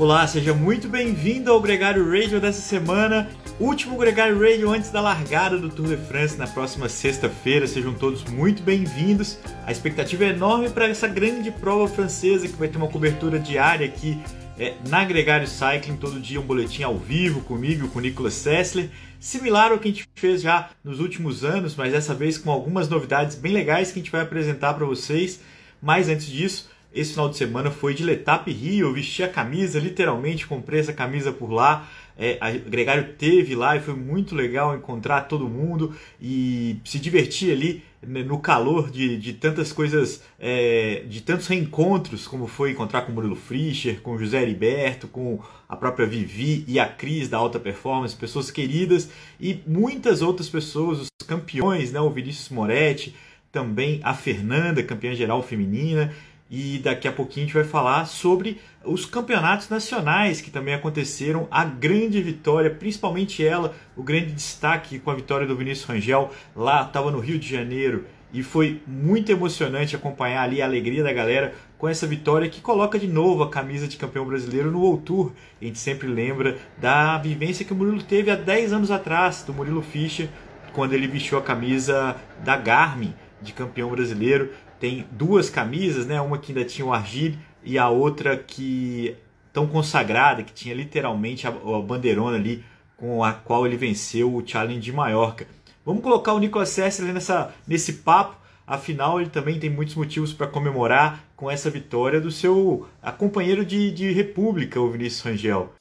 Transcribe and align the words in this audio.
Olá, 0.00 0.26
seja 0.26 0.54
muito 0.54 0.88
bem-vindo 0.88 1.52
ao 1.52 1.60
Gregário 1.60 2.10
Radio 2.10 2.40
dessa 2.40 2.62
semana, 2.62 3.28
último 3.60 3.98
Gregário 3.98 4.40
Radio 4.40 4.70
antes 4.70 4.90
da 4.90 4.98
largada 4.98 5.58
do 5.58 5.68
Tour 5.68 5.88
de 5.88 5.98
France 5.98 6.38
na 6.38 6.46
próxima 6.46 6.88
sexta-feira. 6.88 7.66
Sejam 7.66 7.92
todos 7.92 8.24
muito 8.24 8.62
bem-vindos. 8.62 9.38
A 9.66 9.70
expectativa 9.70 10.24
é 10.24 10.28
enorme 10.30 10.70
para 10.70 10.88
essa 10.88 11.06
grande 11.06 11.50
prova 11.50 11.86
francesa 11.86 12.48
que 12.48 12.56
vai 12.56 12.68
ter 12.68 12.78
uma 12.78 12.88
cobertura 12.88 13.38
diária 13.38 13.84
aqui 13.84 14.18
é, 14.58 14.72
na 14.88 15.04
Gregário 15.04 15.46
Cycling, 15.46 15.96
todo 15.96 16.18
dia 16.18 16.40
um 16.40 16.46
boletim 16.46 16.82
ao 16.82 16.96
vivo 16.96 17.42
comigo, 17.42 17.86
com 17.88 17.98
o 17.98 18.02
Nicolas 18.02 18.32
Sessler, 18.32 18.88
similar 19.18 19.70
ao 19.70 19.78
que 19.78 19.88
a 19.88 19.90
gente 19.90 20.08
fez 20.14 20.40
já 20.40 20.70
nos 20.82 20.98
últimos 20.98 21.44
anos, 21.44 21.76
mas 21.76 21.92
dessa 21.92 22.14
vez 22.14 22.38
com 22.38 22.50
algumas 22.50 22.88
novidades 22.88 23.36
bem 23.36 23.52
legais 23.52 23.92
que 23.92 23.98
a 23.98 24.02
gente 24.02 24.12
vai 24.12 24.22
apresentar 24.22 24.72
para 24.72 24.86
vocês. 24.86 25.40
Mas 25.82 26.08
antes 26.08 26.24
disso, 26.24 26.70
esse 26.92 27.12
final 27.12 27.28
de 27.28 27.36
semana 27.36 27.70
foi 27.70 27.94
de 27.94 28.04
Letap 28.04 28.50
Rio, 28.50 28.88
eu 28.88 28.92
vesti 28.92 29.22
a 29.22 29.28
camisa, 29.28 29.78
literalmente 29.78 30.46
comprei 30.46 30.80
essa 30.80 30.92
camisa 30.92 31.32
por 31.32 31.50
lá. 31.50 31.88
É, 32.18 32.36
a 32.40 32.50
Gregário 32.50 33.14
teve 33.16 33.54
lá 33.54 33.76
e 33.76 33.80
foi 33.80 33.94
muito 33.94 34.34
legal 34.34 34.76
encontrar 34.76 35.22
todo 35.22 35.48
mundo 35.48 35.94
e 36.20 36.78
se 36.84 36.98
divertir 36.98 37.50
ali 37.50 37.82
né, 38.02 38.22
no 38.22 38.38
calor 38.38 38.90
de, 38.90 39.16
de 39.16 39.32
tantas 39.32 39.72
coisas, 39.72 40.22
é, 40.38 41.04
de 41.08 41.20
tantos 41.22 41.46
reencontros, 41.46 42.26
como 42.26 42.46
foi 42.46 42.72
encontrar 42.72 43.02
com 43.02 43.12
o 43.12 43.14
Murilo 43.14 43.36
Fischer, 43.36 44.00
com 44.02 44.12
o 44.12 44.18
José 44.18 44.42
Heriberto, 44.42 45.08
com 45.08 45.38
a 45.68 45.76
própria 45.76 46.06
Vivi 46.06 46.64
e 46.66 46.78
a 46.78 46.86
Cris 46.86 47.28
da 47.28 47.38
Alta 47.38 47.58
Performance, 47.58 48.14
pessoas 48.16 48.50
queridas 48.50 49.10
e 49.38 49.60
muitas 49.66 50.20
outras 50.20 50.48
pessoas, 50.48 51.00
os 51.00 51.26
campeões, 51.26 51.92
né, 51.92 52.00
o 52.00 52.10
Vinícius 52.10 52.48
Moretti, 52.50 53.14
também 53.52 54.00
a 54.02 54.14
Fernanda, 54.14 54.82
campeã 54.82 55.14
geral 55.14 55.42
feminina, 55.42 56.12
e 56.50 56.78
daqui 56.78 57.06
a 57.06 57.12
pouquinho 57.12 57.44
a 57.44 57.46
gente 57.46 57.54
vai 57.54 57.64
falar 57.64 58.04
sobre 58.06 58.60
os 58.84 59.06
campeonatos 59.06 59.68
nacionais 59.68 60.40
que 60.40 60.50
também 60.50 60.74
aconteceram, 60.74 61.46
a 61.50 61.64
grande 61.64 62.20
vitória, 62.20 62.70
principalmente 62.70 63.46
ela, 63.46 63.74
o 63.96 64.02
grande 64.02 64.32
destaque 64.32 64.98
com 64.98 65.10
a 65.10 65.14
vitória 65.14 65.46
do 65.46 65.54
Vinícius 65.54 65.86
Rangel, 65.86 66.30
lá 66.56 66.82
estava 66.82 67.10
no 67.10 67.20
Rio 67.20 67.38
de 67.38 67.48
Janeiro. 67.48 68.04
E 68.32 68.42
foi 68.42 68.80
muito 68.86 69.30
emocionante 69.30 69.96
acompanhar 69.96 70.42
ali 70.42 70.62
a 70.62 70.64
alegria 70.64 71.02
da 71.02 71.12
galera 71.12 71.52
com 71.76 71.88
essa 71.88 72.06
vitória 72.06 72.48
que 72.48 72.60
coloca 72.60 72.98
de 72.98 73.08
novo 73.08 73.42
a 73.42 73.50
camisa 73.50 73.88
de 73.88 73.96
campeão 73.96 74.24
brasileiro 74.24 74.70
no 74.70 74.80
World 74.80 75.02
Tour. 75.02 75.32
A 75.60 75.64
gente 75.64 75.78
sempre 75.78 76.06
lembra 76.06 76.56
da 76.78 77.18
vivência 77.18 77.64
que 77.64 77.72
o 77.72 77.76
Murilo 77.76 78.02
teve 78.02 78.30
há 78.30 78.36
10 78.36 78.72
anos 78.72 78.90
atrás, 78.90 79.42
do 79.42 79.52
Murilo 79.52 79.82
Fischer, 79.82 80.28
quando 80.72 80.92
ele 80.92 81.08
vestiu 81.08 81.38
a 81.38 81.42
camisa 81.42 82.16
da 82.44 82.56
Garmin 82.56 83.14
de 83.42 83.52
campeão 83.52 83.90
brasileiro 83.90 84.50
tem 84.80 85.06
duas 85.12 85.50
camisas, 85.50 86.06
né? 86.06 86.20
Uma 86.20 86.38
que 86.38 86.50
ainda 86.50 86.64
tinha 86.64 86.86
o 86.86 86.92
Argile 86.92 87.38
e 87.62 87.78
a 87.78 87.88
outra 87.88 88.36
que 88.36 89.14
tão 89.52 89.66
consagrada, 89.66 90.42
que 90.42 90.52
tinha 90.52 90.74
literalmente 90.74 91.46
a, 91.46 91.50
a 91.50 91.82
bandeirona 91.82 92.36
ali 92.36 92.64
com 92.96 93.22
a 93.22 93.32
qual 93.32 93.66
ele 93.66 93.76
venceu 93.76 94.34
o 94.34 94.46
Challenge 94.46 94.80
de 94.80 94.92
Maiorca. 94.92 95.46
Vamos 95.84 96.02
colocar 96.02 96.32
o 96.32 96.38
Nicolas 96.38 96.70
Sessler 96.70 97.12
nessa, 97.12 97.54
nesse 97.66 97.94
papo, 97.94 98.36
afinal 98.66 99.20
ele 99.20 99.30
também 99.30 99.58
tem 99.58 99.70
muitos 99.70 99.94
motivos 99.94 100.32
para 100.32 100.46
comemorar 100.46 101.24
com 101.36 101.50
essa 101.50 101.70
vitória 101.70 102.20
do 102.20 102.30
seu 102.30 102.86
companheiro 103.18 103.64
de, 103.64 103.90
de 103.90 104.12
República, 104.12 104.80
o 104.80 104.90
Vinícius 104.90 105.22
Rangel. 105.22 105.72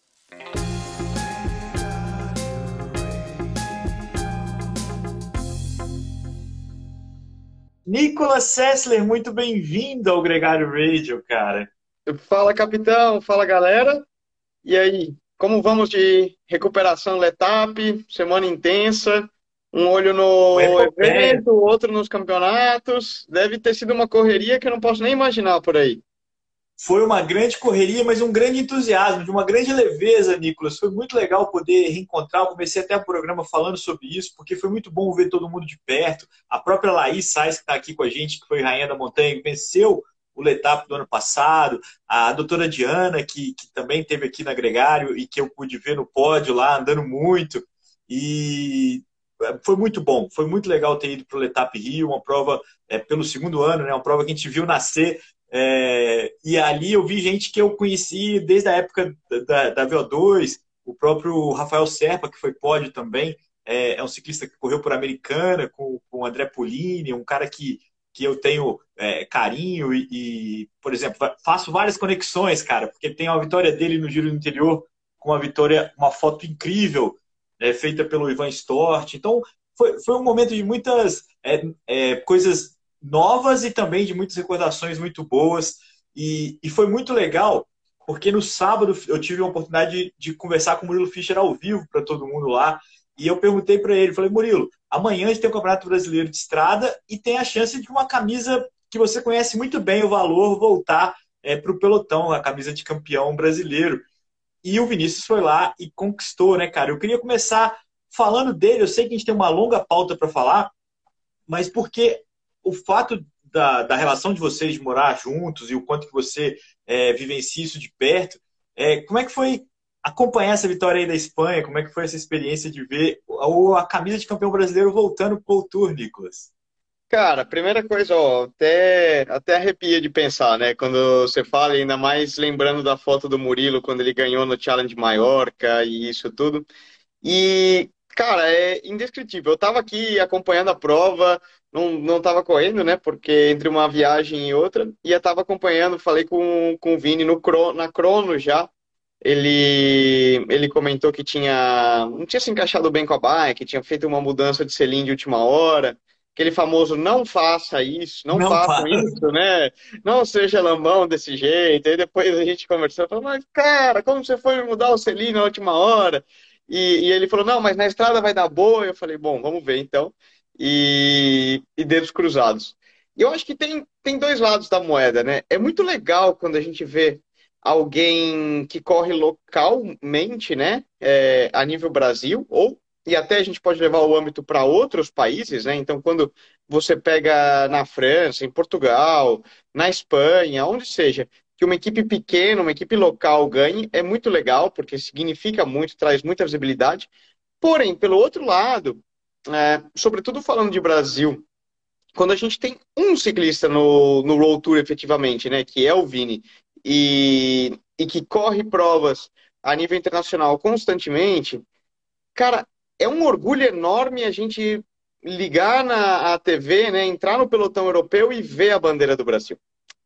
Nicolas 7.89 8.43
Sessler, 8.43 9.03
muito 9.03 9.33
bem-vindo 9.33 10.11
ao 10.11 10.21
Gregário 10.21 10.69
Radio, 10.69 11.23
cara. 11.27 11.67
Fala, 12.27 12.53
capitão. 12.53 13.19
Fala, 13.19 13.47
galera. 13.47 14.05
E 14.63 14.77
aí, 14.77 15.15
como 15.39 15.59
vamos 15.59 15.89
de 15.89 16.37
recuperação 16.45 17.17
Letap? 17.17 18.05
Semana 18.07 18.45
intensa. 18.45 19.27
Um 19.73 19.87
olho 19.87 20.13
no 20.13 20.59
evento, 20.61 21.49
outro 21.49 21.91
nos 21.91 22.07
campeonatos. 22.07 23.25
Deve 23.27 23.57
ter 23.57 23.73
sido 23.73 23.91
uma 23.91 24.07
correria 24.07 24.59
que 24.59 24.67
eu 24.67 24.71
não 24.71 24.79
posso 24.79 25.01
nem 25.01 25.13
imaginar 25.13 25.59
por 25.59 25.75
aí. 25.75 25.99
Foi 26.81 27.03
uma 27.03 27.21
grande 27.21 27.57
correria, 27.57 28.05
mas 28.05 28.21
um 28.21 28.31
grande 28.31 28.59
entusiasmo, 28.59 29.25
de 29.25 29.29
uma 29.29 29.43
grande 29.43 29.73
leveza, 29.73 30.37
Nicolas. 30.37 30.79
Foi 30.79 30.89
muito 30.89 31.13
legal 31.13 31.51
poder 31.51 31.89
reencontrar. 31.89 32.43
Eu 32.43 32.47
comecei 32.47 32.81
até 32.81 32.95
o 32.95 33.03
programa 33.03 33.43
falando 33.43 33.77
sobre 33.77 34.07
isso, 34.07 34.33
porque 34.37 34.55
foi 34.55 34.69
muito 34.69 34.89
bom 34.89 35.13
ver 35.13 35.27
todo 35.27 35.49
mundo 35.49 35.65
de 35.65 35.77
perto. 35.85 36.25
A 36.49 36.57
própria 36.57 36.93
Laís 36.93 37.33
Sais, 37.33 37.55
que 37.57 37.63
está 37.63 37.73
aqui 37.73 37.93
com 37.93 38.03
a 38.03 38.09
gente, 38.09 38.39
que 38.39 38.47
foi 38.47 38.61
Rainha 38.61 38.87
da 38.87 38.95
Montanha, 38.95 39.41
venceu 39.43 40.01
o 40.33 40.41
Letap 40.41 40.87
do 40.87 40.95
ano 40.95 41.05
passado. 41.05 41.81
A 42.07 42.31
doutora 42.31 42.69
Diana, 42.69 43.21
que, 43.25 43.53
que 43.55 43.73
também 43.73 44.01
teve 44.01 44.25
aqui 44.27 44.41
na 44.41 44.53
Gregário 44.53 45.17
e 45.17 45.27
que 45.27 45.41
eu 45.41 45.49
pude 45.49 45.77
ver 45.77 45.97
no 45.97 46.05
pódio 46.05 46.53
lá, 46.53 46.79
andando 46.79 47.03
muito. 47.03 47.61
E 48.07 49.03
foi 49.65 49.75
muito 49.75 49.99
bom, 49.99 50.29
foi 50.33 50.47
muito 50.47 50.69
legal 50.69 50.97
ter 50.97 51.11
ido 51.11 51.25
para 51.25 51.37
o 51.37 51.41
Letap 51.41 51.77
Rio, 51.77 52.07
uma 52.07 52.21
prova 52.21 52.61
é, 52.87 52.97
pelo 52.97 53.23
segundo 53.23 53.61
ano, 53.63 53.83
né, 53.83 53.93
uma 53.93 54.03
prova 54.03 54.23
que 54.25 54.31
a 54.31 54.35
gente 54.35 54.49
viu 54.49 54.65
nascer 54.65 55.21
é, 55.51 56.33
e 56.43 56.57
ali 56.57 56.93
eu 56.93 57.05
vi 57.05 57.19
gente 57.19 57.51
que 57.51 57.61
eu 57.61 57.75
conheci 57.75 58.39
desde 58.39 58.69
a 58.69 58.73
época 58.73 59.15
da, 59.47 59.69
da 59.71 59.87
VO2, 59.87 60.59
o 60.85 60.93
próprio 60.93 61.51
Rafael 61.51 61.85
Serpa, 61.87 62.29
que 62.29 62.37
foi 62.37 62.53
pódio 62.53 62.91
também, 62.91 63.35
é, 63.65 63.95
é 63.95 64.03
um 64.03 64.07
ciclista 64.07 64.47
que 64.47 64.57
correu 64.57 64.81
por 64.81 64.91
Americana, 64.91 65.69
com, 65.69 65.99
com 66.09 66.19
o 66.19 66.25
André 66.25 66.45
Polini, 66.45 67.13
um 67.13 67.23
cara 67.23 67.47
que, 67.47 67.79
que 68.13 68.23
eu 68.23 68.39
tenho 68.39 68.79
é, 68.97 69.25
carinho 69.25 69.93
e, 69.93 70.07
e, 70.11 70.69
por 70.81 70.93
exemplo, 70.93 71.17
faço 71.43 71.71
várias 71.71 71.97
conexões, 71.97 72.63
cara, 72.63 72.87
porque 72.87 73.09
tem 73.09 73.27
a 73.27 73.37
vitória 73.37 73.71
dele 73.71 73.97
no 73.97 74.09
Giro 74.09 74.29
do 74.29 74.35
Interior, 74.35 74.83
com 75.19 75.31
uma 75.31 75.39
vitória, 75.39 75.93
uma 75.97 76.11
foto 76.11 76.45
incrível, 76.45 77.15
é, 77.59 77.73
feita 77.73 78.05
pelo 78.05 78.29
Ivan 78.29 78.47
Stort. 78.49 79.13
Então, 79.13 79.41
foi, 79.77 79.99
foi 80.01 80.15
um 80.15 80.23
momento 80.23 80.55
de 80.55 80.63
muitas 80.63 81.25
é, 81.43 81.61
é, 81.87 82.15
coisas 82.17 82.78
novas 83.01 83.63
e 83.63 83.71
também 83.71 84.05
de 84.05 84.13
muitas 84.13 84.35
recordações 84.35 84.99
muito 84.99 85.23
boas. 85.23 85.77
E, 86.15 86.59
e 86.61 86.69
foi 86.69 86.87
muito 86.87 87.13
legal, 87.13 87.67
porque 88.05 88.31
no 88.31 88.41
sábado 88.41 88.97
eu 89.07 89.19
tive 89.19 89.41
a 89.41 89.45
oportunidade 89.45 89.91
de, 89.91 90.13
de 90.17 90.33
conversar 90.33 90.77
com 90.77 90.85
o 90.85 90.87
Murilo 90.87 91.07
Fischer 91.07 91.37
ao 91.37 91.53
vivo 91.55 91.85
para 91.91 92.03
todo 92.03 92.27
mundo 92.27 92.47
lá. 92.47 92.79
E 93.17 93.27
eu 93.27 93.37
perguntei 93.37 93.79
para 93.79 93.95
ele, 93.95 94.13
falei, 94.13 94.29
Murilo, 94.29 94.69
amanhã 94.89 95.27
a 95.27 95.29
gente 95.29 95.41
tem 95.41 95.49
o 95.49 95.53
Campeonato 95.53 95.87
Brasileiro 95.87 96.29
de 96.29 96.37
Estrada 96.37 96.97
e 97.07 97.17
tem 97.17 97.37
a 97.37 97.43
chance 97.43 97.81
de 97.81 97.89
uma 97.89 98.05
camisa 98.05 98.65
que 98.89 98.97
você 98.97 99.21
conhece 99.21 99.57
muito 99.57 99.79
bem 99.79 100.03
o 100.03 100.09
valor 100.09 100.57
voltar 100.57 101.15
é, 101.43 101.55
para 101.55 101.71
o 101.71 101.79
pelotão, 101.79 102.31
a 102.31 102.41
camisa 102.41 102.73
de 102.73 102.83
campeão 102.83 103.35
brasileiro. 103.35 104.01
E 104.63 104.79
o 104.79 104.87
Vinícius 104.87 105.25
foi 105.25 105.41
lá 105.41 105.73
e 105.79 105.91
conquistou, 105.91 106.57
né, 106.57 106.67
cara? 106.67 106.91
Eu 106.91 106.99
queria 106.99 107.19
começar 107.19 107.77
falando 108.09 108.53
dele. 108.53 108.81
Eu 108.81 108.87
sei 108.87 109.07
que 109.07 109.13
a 109.13 109.17
gente 109.17 109.25
tem 109.25 109.35
uma 109.35 109.49
longa 109.49 109.83
pauta 109.83 110.17
para 110.17 110.27
falar, 110.27 110.71
mas 111.47 111.69
porque 111.69 112.23
o 112.63 112.73
fato 112.73 113.23
da, 113.43 113.83
da, 113.83 113.95
relação 113.95 114.33
de 114.33 114.39
vocês 114.39 114.73
de 114.73 114.81
morar 114.81 115.19
juntos 115.19 115.71
e 115.71 115.75
o 115.75 115.85
quanto 115.85 116.07
que 116.07 116.13
você 116.13 116.57
é, 116.85 117.13
vivencia 117.13 117.63
isso 117.63 117.79
de 117.79 117.91
perto, 117.97 118.39
é, 118.75 119.01
como 119.01 119.19
é 119.19 119.25
que 119.25 119.31
foi 119.31 119.63
acompanhar 120.03 120.53
essa 120.53 120.67
vitória 120.67 121.01
aí 121.01 121.07
da 121.07 121.15
Espanha? 121.15 121.63
Como 121.63 121.77
é 121.77 121.83
que 121.83 121.93
foi 121.93 122.05
essa 122.05 122.15
experiência 122.15 122.69
de 122.71 122.85
ver 122.85 123.19
a, 123.27 123.79
a 123.79 123.85
camisa 123.85 124.17
de 124.17 124.27
campeão 124.27 124.51
brasileiro 124.51 124.93
voltando 124.93 125.41
para 125.41 125.55
o 125.55 125.67
Tour, 125.67 125.93
Nicolas? 125.93 126.51
Cara, 127.09 127.43
primeira 127.43 127.83
coisa, 127.87 128.15
ó, 128.15 128.43
até, 128.43 129.25
até 129.29 129.55
arrepia 129.55 129.99
de 129.99 130.11
pensar, 130.11 130.59
né? 130.59 130.75
Quando 130.75 131.21
você 131.21 131.43
fala, 131.43 131.73
ainda 131.73 131.97
mais 131.97 132.37
lembrando 132.37 132.83
da 132.83 132.95
foto 132.95 133.27
do 133.27 133.39
Murilo 133.39 133.81
quando 133.81 134.01
ele 134.01 134.13
ganhou 134.13 134.45
no 134.45 134.61
Challenge 134.61 134.95
Maiorca 134.95 135.83
e 135.83 136.07
isso 136.07 136.31
tudo. 136.31 136.63
E, 137.23 137.89
cara, 138.15 138.47
é 138.51 138.87
indescritível. 138.87 139.53
Eu 139.53 139.57
tava 139.57 139.79
aqui 139.79 140.19
acompanhando 140.19 140.69
a 140.69 140.75
prova, 140.75 141.41
não, 141.71 141.91
não 141.99 142.21
tava 142.21 142.43
correndo, 142.43 142.83
né? 142.83 142.97
Porque 142.97 143.49
entre 143.51 143.69
uma 143.69 143.87
viagem 143.87 144.49
e 144.49 144.53
outra, 144.53 144.91
e 145.03 145.11
eu 145.11 145.21
tava 145.21 145.41
acompanhando, 145.41 145.99
falei 145.99 146.25
com, 146.25 146.77
com 146.79 146.95
o 146.95 146.99
Vini 146.99 147.23
no, 147.23 147.41
na 147.73 147.91
crono 147.91 148.37
já. 148.37 148.69
Ele, 149.21 150.45
ele 150.49 150.69
comentou 150.69 151.11
que 151.11 151.23
tinha 151.25 152.05
não 152.09 152.25
tinha 152.25 152.39
se 152.39 152.49
encaixado 152.49 152.89
bem 152.89 153.05
com 153.05 153.13
a 153.13 153.19
bike, 153.19 153.65
tinha 153.65 153.83
feito 153.83 154.07
uma 154.07 154.21
mudança 154.21 154.65
de 154.65 154.71
selim 154.71 155.03
de 155.03 155.11
última 155.11 155.43
hora. 155.43 155.97
Aquele 156.33 156.51
famoso 156.51 156.95
não 156.95 157.25
faça 157.25 157.83
isso, 157.83 158.25
não, 158.25 158.39
não 158.39 158.47
faça 158.49 158.87
isso, 158.87 159.27
né? 159.27 159.69
Não 160.05 160.23
seja 160.23 160.61
lambão 160.61 161.05
desse 161.05 161.35
jeito. 161.35 161.89
Aí 161.89 161.97
depois 161.97 162.37
a 162.37 162.45
gente 162.45 162.65
conversou, 162.67 163.09
falou, 163.09 163.23
mas 163.23 163.43
cara, 163.51 164.01
como 164.01 164.23
você 164.23 164.37
foi 164.37 164.63
mudar 164.63 164.91
o 164.91 164.97
selim 164.97 165.33
na 165.33 165.43
última 165.43 165.73
hora? 165.73 166.23
E, 166.69 167.07
e 167.07 167.11
ele 167.11 167.27
falou, 167.27 167.45
não, 167.45 167.59
mas 167.59 167.75
na 167.75 167.87
estrada 167.87 168.21
vai 168.21 168.33
dar 168.33 168.47
boa. 168.47 168.85
Eu 168.85 168.95
falei, 168.95 169.17
bom, 169.17 169.41
vamos 169.41 169.63
ver 169.63 169.79
então 169.79 170.13
e, 170.59 171.63
e 171.77 171.85
dedos 171.85 172.11
cruzados. 172.11 172.75
E 173.15 173.21
eu 173.21 173.29
acho 173.29 173.45
que 173.45 173.55
tem, 173.55 173.85
tem 174.03 174.19
dois 174.19 174.39
lados 174.39 174.69
da 174.69 174.79
moeda, 174.81 175.23
né? 175.23 175.41
É 175.49 175.57
muito 175.57 175.83
legal 175.83 176.35
quando 176.35 176.57
a 176.57 176.61
gente 176.61 176.85
vê 176.85 177.21
alguém 177.61 178.65
que 178.67 178.81
corre 178.81 179.13
localmente, 179.13 180.55
né, 180.55 180.83
é, 180.99 181.49
a 181.53 181.65
nível 181.65 181.89
Brasil, 181.89 182.45
ou 182.49 182.79
e 183.05 183.15
até 183.15 183.37
a 183.37 183.43
gente 183.43 183.59
pode 183.59 183.79
levar 183.81 183.99
o 184.01 184.15
âmbito 184.15 184.43
para 184.43 184.63
outros 184.65 185.09
países, 185.09 185.65
né? 185.65 185.75
Então, 185.75 186.01
quando 186.01 186.31
você 186.67 186.95
pega 186.95 187.67
na 187.67 187.83
França, 187.85 188.45
em 188.45 188.51
Portugal, 188.51 189.43
na 189.73 189.89
Espanha, 189.89 190.65
onde 190.65 190.85
seja, 190.85 191.27
que 191.57 191.65
uma 191.65 191.75
equipe 191.75 192.03
pequena, 192.03 192.61
uma 192.61 192.71
equipe 192.71 192.95
local 192.95 193.47
ganhe 193.49 193.89
é 193.91 194.03
muito 194.03 194.29
legal, 194.29 194.69
porque 194.69 194.97
significa 194.99 195.65
muito, 195.65 195.97
traz 195.97 196.21
muita 196.23 196.45
visibilidade. 196.45 197.09
Porém, 197.59 197.95
pelo 197.95 198.17
outro 198.17 198.45
lado, 198.45 199.01
é, 199.55 199.83
sobretudo 199.95 200.41
falando 200.41 200.71
de 200.71 200.79
Brasil, 200.79 201.45
quando 202.15 202.31
a 202.31 202.35
gente 202.35 202.59
tem 202.59 202.77
um 202.97 203.15
ciclista 203.15 203.67
no, 203.67 204.23
no 204.23 204.37
Road 204.37 204.61
Tour 204.61 204.77
efetivamente, 204.77 205.49
né, 205.49 205.63
que 205.63 205.85
é 205.85 205.93
o 205.93 206.05
Vini, 206.05 206.43
e, 206.83 207.79
e 207.97 208.05
que 208.05 208.25
corre 208.25 208.63
provas 208.63 209.29
a 209.61 209.75
nível 209.75 209.97
internacional 209.97 210.57
constantemente, 210.57 211.61
cara, 212.33 212.65
é 212.97 213.07
um 213.07 213.23
orgulho 213.23 213.63
enorme 213.63 214.23
a 214.23 214.31
gente 214.31 214.83
ligar 215.23 215.83
na 215.83 216.33
a 216.33 216.39
TV, 216.39 216.91
né, 216.91 217.05
entrar 217.05 217.37
no 217.37 217.49
pelotão 217.49 217.85
europeu 217.85 218.31
e 218.31 218.41
ver 218.41 218.71
a 218.71 218.79
bandeira 218.79 219.17
do 219.17 219.25
Brasil. 219.25 219.57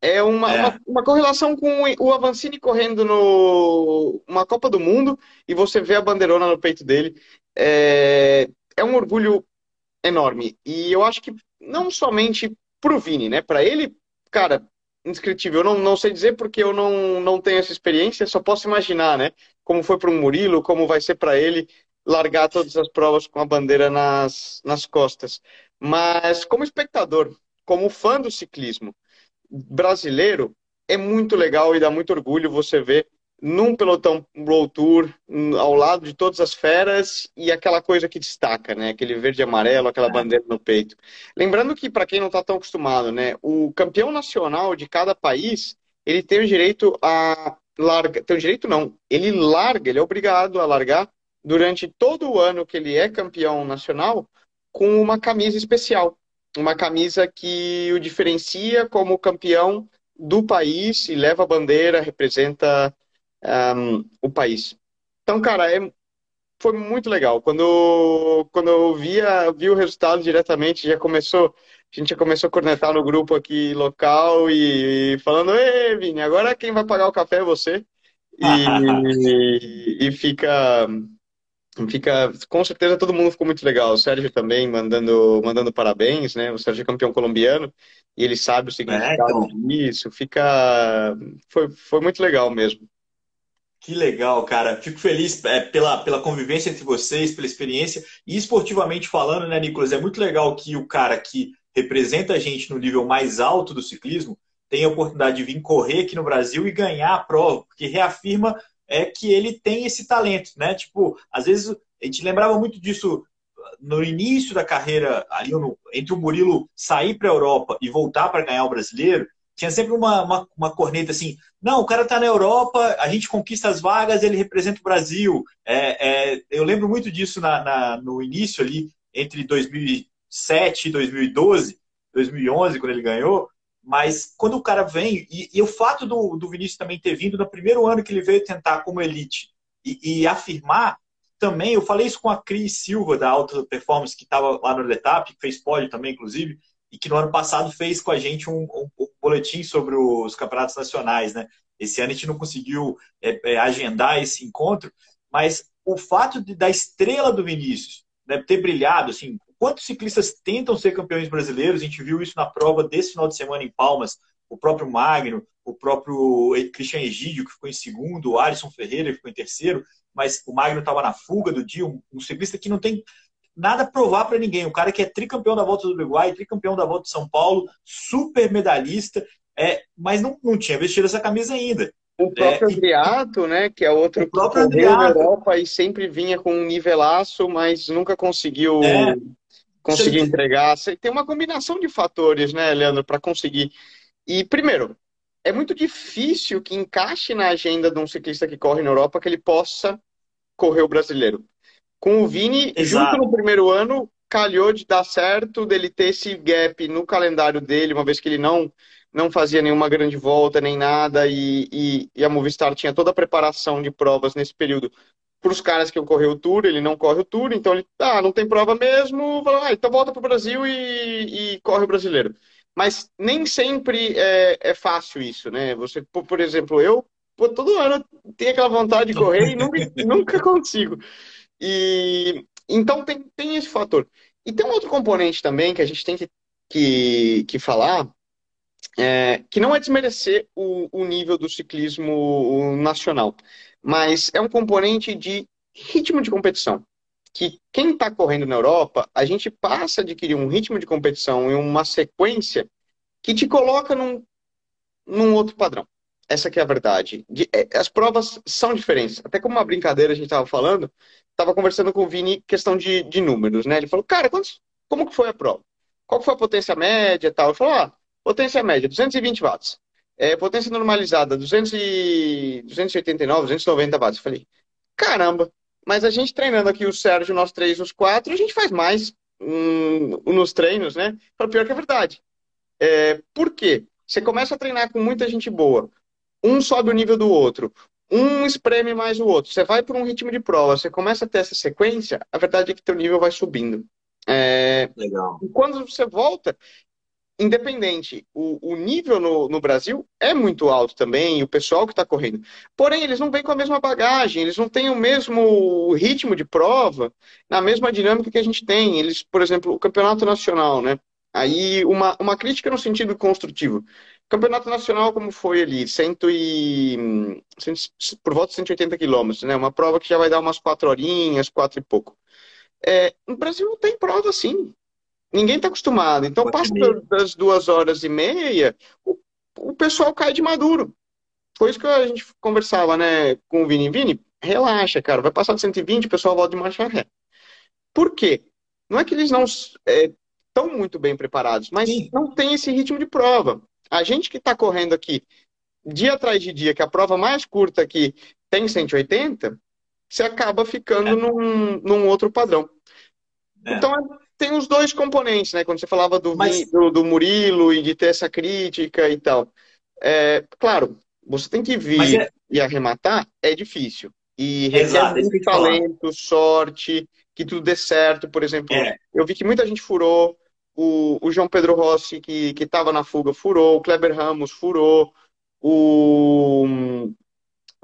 É 0.01 0.21
uma, 0.21 0.53
é 0.53 0.59
uma, 0.59 0.81
uma, 0.85 1.03
correlação 1.03 1.55
com 1.55 1.83
o 1.97 2.11
Avancini 2.11 2.59
correndo 2.59 3.05
no 3.05 4.21
uma 4.27 4.45
Copa 4.45 4.69
do 4.69 4.77
Mundo 4.77 5.17
e 5.47 5.53
você 5.53 5.79
vê 5.79 5.95
a 5.95 6.01
bandeirona 6.01 6.45
no 6.45 6.59
peito 6.59 6.83
dele. 6.83 7.15
É, 7.55 8.49
é 8.77 8.83
um 8.83 8.95
orgulho 8.95 9.45
enorme. 10.03 10.57
E 10.65 10.91
eu 10.91 11.03
acho 11.03 11.21
que 11.21 11.33
não 11.59 11.89
somente 11.91 12.51
pro 12.81 12.99
Vini, 12.99 13.29
né? 13.29 13.41
Para 13.41 13.63
ele, 13.63 13.95
cara, 14.31 14.67
indescritível. 15.05 15.61
Eu 15.61 15.63
não, 15.65 15.79
não 15.79 15.97
sei 15.97 16.11
dizer 16.11 16.35
porque 16.35 16.63
eu 16.63 16.73
não, 16.73 17.19
não 17.21 17.41
tenho 17.41 17.59
essa 17.59 17.71
experiência, 17.71 18.27
só 18.27 18.41
posso 18.41 18.67
imaginar, 18.67 19.17
né? 19.17 19.31
Como 19.63 19.83
foi 19.83 19.97
para 19.97 20.09
o 20.09 20.13
Murilo, 20.13 20.61
como 20.63 20.87
vai 20.87 21.01
ser 21.01 21.15
para 21.15 21.37
ele 21.37 21.67
largar 22.05 22.49
todas 22.49 22.75
as 22.77 22.89
provas 22.89 23.27
com 23.27 23.39
a 23.39 23.45
bandeira 23.45 23.89
nas, 23.89 24.61
nas 24.65 24.85
costas. 24.85 25.41
Mas 25.79 26.45
como 26.45 26.63
espectador, 26.63 27.37
como 27.65 27.89
fã 27.89 28.19
do 28.19 28.29
ciclismo 28.31 28.95
brasileiro, 29.49 30.55
é 30.87 30.97
muito 30.97 31.35
legal 31.35 31.75
e 31.75 31.79
dá 31.79 31.89
muito 31.89 32.11
orgulho 32.11 32.49
você 32.51 32.81
ver 32.81 33.07
num 33.45 33.75
pelotão 33.75 34.25
World 34.37 34.71
Tour, 34.71 35.13
ao 35.59 35.73
lado 35.73 36.05
de 36.05 36.13
todas 36.13 36.39
as 36.39 36.53
feras 36.53 37.29
e 37.35 37.51
aquela 37.51 37.81
coisa 37.81 38.07
que 38.07 38.17
destaca, 38.17 38.73
né? 38.73 38.91
Aquele 38.91 39.15
verde 39.15 39.41
e 39.41 39.43
amarelo, 39.43 39.89
aquela 39.89 40.07
é. 40.07 40.11
bandeira 40.11 40.45
no 40.47 40.57
peito. 40.57 40.95
Lembrando 41.35 41.75
que, 41.75 41.89
para 41.89 42.05
quem 42.05 42.21
não 42.21 42.27
está 42.27 42.41
tão 42.41 42.55
acostumado, 42.55 43.11
né? 43.11 43.35
O 43.41 43.73
campeão 43.73 44.13
nacional 44.13 44.77
de 44.77 44.87
cada 44.87 45.13
país, 45.13 45.75
ele 46.05 46.23
tem 46.23 46.39
o 46.39 46.47
direito 46.47 46.97
a 47.01 47.57
larga, 47.77 48.23
tem 48.23 48.37
o 48.37 48.39
direito 48.39 48.65
não, 48.65 48.97
ele 49.09 49.29
larga, 49.31 49.89
ele 49.89 49.99
é 49.99 50.01
obrigado 50.01 50.61
a 50.61 50.65
largar 50.65 51.09
durante 51.43 51.89
todo 51.89 52.31
o 52.31 52.39
ano 52.39 52.65
que 52.65 52.77
ele 52.77 52.95
é 52.95 53.09
campeão 53.09 53.65
nacional 53.65 54.25
com 54.71 55.01
uma 55.01 55.19
camisa 55.19 55.57
especial, 55.57 56.17
uma 56.57 56.75
camisa 56.75 57.27
que 57.27 57.91
o 57.93 57.99
diferencia 57.99 58.87
como 58.87 59.19
campeão 59.19 59.85
do 60.17 60.41
país 60.43 61.09
e 61.09 61.15
leva 61.15 61.43
a 61.43 61.47
bandeira, 61.47 61.99
representa 61.99 62.95
um, 63.45 64.09
o 64.21 64.29
país. 64.29 64.77
Então, 65.23 65.41
cara, 65.41 65.71
é, 65.71 65.91
foi 66.61 66.73
muito 66.73 67.09
legal. 67.09 67.41
Quando, 67.41 68.47
quando 68.51 68.69
eu 68.69 68.95
via, 68.95 69.51
vi 69.51 69.69
o 69.69 69.75
resultado 69.75 70.23
diretamente, 70.23 70.87
já 70.87 70.97
começou, 70.97 71.53
a 71.93 71.99
gente 71.99 72.09
já 72.09 72.15
começou 72.15 72.47
a 72.47 72.51
cornetar 72.51 72.93
no 72.93 73.03
grupo 73.03 73.35
aqui 73.35 73.73
local 73.73 74.49
e, 74.49 75.15
e 75.15 75.19
falando, 75.19 75.53
ei, 75.55 75.97
Vini, 75.97 76.21
agora 76.21 76.55
quem 76.55 76.71
vai 76.71 76.85
pagar 76.85 77.07
o 77.07 77.11
café 77.11 77.37
é 77.37 77.43
você. 77.43 77.85
E, 78.39 78.45
e, 80.07 80.11
fica, 80.11 80.87
fica, 81.89 82.31
com 82.47 82.63
certeza 82.63 82.97
todo 82.97 83.13
mundo 83.13 83.31
ficou 83.31 83.45
muito 83.45 83.63
legal. 83.65 83.93
O 83.93 83.97
Sérgio 83.97 84.31
também 84.31 84.67
mandando, 84.67 85.41
mandando 85.43 85.71
parabéns, 85.71 86.33
né? 86.33 86.51
O 86.51 86.57
Sérgio 86.57 86.83
é 86.83 86.85
campeão 86.85 87.13
colombiano 87.13 87.73
e 88.17 88.23
ele 88.23 88.37
sabe 88.37 88.69
o 88.69 88.71
significado 88.73 89.21
é, 89.21 89.45
então... 89.45 89.67
disso. 89.67 90.09
Fica, 90.11 91.15
foi, 91.49 91.69
foi 91.69 92.01
muito 92.01 92.21
legal 92.21 92.49
mesmo. 92.49 92.87
Que 93.83 93.93
legal, 93.93 94.45
cara. 94.45 94.81
Fico 94.81 94.97
feliz 94.97 95.43
é, 95.43 95.59
pela, 95.59 96.01
pela 96.03 96.21
convivência 96.21 96.69
entre 96.69 96.85
vocês, 96.85 97.35
pela 97.35 97.45
experiência. 97.45 98.01
E 98.25 98.37
esportivamente 98.37 99.09
falando, 99.09 99.45
né, 99.45 99.59
Nicolas, 99.59 99.91
é 99.91 99.99
muito 99.99 100.21
legal 100.21 100.55
que 100.55 100.77
o 100.77 100.87
cara 100.87 101.19
que 101.19 101.51
representa 101.75 102.33
a 102.33 102.39
gente 102.39 102.69
no 102.71 102.79
nível 102.79 103.05
mais 103.05 103.41
alto 103.41 103.73
do 103.73 103.81
ciclismo 103.81 104.39
tenha 104.69 104.87
a 104.87 104.89
oportunidade 104.89 105.35
de 105.35 105.43
vir 105.43 105.61
correr 105.61 106.03
aqui 106.03 106.15
no 106.15 106.23
Brasil 106.23 106.65
e 106.65 106.71
ganhar 106.71 107.13
a 107.13 107.19
prova, 107.23 107.63
porque 107.63 107.85
reafirma 107.85 108.57
é 108.87 109.05
que 109.05 109.31
ele 109.31 109.59
tem 109.59 109.85
esse 109.85 110.07
talento, 110.07 110.51
né? 110.55 110.73
Tipo, 110.73 111.17
às 111.31 111.45
vezes 111.45 111.75
a 112.01 112.05
gente 112.05 112.23
lembrava 112.23 112.57
muito 112.57 112.79
disso 112.79 113.25
no 113.81 114.01
início 114.01 114.55
da 114.55 114.63
carreira, 114.63 115.25
ali 115.29 115.51
no, 115.51 115.77
entre 115.93 116.13
o 116.13 116.17
Murilo 116.17 116.69
sair 116.75 117.17
para 117.17 117.29
a 117.29 117.33
Europa 117.33 117.77
e 117.81 117.89
voltar 117.89 118.29
para 118.29 118.45
ganhar 118.45 118.63
o 118.63 118.69
brasileiro, 118.69 119.27
tinha 119.55 119.69
sempre 119.69 119.93
uma, 119.93 120.23
uma, 120.23 120.47
uma, 120.57 120.75
corneta 120.75 121.11
assim, 121.11 121.37
não, 121.61 121.81
o 121.81 121.85
cara 121.85 122.03
está 122.03 122.19
na 122.19 122.25
Europa, 122.25 122.95
a 122.99 123.07
gente 123.07 123.27
conquista 123.27 123.69
as 123.69 123.79
vagas, 123.79 124.23
ele 124.23 124.37
representa 124.37 124.79
o 124.79 124.83
Brasil. 124.83 125.43
É, 125.65 126.33
é, 126.33 126.43
eu 126.49 126.63
lembro 126.63 126.89
muito 126.89 127.11
disso 127.11 127.39
na, 127.39 127.63
na, 127.63 128.01
no 128.01 128.21
início 128.21 128.63
ali, 128.63 128.89
entre 129.13 129.43
2007 129.43 130.89
e 130.89 130.91
2012, 130.91 131.79
2011, 132.13 132.79
quando 132.79 132.91
ele 132.91 133.01
ganhou, 133.01 133.47
mas 133.83 134.33
quando 134.37 134.57
o 134.57 134.63
cara 134.63 134.83
vem, 134.83 135.27
e, 135.29 135.49
e 135.53 135.61
o 135.61 135.67
fato 135.67 136.05
do, 136.05 136.35
do 136.35 136.49
Vinícius 136.49 136.77
também 136.77 136.99
ter 136.99 137.15
vindo 137.15 137.37
no 137.37 137.49
primeiro 137.49 137.85
ano 137.85 138.03
que 138.03 138.11
ele 138.11 138.21
veio 138.21 138.43
tentar 138.43 138.81
como 138.83 139.01
elite 139.01 139.49
e, 139.85 140.21
e 140.21 140.27
afirmar, 140.27 140.97
também, 141.43 141.73
eu 141.73 141.81
falei 141.81 142.07
isso 142.07 142.21
com 142.21 142.29
a 142.29 142.41
Cris 142.41 142.79
Silva, 142.79 143.17
da 143.17 143.29
Alta 143.29 143.65
Performance, 143.65 144.15
que 144.15 144.23
estava 144.23 144.57
lá 144.63 144.77
no 144.77 144.83
Letap, 144.83 145.33
que 145.33 145.39
fez 145.41 145.61
pódio 145.61 145.89
também, 145.89 146.13
inclusive, 146.13 146.57
e 146.93 146.97
que 146.99 147.09
no 147.09 147.17
ano 147.17 147.31
passado 147.31 147.71
fez 147.71 147.99
com 147.99 148.11
a 148.11 148.19
gente 148.19 148.47
um, 148.47 148.65
um, 148.65 148.87
um 148.99 149.07
boletim 149.19 149.63
sobre 149.63 149.95
os 149.95 150.35
campeonatos 150.35 150.75
nacionais, 150.75 151.33
né? 151.33 151.47
Esse 151.79 151.99
ano 151.99 152.11
a 152.11 152.13
gente 152.13 152.27
não 152.27 152.37
conseguiu 152.37 152.95
é, 153.19 153.53
é, 153.53 153.57
agendar 153.57 154.21
esse 154.21 154.45
encontro, 154.45 154.93
mas 155.31 155.71
o 155.83 155.97
fato 155.97 156.39
de, 156.39 156.53
da 156.53 156.69
estrela 156.69 157.33
do 157.33 157.43
Vinícius 157.43 158.05
né, 158.27 158.37
ter 158.37 158.61
brilhado, 158.61 159.09
assim, 159.09 159.39
quantos 159.57 159.85
ciclistas 159.85 160.35
tentam 160.43 160.77
ser 160.77 160.91
campeões 160.91 161.27
brasileiros? 161.27 161.81
A 161.81 161.83
gente 161.83 162.03
viu 162.03 162.21
isso 162.21 162.33
na 162.35 162.45
prova 162.45 162.87
desse 162.87 163.13
final 163.13 163.27
de 163.27 163.35
semana 163.35 163.63
em 163.63 163.71
Palmas, 163.71 164.19
o 164.47 164.55
próprio 164.55 164.89
Magno, 164.89 165.43
o 165.65 165.73
próprio 165.73 166.51
Christian 166.75 167.01
Egídio, 167.01 167.45
que 167.45 167.53
ficou 167.53 167.67
em 167.67 167.73
segundo, 167.73 168.33
o 168.33 168.39
Alisson 168.39 168.69
Ferreira, 168.69 169.09
que 169.09 169.15
ficou 169.15 169.31
em 169.31 169.33
terceiro, 169.33 169.83
mas 170.13 170.43
o 170.45 170.53
Magno 170.53 170.79
estava 170.79 171.01
na 171.01 171.11
fuga 171.11 171.51
do 171.51 171.65
dia, 171.65 171.87
um, 171.87 171.99
um 172.13 172.19
ciclista 172.19 172.59
que 172.59 172.69
não 172.69 172.77
tem 172.77 173.03
nada 173.55 173.83
a 173.83 173.87
provar 173.87 174.25
para 174.25 174.39
ninguém. 174.39 174.65
Um 174.65 174.71
cara 174.71 174.91
que 174.91 175.01
é 175.01 175.05
tricampeão 175.05 175.55
da 175.55 175.63
Volta 175.63 175.87
do 175.87 175.93
Uruguai, 175.93 176.33
tricampeão 176.33 176.75
da 176.75 176.85
Volta 176.85 177.03
de 177.03 177.09
São 177.09 177.27
Paulo, 177.27 177.65
super 177.83 178.51
medalhista, 178.51 179.25
é, 179.57 179.81
mas 179.97 180.21
não, 180.21 180.37
não 180.43 180.57
tinha 180.57 180.77
vestido 180.77 181.05
essa 181.05 181.19
camisa 181.19 181.53
ainda. 181.53 181.93
O 182.17 182.31
próprio 182.31 182.69
é, 182.69 182.73
Adriato, 182.73 183.47
né, 183.47 183.69
que 183.69 183.83
é 183.83 183.91
outro 183.91 184.23
o 184.23 184.29
próprio 184.29 184.69
que 184.69 184.85
na 184.85 185.09
Europa 185.09 185.57
e 185.57 185.65
sempre 185.65 186.07
vinha 186.07 186.39
com 186.39 186.53
um 186.53 186.65
nivelaço, 186.65 187.49
mas 187.49 187.87
nunca 187.89 188.15
conseguiu 188.15 188.83
é, 188.83 189.15
conseguir 189.81 190.19
entregar. 190.19 190.75
Tem 191.01 191.11
uma 191.11 191.25
combinação 191.25 191.79
de 191.79 191.89
fatores, 191.89 192.53
né, 192.53 192.73
Leandro, 192.73 193.03
para 193.03 193.19
conseguir. 193.19 193.71
E 194.27 194.43
primeiro, 194.43 194.95
é 195.43 195.51
muito 195.51 195.73
difícil 195.73 196.61
que 196.61 196.75
encaixe 196.75 197.33
na 197.33 197.49
agenda 197.49 197.91
de 197.91 197.99
um 197.99 198.07
ciclista 198.07 198.47
que 198.47 198.57
corre 198.57 198.81
na 198.81 198.89
Europa 198.89 199.19
que 199.19 199.27
ele 199.27 199.37
possa 199.37 199.99
correr 200.55 200.81
o 200.81 200.87
brasileiro. 200.87 201.43
Com 202.03 202.21
o 202.21 202.27
Vini, 202.27 202.73
Exato. 202.75 203.15
junto 203.15 203.25
no 203.25 203.31
primeiro 203.31 203.69
ano, 203.69 204.11
calhou 204.27 204.73
de 204.73 204.85
dar 204.85 205.05
certo, 205.05 205.65
dele 205.65 205.89
ter 205.89 206.09
esse 206.09 206.35
gap 206.35 206.85
no 206.89 207.05
calendário 207.05 207.61
dele, 207.61 207.93
uma 207.93 208.03
vez 208.03 208.19
que 208.19 208.27
ele 208.27 208.37
não 208.37 208.69
não 209.13 209.31
fazia 209.31 209.61
nenhuma 209.61 209.87
grande 209.87 210.17
volta 210.17 210.59
nem 210.59 210.75
nada, 210.75 211.25
e, 211.27 211.69
e, 211.71 212.09
e 212.13 212.25
a 212.25 212.27
Movistar 212.27 212.75
tinha 212.75 212.91
toda 212.93 213.11
a 213.11 213.13
preparação 213.13 213.81
de 213.81 213.89
provas 213.89 214.35
nesse 214.35 214.53
período 214.53 214.91
para 215.39 215.51
os 215.53 215.61
caras 215.61 215.89
que 215.89 216.01
correr 216.01 216.25
o 216.25 216.35
Tour, 216.35 216.65
ele 216.65 216.81
não 216.81 216.97
corre 216.97 217.21
o 217.21 217.23
Tour, 217.23 217.53
então 217.53 217.71
ele, 217.71 217.87
ah, 217.97 218.21
não 218.21 218.33
tem 218.33 218.45
prova 218.49 218.75
mesmo, 218.75 219.41
ah, 219.47 219.71
então 219.71 219.89
volta 219.89 220.11
para 220.11 220.19
o 220.19 220.23
Brasil 220.23 220.67
e, 220.67 221.53
e, 221.53 221.61
corre 221.61 221.85
o 221.85 221.87
brasileiro. 221.87 222.35
Mas 222.75 223.09
nem 223.17 223.45
sempre 223.45 224.13
é, 224.17 224.57
é 224.59 224.73
fácil 224.73 225.21
isso, 225.21 225.49
né? 225.49 225.73
Você, 225.75 226.01
por, 226.01 226.25
por 226.25 226.41
exemplo, 226.41 226.81
eu 226.81 227.05
pô, 227.37 227.47
todo 227.47 227.77
ano 227.77 228.03
tenho 228.35 228.51
aquela 228.51 228.67
vontade 228.67 229.13
de 229.13 229.17
correr 229.17 229.51
e 229.51 229.55
nunca, 229.55 229.77
nunca 230.05 230.41
consigo. 230.41 230.97
E 231.59 232.45
então 232.67 233.03
tem, 233.05 233.23
tem 233.35 233.55
esse 233.55 233.67
fator. 233.69 234.07
E 234.45 234.51
tem 234.51 234.65
um 234.65 234.71
outro 234.71 234.89
componente 234.89 235.41
também 235.41 235.73
que 235.73 235.81
a 235.81 235.85
gente 235.85 236.03
tem 236.03 236.17
que, 236.17 236.29
que, 236.69 237.43
que 237.45 237.59
falar, 237.59 238.09
é, 238.97 239.43
que 239.49 239.59
não 239.59 239.75
é 239.75 239.79
desmerecer 239.79 240.47
o, 240.55 240.89
o 240.91 241.05
nível 241.05 241.37
do 241.37 241.49
ciclismo 241.49 242.75
nacional, 242.77 243.35
mas 243.81 244.31
é 244.33 244.41
um 244.41 244.49
componente 244.49 245.15
de 245.15 245.47
ritmo 245.75 246.21
de 246.21 246.29
competição. 246.31 246.85
Que 247.33 247.59
quem 247.71 247.91
está 247.93 248.11
correndo 248.11 248.45
na 248.45 248.55
Europa, 248.55 249.09
a 249.13 249.25
gente 249.25 249.49
passa 249.49 250.01
a 250.01 250.03
adquirir 250.03 250.35
um 250.35 250.47
ritmo 250.47 250.77
de 250.77 250.85
competição 250.85 251.49
e 251.49 251.55
uma 251.55 251.83
sequência 251.83 252.67
que 253.23 253.33
te 253.33 253.47
coloca 253.47 253.95
num, 253.95 254.23
num 255.07 255.33
outro 255.33 255.55
padrão. 255.55 255.87
Essa 256.33 256.49
que 256.51 256.59
é 256.59 256.63
a 256.63 256.65
verdade. 256.65 257.25
De, 257.29 257.49
é, 257.53 257.67
as 257.77 257.89
provas 257.89 258.39
são 258.45 258.73
diferentes. 258.73 259.21
Até 259.23 259.39
como 259.39 259.55
uma 259.55 259.65
brincadeira 259.65 260.13
a 260.13 260.15
gente 260.15 260.25
estava 260.25 260.45
falando, 260.45 260.91
estava 261.31 261.53
conversando 261.55 261.93
com 261.93 262.03
o 262.03 262.09
Vini 262.09 262.41
questão 262.47 262.77
de, 262.77 263.03
de 263.03 263.21
números, 263.21 263.65
né? 263.65 263.77
Ele 263.77 263.87
falou, 263.87 264.03
cara, 264.03 264.29
quantos, 264.29 264.61
como 264.89 265.05
que 265.07 265.15
foi 265.15 265.29
a 265.29 265.33
prova? 265.33 265.63
Qual 266.07 266.21
foi 266.21 266.33
a 266.33 266.37
potência 266.37 266.75
média 266.75 267.27
e 267.27 267.31
tal? 267.31 267.49
Eu 267.49 267.55
falei, 267.55 267.73
ah, 267.75 267.93
potência 268.23 268.63
média, 268.63 268.89
220 268.89 269.41
watts. 269.41 269.79
é, 270.17 270.35
potência 270.37 270.71
normalizada, 270.71 271.37
200 271.37 271.73
e, 271.73 272.61
289, 272.65 273.41
290 273.43 273.97
watts. 273.97 274.17
Eu 274.17 274.23
falei, 274.23 274.47
caramba, 274.95 275.51
mas 275.85 276.03
a 276.03 276.09
gente 276.09 276.33
treinando 276.33 276.69
aqui 276.69 276.85
o 276.85 276.93
Sérgio, 276.93 277.33
nós 277.35 277.51
três, 277.51 277.79
os 277.79 277.91
quatro, 277.91 278.33
a 278.33 278.35
gente 278.35 278.53
faz 278.53 278.71
mais 278.71 279.13
hum, 279.39 280.21
nos 280.25 280.53
treinos, 280.53 280.95
né? 280.95 281.17
Para 281.37 281.47
pior 281.49 281.65
que 281.65 281.71
é 281.71 281.75
verdade. 281.75 282.21
É, 282.79 283.21
por 283.33 283.51
quê? 283.51 283.85
Você 284.07 284.21
começa 284.21 284.55
a 284.55 284.57
treinar 284.57 284.91
com 284.91 285.01
muita 285.01 285.27
gente 285.27 285.49
boa, 285.49 285.89
um 286.43 286.61
sobe 286.61 286.89
o 286.89 286.93
nível 286.93 287.17
do 287.17 287.29
outro, 287.29 287.71
um 288.11 288.45
espreme 288.45 288.93
mais 288.93 289.19
o 289.19 289.25
outro. 289.25 289.51
Você 289.51 289.63
vai 289.63 289.81
por 289.81 289.95
um 289.95 290.03
ritmo 290.03 290.31
de 290.31 290.39
prova, 290.39 290.77
você 290.77 290.89
começa 290.89 291.25
a 291.25 291.27
ter 291.27 291.39
essa 291.39 291.55
sequência, 291.55 292.19
a 292.31 292.37
verdade 292.37 292.71
é 292.71 292.75
que 292.75 292.83
teu 292.83 292.95
nível 292.95 293.19
vai 293.19 293.31
subindo. 293.31 293.85
É... 294.27 294.89
Legal. 294.95 295.39
E 295.41 295.49
quando 295.49 295.85
você 295.85 296.05
volta, 296.05 296.55
independente, 297.39 298.25
o, 298.33 298.73
o 298.73 298.75
nível 298.75 299.19
no, 299.19 299.49
no, 299.49 299.59
Brasil 299.59 300.07
é 300.19 300.33
muito 300.33 300.69
alto 300.69 300.95
também, 300.95 301.39
e 301.39 301.43
o 301.43 301.47
pessoal 301.47 301.85
que 301.85 301.93
está 301.93 302.05
correndo. 302.05 302.41
Porém, 302.75 303.03
eles 303.03 303.19
não 303.19 303.31
vêm 303.31 303.43
com 303.43 303.51
a 303.51 303.55
mesma 303.55 303.79
bagagem, 303.79 304.41
eles 304.41 304.57
não 304.57 304.69
têm 304.69 304.89
o 304.89 304.95
mesmo 304.95 305.93
ritmo 305.93 306.35
de 306.35 306.45
prova, 306.45 307.11
na 307.49 307.61
mesma 307.61 307.91
dinâmica 307.91 308.31
que 308.31 308.37
a 308.37 308.43
gente 308.43 308.65
tem. 308.65 308.99
Eles, 308.99 309.23
por 309.23 309.41
exemplo, 309.41 309.73
o 309.73 309.79
campeonato 309.79 310.25
nacional, 310.25 310.81
né? 310.81 310.99
Aí, 311.33 311.83
uma, 311.85 312.15
uma 312.19 312.37
crítica 312.37 312.69
no 312.69 312.77
sentido 312.77 313.17
construtivo. 313.17 313.83
Campeonato 314.33 314.67
nacional, 314.67 315.13
como 315.13 315.31
foi 315.31 315.61
ali, 315.61 315.87
cento 315.87 316.27
e, 316.27 316.97
por 318.23 318.33
volta 318.33 318.49
de 318.49 318.55
180 318.55 318.97
quilômetros, 318.97 319.43
né? 319.43 319.55
Uma 319.55 319.71
prova 319.71 319.99
que 319.99 320.09
já 320.09 320.17
vai 320.17 320.27
dar 320.27 320.39
umas 320.39 320.57
quatro 320.57 320.89
horinhas, 320.89 321.49
quatro 321.49 321.79
e 321.79 321.83
pouco. 321.83 322.17
É, 322.83 323.13
no 323.27 323.37
Brasil 323.37 323.69
não 323.69 323.77
tem 323.77 323.95
prova 323.95 324.29
assim. 324.29 324.73
Ninguém 325.31 325.57
está 325.57 325.67
acostumado. 325.67 326.25
Então, 326.25 326.49
passa 326.49 326.73
das 327.07 327.35
duas 327.35 327.69
horas 327.69 328.03
e 328.03 328.09
meia, 328.09 328.75
o, 329.05 329.19
o 329.59 329.75
pessoal 329.75 330.11
cai 330.15 330.33
de 330.33 330.41
maduro. 330.41 330.91
Foi 331.55 331.69
isso 331.69 331.79
que 331.79 331.85
a 331.85 332.07
gente 332.07 332.25
conversava, 332.41 332.97
né, 332.97 333.35
com 333.47 333.61
o 333.63 333.67
Vini. 333.67 333.91
Vini, 333.91 334.19
relaxa, 334.43 334.99
cara. 334.99 335.21
Vai 335.21 335.31
passar 335.31 335.53
de 335.53 335.61
120, 335.61 336.07
o 336.07 336.09
pessoal 336.09 336.35
volta 336.35 336.55
de 336.55 336.61
marcha 336.63 336.87
ré. 336.87 337.05
Por 337.93 338.15
quê? 338.15 338.41
Não 338.89 338.97
é 338.97 339.05
que 339.05 339.13
eles 339.13 339.29
não 339.29 339.43
estão 339.43 340.71
é, 340.71 340.75
muito 340.75 340.97
bem 340.97 341.15
preparados, 341.15 341.69
mas 341.69 341.87
Sim. 341.87 342.09
não 342.11 342.33
tem 342.33 342.55
esse 342.55 342.71
ritmo 342.71 342.97
de 342.97 343.05
prova. 343.05 343.61
A 343.93 344.03
gente 344.03 344.27
que 344.27 344.37
está 344.37 344.55
correndo 344.55 344.93
aqui 344.93 345.21
dia 345.85 346.13
atrás 346.13 346.41
de 346.41 346.51
dia, 346.51 346.73
que 346.73 346.81
a 346.81 346.87
prova 346.87 347.15
mais 347.15 347.45
curta 347.45 347.83
aqui 347.83 348.15
tem 348.49 348.67
180, 348.67 349.55
você 350.09 350.23
acaba 350.23 350.65
ficando 350.65 351.09
é. 351.09 351.15
num, 351.15 351.79
num 351.79 352.07
outro 352.07 352.31
padrão. 352.31 352.67
É. 353.63 353.75
Então, 353.75 353.93
tem 354.35 354.53
os 354.53 354.67
dois 354.67 354.93
componentes, 354.93 355.53
né? 355.53 355.63
Quando 355.63 355.79
você 355.79 355.85
falava 355.85 356.19
do, 356.19 356.35
Mas... 356.35 356.71
do, 356.71 356.89
do, 356.89 357.05
Murilo 357.05 357.71
e 357.71 357.83
de 357.83 357.93
ter 357.93 358.07
essa 358.07 358.27
crítica 358.27 359.07
e 359.07 359.19
tal. 359.19 359.53
É, 360.01 360.43
claro, 360.57 360.97
você 361.23 361.47
tem 361.47 361.61
que 361.61 361.77
vir 361.77 362.21
é... 362.21 362.29
e 362.49 362.59
arrematar, 362.59 363.27
é 363.43 363.53
difícil. 363.53 364.11
E 364.35 364.69
requer 364.69 365.13
muito 365.13 365.39
talento, 365.41 366.11
sorte, 366.11 367.07
que 367.35 367.45
tudo 367.45 367.61
dê 367.61 367.75
certo. 367.75 368.27
Por 368.27 368.41
exemplo, 368.41 368.75
é. 368.75 368.97
eu 369.13 369.23
vi 369.23 369.35
que 369.35 369.43
muita 369.43 369.67
gente 369.67 369.83
furou. 369.83 370.35
O, 370.75 371.19
o 371.21 371.31
João 371.31 371.47
Pedro 371.47 371.75
Rossi, 371.75 372.19
que 372.19 372.53
estava 372.59 372.91
na 372.91 373.03
fuga, 373.03 373.33
furou. 373.33 373.77
O 373.77 373.81
Kleber 373.81 374.15
Ramos 374.15 374.51
furou. 374.51 375.13
O, 375.61 376.65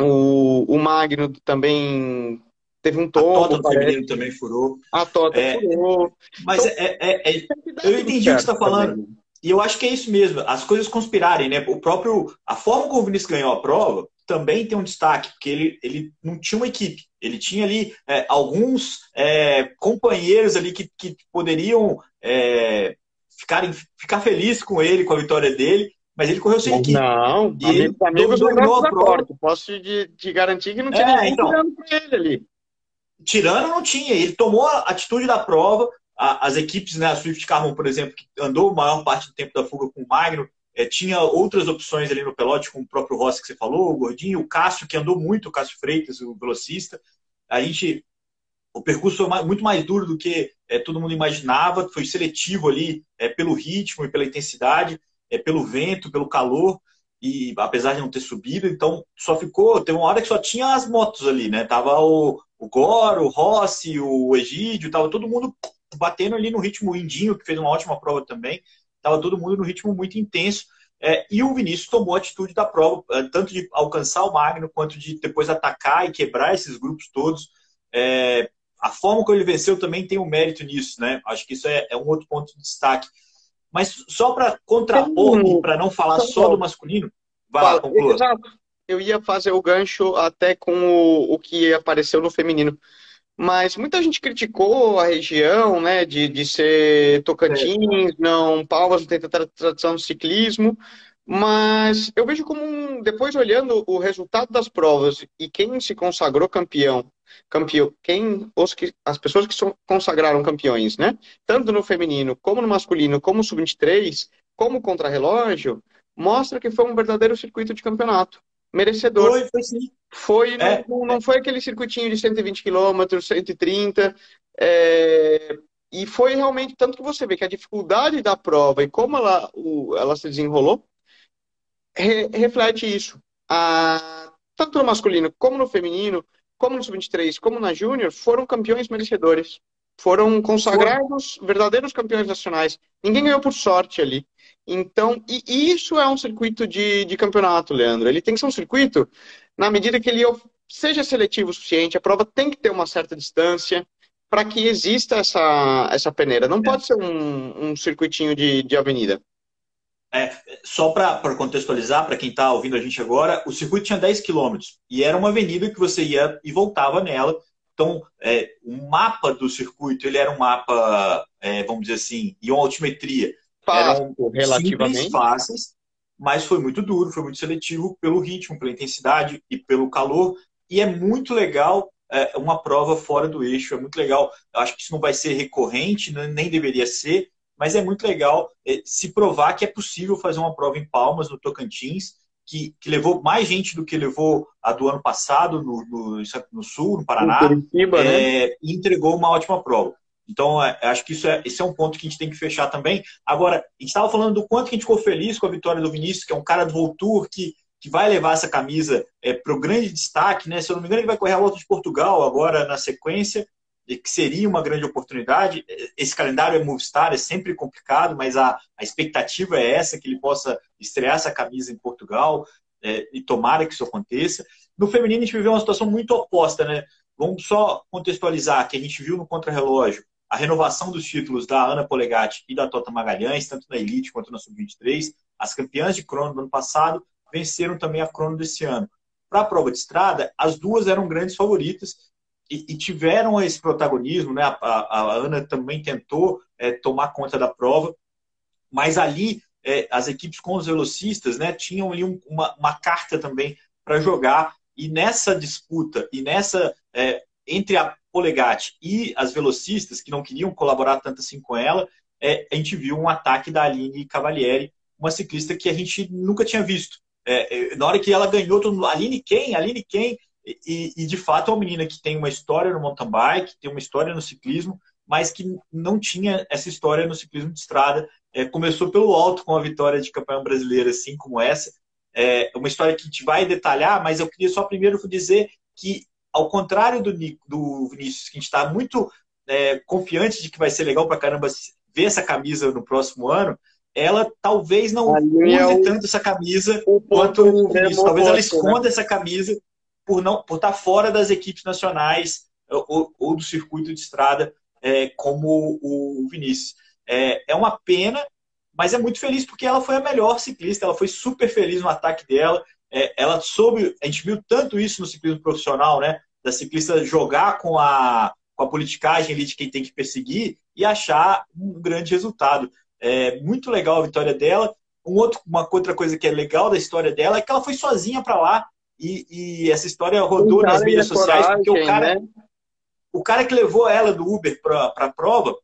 o, 0.02 0.76
o 0.76 0.80
Magno 0.80 1.32
também 1.46 2.42
Teve 2.82 3.00
um 3.00 3.10
tombo. 3.10 3.46
A 3.46 3.50
Tota 3.50 3.70
feminino 3.70 4.06
também 4.06 4.32
furou. 4.32 4.80
A 4.92 5.06
Tota 5.06 5.40
é, 5.40 5.60
furou. 5.60 6.14
Mas 6.46 6.66
então, 6.66 6.86
é, 6.86 6.98
é, 7.02 7.38
é 7.38 7.48
eu 7.84 8.00
entendi 8.00 8.30
o 8.30 8.36
que 8.36 8.42
você 8.42 8.52
está 8.52 8.56
falando. 8.56 8.92
Também. 8.92 9.18
E 9.42 9.50
eu 9.50 9.62
acho 9.62 9.78
que 9.78 9.86
é 9.86 9.90
isso 9.90 10.12
mesmo, 10.12 10.42
as 10.42 10.64
coisas 10.64 10.88
conspirarem, 10.88 11.50
né? 11.50 11.64
O 11.68 11.80
próprio. 11.80 12.34
A 12.46 12.56
forma 12.56 12.88
como 12.88 13.02
o 13.02 13.06
Vinícius 13.06 13.32
ganhou 13.32 13.54
a 13.54 13.62
prova 13.62 14.08
também 14.30 14.64
tem 14.64 14.78
um 14.78 14.84
destaque, 14.84 15.32
porque 15.32 15.50
ele, 15.50 15.80
ele 15.82 16.14
não 16.24 16.40
tinha 16.40 16.60
uma 16.60 16.68
equipe. 16.68 17.04
Ele 17.20 17.40
tinha 17.40 17.66
ali 17.66 17.96
é, 18.08 18.28
alguns 18.30 19.00
é, 19.16 19.72
companheiros 19.80 20.56
ali 20.56 20.72
que, 20.72 20.88
que 20.96 21.18
poderiam 21.32 21.98
é, 22.22 22.96
ficar, 23.40 23.64
ficar 23.98 24.22
felizes 24.22 24.62
com 24.62 24.84
ele, 24.84 25.04
com 25.04 25.14
a 25.14 25.20
vitória 25.20 25.56
dele, 25.56 25.92
mas 26.16 26.30
ele 26.30 26.40
correu 26.40 26.60
sem 26.60 26.78
equipe. 26.78 26.94
Não, 26.94 27.58
e 27.60 27.66
ele 27.70 27.96
amigos 28.04 28.40
dominou 28.40 28.76
a 28.76 28.90
prova. 28.90 29.26
Posso 29.42 29.80
te, 29.80 30.12
te, 30.16 30.32
garantir 30.32 30.76
que 30.76 30.84
não 30.84 30.92
tinha 30.92 31.08
é, 31.08 31.16
ninguém 31.16 31.34
então, 31.34 31.48
com 31.48 31.84
ele 31.90 32.16
ali. 32.16 32.46
Tirando 33.24 33.70
não 33.70 33.82
tinha, 33.82 34.14
ele 34.14 34.34
tomou 34.34 34.68
a 34.68 34.82
atitude 34.82 35.26
da 35.26 35.40
prova. 35.40 35.90
As 36.20 36.58
equipes, 36.58 36.98
né, 36.98 37.06
a 37.08 37.16
Swift 37.16 37.48
Carbon, 37.48 37.74
por 37.74 37.88
exemplo, 37.88 38.14
que 38.14 38.28
andou 38.38 38.72
a 38.72 38.74
maior 38.74 39.04
parte 39.06 39.28
do 39.28 39.34
tempo 39.34 39.54
da 39.54 39.64
fuga 39.64 39.90
com 39.90 40.04
o 40.04 40.08
Magno, 40.08 40.50
é, 40.76 40.86
tinha 40.86 41.20
outras 41.22 41.68
opções 41.70 42.12
ali 42.12 42.24
no 42.24 42.36
pelote, 42.36 42.70
como 42.72 42.84
o 42.84 42.88
próprio 42.88 43.18
Rossi 43.18 43.42
que 43.42 43.48
você 43.48 43.56
falou, 43.56 43.90
o 43.90 43.98
Gordinho, 43.98 44.40
o 44.40 44.48
Cássio, 44.48 44.88
que 44.88 44.98
andou 44.98 45.18
muito, 45.18 45.48
o 45.48 45.52
Cássio 45.52 45.78
Freitas, 45.80 46.20
o 46.20 46.36
velocista. 46.36 47.02
A 47.50 47.62
gente, 47.62 48.06
o 48.74 48.82
percurso 48.82 49.18
foi 49.28 49.44
muito 49.44 49.64
mais 49.64 49.84
duro 49.86 50.06
do 50.06 50.18
que 50.18 50.52
é, 50.68 50.78
todo 50.78 51.00
mundo 51.00 51.14
imaginava, 51.14 51.90
foi 51.90 52.06
seletivo 52.06 52.68
ali 52.68 53.06
é, 53.18 53.30
pelo 53.30 53.54
ritmo 53.54 54.04
e 54.04 54.10
pela 54.12 54.26
intensidade, 54.26 55.00
é, 55.30 55.38
pelo 55.38 55.66
vento, 55.66 56.12
pelo 56.12 56.28
calor 56.28 56.80
e 57.22 57.54
apesar 57.58 57.94
de 57.94 58.00
não 58.02 58.10
ter 58.10 58.22
subido, 58.22 58.68
então 58.68 59.06
só 59.18 59.38
ficou, 59.38 59.82
teve 59.82 59.98
uma 59.98 60.08
hora 60.08 60.22
que 60.22 60.28
só 60.28 60.38
tinha 60.38 60.74
as 60.74 60.88
motos 60.88 61.28
ali, 61.28 61.50
né? 61.50 61.66
Tava 61.66 62.00
o, 62.00 62.42
o 62.58 62.70
Goro, 62.70 63.26
o 63.26 63.30
Rossi, 63.30 64.00
o 64.00 64.36
Egídio, 64.36 64.92
tava 64.92 65.10
todo 65.10 65.28
mundo 65.28 65.54
batendo 65.96 66.36
ali 66.36 66.52
no 66.52 66.60
ritmo 66.60 66.96
Indinho, 66.96 67.38
que 67.38 67.46
fez 67.46 67.58
uma 67.58 67.70
ótima 67.70 68.00
prova 68.00 68.26
também, 68.26 68.62
tava 69.02 69.22
todo 69.22 69.38
mundo 69.38 69.58
no 69.58 69.64
ritmo 69.64 69.94
muito 69.94 70.18
intenso. 70.18 70.66
É, 71.02 71.26
e 71.32 71.42
o 71.42 71.54
Vinícius 71.54 71.88
tomou 71.88 72.16
a 72.16 72.18
atitude 72.18 72.54
da 72.54 72.66
prova, 72.66 73.04
é, 73.12 73.24
tanto 73.24 73.54
de 73.54 73.70
alcançar 73.72 74.24
o 74.24 74.34
Magno, 74.34 74.70
quanto 74.70 75.00
de 75.00 75.20
depois 75.20 75.50
atacar 75.50 76.08
e 76.08 76.12
quebrar 76.12 76.54
esses 76.54 76.78
grupos 76.78 77.10
todos. 77.12 77.50
É, 77.94 78.50
a 78.82 78.90
forma 78.90 79.24
como 79.24 79.38
ele 79.38 79.46
venceu 79.46 79.80
também 79.80 80.06
tem 80.06 80.18
um 80.18 80.26
mérito 80.26 80.64
nisso, 80.64 81.00
né? 81.00 81.22
Acho 81.26 81.46
que 81.46 81.54
isso 81.54 81.68
é, 81.68 81.88
é 81.90 81.98
um 81.98 82.08
outro 82.08 82.28
ponto 82.28 82.54
de 82.54 82.62
destaque. 82.62 83.08
Mas 83.72 84.04
só 84.08 84.34
para 84.34 84.60
contrapor, 84.66 85.62
para 85.62 85.78
não 85.78 85.92
falar 85.92 86.20
só 86.20 86.50
do 86.50 86.58
masculino, 86.58 87.12
vai 87.50 87.64
lá, 87.64 87.80
conclua. 87.80 88.14
Exato. 88.14 88.50
Eu 88.88 89.00
ia 89.00 89.22
fazer 89.22 89.52
o 89.52 89.62
gancho 89.62 90.16
até 90.16 90.56
com 90.56 90.74
o, 90.74 91.34
o 91.34 91.40
que 91.40 91.74
apareceu 91.74 92.20
no 92.22 92.32
feminino. 92.32 92.78
Mas 93.42 93.78
muita 93.78 94.04
gente 94.04 94.20
criticou 94.20 95.00
a 95.00 95.06
região, 95.06 95.80
né, 95.80 96.04
de, 96.04 96.28
de 96.28 96.46
ser 96.46 97.24
Tocantins, 97.24 98.12
é. 98.12 98.16
não, 98.20 98.66
Palmas 98.66 99.02
não 99.02 99.08
tem 99.08 99.18
tradição 99.18 99.94
no 99.94 100.00
ciclismo, 100.00 100.78
mas 101.26 102.12
eu 102.18 102.26
vejo 102.26 102.44
como, 102.44 102.62
um, 102.62 103.02
depois 103.02 103.36
olhando 103.36 103.82
o 103.88 103.98
resultado 103.98 104.52
das 104.52 104.68
provas 104.68 105.26
e 105.40 105.50
quem 105.50 105.80
se 105.80 105.96
consagrou 105.96 106.50
campeão 106.50 107.10
campeão, 107.50 107.94
quem 108.04 108.52
os 108.56 108.74
que 108.74 108.94
as 109.06 109.18
pessoas 109.18 109.48
que 109.48 109.54
são, 109.54 109.74
consagraram 109.88 110.44
campeões, 110.44 110.98
né? 110.98 111.18
Tanto 111.46 111.72
no 111.72 111.84
feminino, 111.84 112.36
como 112.36 112.62
no 112.62 112.68
masculino, 112.68 113.22
como 113.22 113.44
sub-23, 113.44 114.28
como 114.56 114.82
contra-relógio, 114.82 115.82
mostra 116.16 116.60
que 116.60 116.72
foi 116.72 116.92
um 116.92 116.96
verdadeiro 116.96 117.38
circuito 117.38 117.74
de 117.74 117.84
campeonato. 117.84 118.42
Merecedor. 118.74 119.32
Foi, 119.32 119.48
foi 119.52 119.64
sim. 119.64 119.92
Foi, 120.12 120.54
é. 120.56 120.86
não, 120.88 121.06
não 121.06 121.22
foi 121.22 121.38
aquele 121.38 121.62
circuitinho 121.62 122.10
de 122.10 122.18
120 122.18 122.64
km, 122.64 123.22
130. 123.22 124.16
É, 124.60 125.58
e 125.92 126.06
foi 126.06 126.36
realmente, 126.36 126.76
tanto 126.76 126.98
que 126.98 127.04
você 127.04 127.26
vê 127.26 127.36
que 127.36 127.44
a 127.44 127.50
dificuldade 127.50 128.22
da 128.22 128.38
prova 128.38 128.84
e 128.84 128.90
como 128.90 129.18
ela, 129.18 129.50
o, 129.54 129.96
ela 129.98 130.16
se 130.16 130.30
desenrolou, 130.30 130.88
re, 131.96 132.28
reflete 132.28 132.86
isso. 132.86 133.20
A, 133.50 134.32
tanto 134.56 134.78
no 134.78 134.86
masculino 134.86 135.34
como 135.38 135.58
no 135.58 135.68
feminino, 135.68 136.24
como 136.58 136.76
no 136.76 136.84
Sub-23, 136.84 137.40
como 137.40 137.60
na 137.60 137.74
Júnior, 137.74 138.12
foram 138.12 138.46
campeões 138.46 138.90
merecedores. 138.90 139.60
Foram 140.00 140.42
consagrados 140.42 141.38
verdadeiros 141.42 141.92
campeões 141.92 142.26
nacionais. 142.26 142.80
Ninguém 143.04 143.26
ganhou 143.26 143.42
por 143.42 143.54
sorte 143.54 144.02
ali. 144.02 144.26
Então, 144.66 145.22
e, 145.28 145.72
isso 145.74 146.00
é 146.00 146.08
um 146.08 146.16
circuito 146.16 146.66
de, 146.66 147.04
de 147.04 147.18
campeonato, 147.18 147.74
Leandro. 147.74 148.08
Ele 148.08 148.22
tem 148.22 148.34
que 148.34 148.40
ser 148.40 148.46
um 148.46 148.52
circuito 148.52 149.10
na 149.58 149.70
medida 149.70 150.00
que 150.00 150.10
ele 150.10 150.24
seja 150.70 151.04
seletivo 151.04 151.50
o 151.50 151.54
suficiente, 151.54 151.98
a 151.98 152.02
prova 152.02 152.24
tem 152.24 152.50
que 152.50 152.58
ter 152.58 152.72
uma 152.72 152.86
certa 152.86 153.16
distância 153.16 153.86
para 154.30 154.46
que 154.46 154.68
exista 154.68 155.18
essa, 155.18 155.90
essa 155.92 156.12
peneira. 156.12 156.48
Não 156.48 156.60
é. 156.60 156.62
pode 156.62 156.86
ser 156.86 156.96
um, 156.96 157.72
um 157.72 157.76
circuitinho 157.76 158.36
de, 158.36 158.64
de 158.64 158.78
avenida. 158.78 159.20
É, 160.14 160.32
só 160.64 160.92
para 160.92 161.36
contextualizar, 161.36 162.06
para 162.06 162.18
quem 162.18 162.30
está 162.30 162.54
ouvindo 162.54 162.76
a 162.76 162.82
gente 162.82 163.02
agora, 163.02 163.44
o 163.46 163.52
circuito 163.52 163.88
tinha 163.88 164.00
10 164.00 164.22
quilômetros 164.22 164.80
e 164.90 165.04
era 165.04 165.18
uma 165.18 165.30
avenida 165.30 165.70
que 165.70 165.80
você 165.80 166.04
ia 166.04 166.40
e 166.44 166.52
voltava 166.52 167.04
nela. 167.04 167.38
Então, 167.80 168.06
é, 168.20 168.58
o 168.62 168.90
mapa 168.90 169.34
do 169.34 169.48
circuito, 169.48 170.06
ele 170.06 170.18
era 170.18 170.30
um 170.30 170.38
mapa, 170.38 171.26
é, 171.40 171.64
vamos 171.64 171.84
dizer 171.84 171.94
assim, 171.94 172.36
e 172.42 172.52
uma 172.52 172.60
altimetria. 172.62 173.34
Fácil, 173.66 174.14
eram 174.18 174.32
relativamente 174.34 174.96
simples, 174.96 175.12
fáceis, 175.14 175.76
mas 176.20 176.44
foi 176.44 176.60
muito 176.60 176.82
duro, 176.82 177.10
foi 177.10 177.24
muito 177.24 177.38
seletivo 177.38 177.98
pelo 178.02 178.20
ritmo, 178.20 178.60
pela 178.60 178.72
intensidade 178.72 179.42
e 179.50 179.58
pelo 179.58 179.90
calor. 179.90 180.36
E 180.70 180.82
é 180.82 180.86
muito 180.86 181.34
legal 181.34 181.90
é, 182.12 182.38
uma 182.38 182.62
prova 182.62 182.98
fora 182.98 183.30
do 183.30 183.46
eixo, 183.46 183.74
é 183.74 183.80
muito 183.80 183.96
legal. 183.96 184.30
Eu 184.54 184.60
acho 184.60 184.76
que 184.76 184.82
isso 184.82 184.92
não 184.92 185.00
vai 185.00 185.14
ser 185.14 185.36
recorrente, 185.36 186.12
nem 186.12 186.50
deveria 186.50 186.86
ser, 186.86 187.30
mas 187.58 187.76
é 187.76 187.82
muito 187.82 188.06
legal 188.06 188.52
é, 188.68 188.82
se 188.84 189.14
provar 189.14 189.54
que 189.54 189.64
é 189.64 189.68
possível 189.70 190.18
fazer 190.18 190.40
uma 190.40 190.54
prova 190.54 190.78
em 190.78 190.86
Palmas, 190.86 191.30
no 191.30 191.40
Tocantins, 191.40 192.16
que, 192.50 192.76
que 192.82 192.90
levou 192.90 193.22
mais 193.22 193.48
gente 193.48 193.76
do 193.76 193.86
que 193.86 193.96
levou 193.96 194.48
a 194.62 194.74
do 194.74 194.90
ano 194.90 195.02
passado 195.02 195.62
no, 195.62 195.86
no, 195.86 196.24
no 196.52 196.64
Sul, 196.64 196.98
no 196.98 197.06
Paraná, 197.06 197.38
Curitiba, 197.38 198.04
né? 198.04 198.44
é, 198.44 198.48
né? 198.48 198.54
e 198.62 198.74
entregou 198.74 199.16
uma 199.16 199.30
ótima 199.30 199.62
prova. 199.62 199.94
Então, 200.28 200.64
é, 200.64 200.78
acho 200.84 201.06
que 201.06 201.14
isso 201.14 201.28
é, 201.28 201.42
esse 201.46 201.62
é 201.62 201.66
um 201.66 201.74
ponto 201.74 201.98
que 201.98 202.08
a 202.08 202.10
gente 202.10 202.20
tem 202.20 202.30
que 202.30 202.36
fechar 202.36 202.68
também. 202.68 203.04
Agora, 203.26 203.58
a 203.58 203.62
gente 203.80 203.90
estava 203.90 204.10
falando 204.10 204.36
do 204.36 204.48
quanto 204.48 204.70
que 204.70 204.76
a 204.76 204.78
gente 204.78 204.84
ficou 204.84 204.98
feliz 204.98 205.38
com 205.38 205.46
a 205.46 205.52
vitória 205.52 205.82
do 205.82 205.92
Vinícius, 205.92 206.26
que 206.26 206.34
é 206.34 206.36
um 206.36 206.44
cara 206.44 206.66
do 206.66 206.74
Voltour 206.74 207.28
que, 207.32 207.54
que 207.80 207.90
vai 207.90 208.10
levar 208.10 208.34
essa 208.34 208.50
camisa 208.50 209.06
é, 209.24 209.34
para 209.34 209.54
o 209.54 209.60
grande 209.60 209.94
destaque. 209.94 210.50
Né? 210.50 210.62
Se 210.62 210.72
eu 210.72 210.76
não 210.76 210.82
me 210.82 210.88
engano, 210.88 211.02
ele 211.02 211.08
vai 211.08 211.18
correr 211.18 211.34
a 211.34 211.40
volta 211.40 211.58
de 211.58 211.68
Portugal 211.68 212.24
agora 212.24 212.66
na 212.66 212.78
sequência 212.78 213.48
que 213.98 214.10
seria 214.10 214.48
uma 214.48 214.62
grande 214.62 214.86
oportunidade. 214.86 215.66
Esse 215.98 216.16
calendário 216.16 216.60
é 216.60 216.64
Movistar, 216.64 217.14
é 217.14 217.18
sempre 217.18 217.56
complicado, 217.56 218.16
mas 218.16 218.38
a, 218.38 218.60
a 218.78 218.84
expectativa 218.84 219.60
é 219.60 219.72
essa, 219.72 220.00
que 220.00 220.08
ele 220.08 220.20
possa 220.20 220.60
estrear 220.80 221.16
essa 221.16 221.32
camisa 221.32 221.72
em 221.72 221.78
Portugal, 221.78 222.46
é, 222.82 223.08
e 223.12 223.22
tomara 223.22 223.66
que 223.66 223.74
isso 223.74 223.84
aconteça. 223.84 224.46
No 224.78 224.88
feminino, 224.88 225.22
a 225.22 225.26
gente 225.26 225.36
viveu 225.36 225.52
uma 225.52 225.60
situação 225.60 225.90
muito 225.90 226.12
oposta, 226.12 226.66
né? 226.66 226.84
Vamos 227.18 227.46
só 227.46 227.84
contextualizar 227.92 228.68
que 228.70 228.78
a 228.78 228.80
gente 228.80 229.04
viu 229.04 229.18
no 229.18 229.28
contrarrelógio 229.28 230.04
a 230.30 230.38
renovação 230.38 230.92
dos 230.92 231.04
títulos 231.04 231.48
da 231.48 231.66
Ana 231.66 231.86
Polegatti 231.86 232.44
e 232.48 232.54
da 232.54 232.68
Tota 232.68 232.92
Magalhães, 232.92 233.48
tanto 233.48 233.66
na 233.68 233.78
Elite 233.78 234.12
quanto 234.12 234.32
na 234.32 234.38
Sub-23. 234.38 235.12
As 235.38 235.56
campeãs 235.56 235.96
de 235.96 236.06
crono 236.06 236.34
do 236.34 236.40
ano 236.42 236.50
passado 236.50 237.04
venceram 237.34 237.78
também 237.78 238.02
a 238.02 238.08
crono 238.08 238.38
desse 238.38 238.64
ano. 238.64 238.90
Para 239.28 239.42
a 239.42 239.46
prova 239.46 239.72
de 239.72 239.78
estrada, 239.78 240.32
as 240.38 240.60
duas 240.60 240.88
eram 240.88 241.08
grandes 241.08 241.36
favoritas, 241.36 241.96
e, 242.50 242.66
e, 242.70 242.78
tiveram 242.78 243.42
esse 243.42 243.60
protagonismo, 243.60 244.34
né? 244.34 244.44
A, 244.44 244.58
a, 244.62 244.86
a 244.90 245.14
Ana 245.14 245.46
também 245.46 245.82
tentou 245.82 246.42
é, 246.58 246.72
tomar 246.72 247.10
conta 247.10 247.38
da 247.38 247.48
prova, 247.48 247.96
mas 248.72 248.98
ali 248.98 249.42
é, 249.64 249.88
as 249.92 250.08
equipes 250.08 250.40
com 250.40 250.56
os 250.56 250.66
velocistas, 250.66 251.38
né, 251.38 251.52
tinham 251.54 251.92
ali 251.92 252.04
um, 252.04 252.20
uma, 252.28 252.56
uma, 252.56 252.80
carta 252.80 253.20
também 253.20 253.58
para 253.84 254.00
jogar 254.00 254.56
e 254.76 254.88
nessa 254.88 255.36
disputa 255.36 256.08
e 256.12 256.22
nessa 256.22 256.74
é, 256.94 257.24
entre 257.46 257.78
a 257.78 257.96
Polegatti 258.12 258.76
e 258.82 259.14
as 259.16 259.34
velocistas 259.34 260.02
que 260.02 260.12
não 260.12 260.24
queriam 260.24 260.54
colaborar 260.54 261.00
tanto 261.00 261.20
assim 261.20 261.42
com 261.42 261.56
ela, 261.56 261.88
é, 262.22 262.48
a 262.52 262.56
gente 262.56 262.76
viu 262.76 262.98
um 262.98 263.08
ataque 263.08 263.52
da 263.52 263.64
Aline 263.64 264.06
Cavalieri, 264.06 264.74
uma 264.98 265.12
ciclista 265.12 265.56
que 265.56 265.70
a 265.70 265.74
gente 265.74 266.12
nunca 266.12 266.44
tinha 266.44 266.64
visto. 266.64 266.98
É, 267.26 267.74
é, 267.74 267.76
na 267.76 267.86
hora 267.86 268.00
que 268.00 268.12
ela 268.12 268.28
ganhou, 268.28 268.60
todo 268.60 268.74
mundo, 268.74 268.88
Aline 268.88 269.22
quem? 269.22 269.56
Aline 269.56 269.84
quem? 269.88 270.18
E, 270.66 270.94
e, 270.96 271.06
de 271.06 271.18
fato 271.18 271.52
é 271.52 271.54
uma 271.54 271.60
menina 271.60 271.86
que 271.86 272.02
tem 272.02 272.18
uma 272.18 272.30
história 272.30 272.74
no 272.74 272.80
mountain 272.80 273.10
bike, 273.10 273.60
tem 273.60 273.70
uma 273.70 273.80
história 273.80 274.14
no 274.14 274.22
ciclismo, 274.22 274.80
mas 275.08 275.32
que 275.32 275.58
não 275.72 276.00
tinha 276.00 276.46
essa 276.50 276.70
história 276.70 277.06
no 277.06 277.16
ciclismo 277.16 277.52
de 277.52 277.60
estrada. 277.60 278.08
É, 278.34 278.46
começou 278.46 278.92
pelo 278.92 279.14
alto 279.14 279.44
com 279.44 279.56
a 279.56 279.62
vitória 279.62 280.00
de 280.00 280.12
campeão 280.12 280.44
brasileiro, 280.44 280.90
assim 280.90 281.18
como 281.18 281.40
essa. 281.40 281.72
É 282.16 282.52
uma 282.56 282.68
história 282.68 282.96
que 282.96 283.02
a 283.02 283.06
gente 283.06 283.24
vai 283.24 283.46
detalhar, 283.46 284.04
mas 284.04 284.20
eu 284.20 284.30
queria 284.30 284.50
só 284.50 284.64
primeiro 284.64 285.00
dizer 285.08 285.50
que, 285.76 286.06
ao 286.32 286.50
contrário 286.50 287.02
do, 287.02 287.14
do 287.48 287.88
Vinícius, 287.90 288.30
que 288.30 288.38
a 288.38 288.40
gente 288.40 288.46
está 288.46 288.72
muito 288.72 289.12
é, 289.48 289.80
confiante 289.86 290.42
de 290.42 290.50
que 290.50 290.60
vai 290.60 290.70
ser 290.70 290.84
legal 290.84 291.08
para 291.08 291.18
caramba 291.18 291.48
ver 291.94 292.06
essa 292.06 292.22
camisa 292.22 292.72
no 292.72 292.84
próximo 292.84 293.30
ano, 293.30 293.58
ela 293.96 294.32
talvez 294.42 294.92
não 294.92 295.12
use 295.14 295.54
é 295.54 295.82
tanto 295.82 296.06
essa 296.06 296.20
camisa 296.20 296.84
quanto 297.08 297.42
o 297.42 297.70
Vinícius. 297.70 298.04
Talvez 298.04 298.28
ela 298.28 298.36
né? 298.36 298.40
esconda 298.40 298.88
essa 298.88 299.04
camisa 299.04 299.60
por 300.06 300.22
não 300.22 300.44
por 300.44 300.56
estar 300.56 300.74
fora 300.74 301.12
das 301.12 301.30
equipes 301.30 301.64
nacionais 301.64 302.46
ou, 302.70 303.14
ou 303.18 303.36
do 303.36 303.44
circuito 303.44 303.94
de 303.94 304.00
estrada 304.00 304.54
é, 304.82 305.10
como 305.10 305.80
o 305.82 306.28
Vinícius. 306.30 306.76
É, 307.08 307.52
é 307.52 307.56
uma 307.56 307.78
pena, 307.78 308.24
mas 308.74 308.94
é 308.94 308.98
muito 308.98 309.20
feliz 309.20 309.46
porque 309.46 309.66
ela 309.66 309.82
foi 309.82 309.96
a 309.96 310.02
melhor 310.02 310.40
ciclista, 310.40 310.86
ela 310.86 310.96
foi 310.96 311.08
super 311.08 311.50
feliz 311.50 311.82
no 311.82 311.90
ataque 311.90 312.26
dela. 312.26 312.64
É, 312.92 313.22
ela 313.22 313.40
soube, 313.42 313.96
a 314.02 314.06
gente 314.06 314.24
viu 314.24 314.42
tanto 314.48 314.80
isso 314.80 315.02
no 315.02 315.08
ciclismo 315.08 315.42
profissional, 315.42 316.00
né? 316.00 316.20
Da 316.44 316.52
ciclista 316.52 317.04
jogar 317.04 317.58
com 317.60 317.78
a, 317.78 318.34
com 318.56 318.64
a 318.64 318.70
politicagem 318.70 319.36
ali 319.36 319.46
de 319.46 319.56
quem 319.56 319.70
tem 319.70 319.84
que 319.84 319.94
perseguir 319.94 320.58
e 320.76 320.86
achar 320.86 321.46
um 321.56 321.74
grande 321.82 322.12
resultado. 322.12 322.72
É 323.02 323.40
muito 323.42 323.70
legal 323.70 323.98
a 323.98 324.06
vitória 324.06 324.34
dela. 324.34 324.74
Um 325.06 325.14
outro, 325.16 325.40
uma 325.46 325.68
outra 325.72 325.94
coisa 325.94 326.18
que 326.18 326.28
é 326.28 326.32
legal 326.32 326.70
da 326.70 326.78
história 326.78 327.12
dela 327.12 327.38
é 327.38 327.42
que 327.42 327.52
ela 327.52 327.64
foi 327.64 327.74
sozinha 327.74 328.24
para 328.24 328.40
lá. 328.40 328.68
E, 329.00 329.26
e 329.30 329.72
essa 329.72 329.88
história 329.88 330.22
rodou 330.22 330.62
nas 330.62 330.84
mídias 330.84 331.08
sociais, 331.08 331.46
coragem, 331.46 331.64
porque 331.64 331.84
o 331.84 331.86
cara, 331.86 332.16
né? 332.16 332.28
o 333.14 333.24
cara 333.24 333.46
que 333.46 333.56
levou 333.56 333.88
ela 333.88 334.12
do 334.12 334.28
Uber 334.28 334.62
para 334.62 334.94
a 334.98 335.14
prova, 335.14 335.56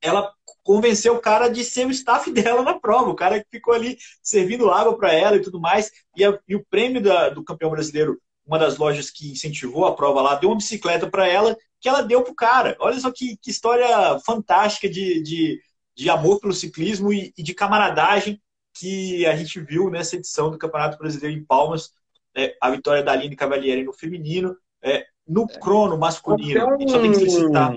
ela 0.00 0.32
convenceu 0.62 1.14
o 1.14 1.20
cara 1.20 1.48
de 1.48 1.62
ser 1.62 1.86
o 1.86 1.90
staff 1.90 2.30
dela 2.32 2.62
na 2.62 2.78
prova. 2.78 3.10
O 3.10 3.14
cara 3.14 3.38
que 3.40 3.50
ficou 3.50 3.74
ali 3.74 3.98
servindo 4.22 4.70
água 4.70 4.96
para 4.96 5.12
ela 5.12 5.36
e 5.36 5.42
tudo 5.42 5.60
mais. 5.60 5.90
E, 6.16 6.24
a, 6.24 6.38
e 6.48 6.56
o 6.56 6.64
prêmio 6.64 7.02
da, 7.02 7.28
do 7.28 7.44
campeão 7.44 7.70
brasileiro, 7.70 8.18
uma 8.46 8.58
das 8.58 8.78
lojas 8.78 9.10
que 9.10 9.30
incentivou 9.30 9.86
a 9.86 9.94
prova 9.94 10.22
lá, 10.22 10.34
deu 10.34 10.48
uma 10.48 10.56
bicicleta 10.56 11.08
para 11.08 11.28
ela 11.28 11.56
que 11.80 11.88
ela 11.88 12.00
deu 12.00 12.22
pro 12.22 12.34
cara. 12.34 12.74
Olha 12.80 12.98
só 12.98 13.10
que, 13.12 13.36
que 13.36 13.50
história 13.50 14.18
fantástica 14.20 14.88
de, 14.88 15.22
de, 15.22 15.60
de 15.94 16.08
amor 16.08 16.40
pelo 16.40 16.54
ciclismo 16.54 17.12
e, 17.12 17.30
e, 17.36 17.42
de 17.42 17.52
camaradagem 17.52 18.40
que 18.72 19.26
a 19.26 19.36
gente 19.36 19.60
viu 19.60 19.90
nessa 19.90 20.16
edição 20.16 20.50
do 20.50 20.56
Campeonato 20.56 20.96
Brasileiro 20.96 21.38
em 21.38 21.44
Palmas 21.44 21.90
é, 22.36 22.56
a 22.60 22.70
vitória 22.70 23.02
da 23.02 23.12
Aline 23.12 23.36
Cavalieri 23.36 23.84
no 23.84 23.92
feminino, 23.92 24.56
é, 24.82 25.06
no 25.26 25.46
é. 25.50 25.58
crono 25.58 25.98
masculino. 25.98 26.66
Um, 26.66 26.74
a 26.74 26.78
gente 26.78 26.92
só 26.92 27.00
tem 27.00 27.12
que 27.12 27.30
citar. 27.30 27.76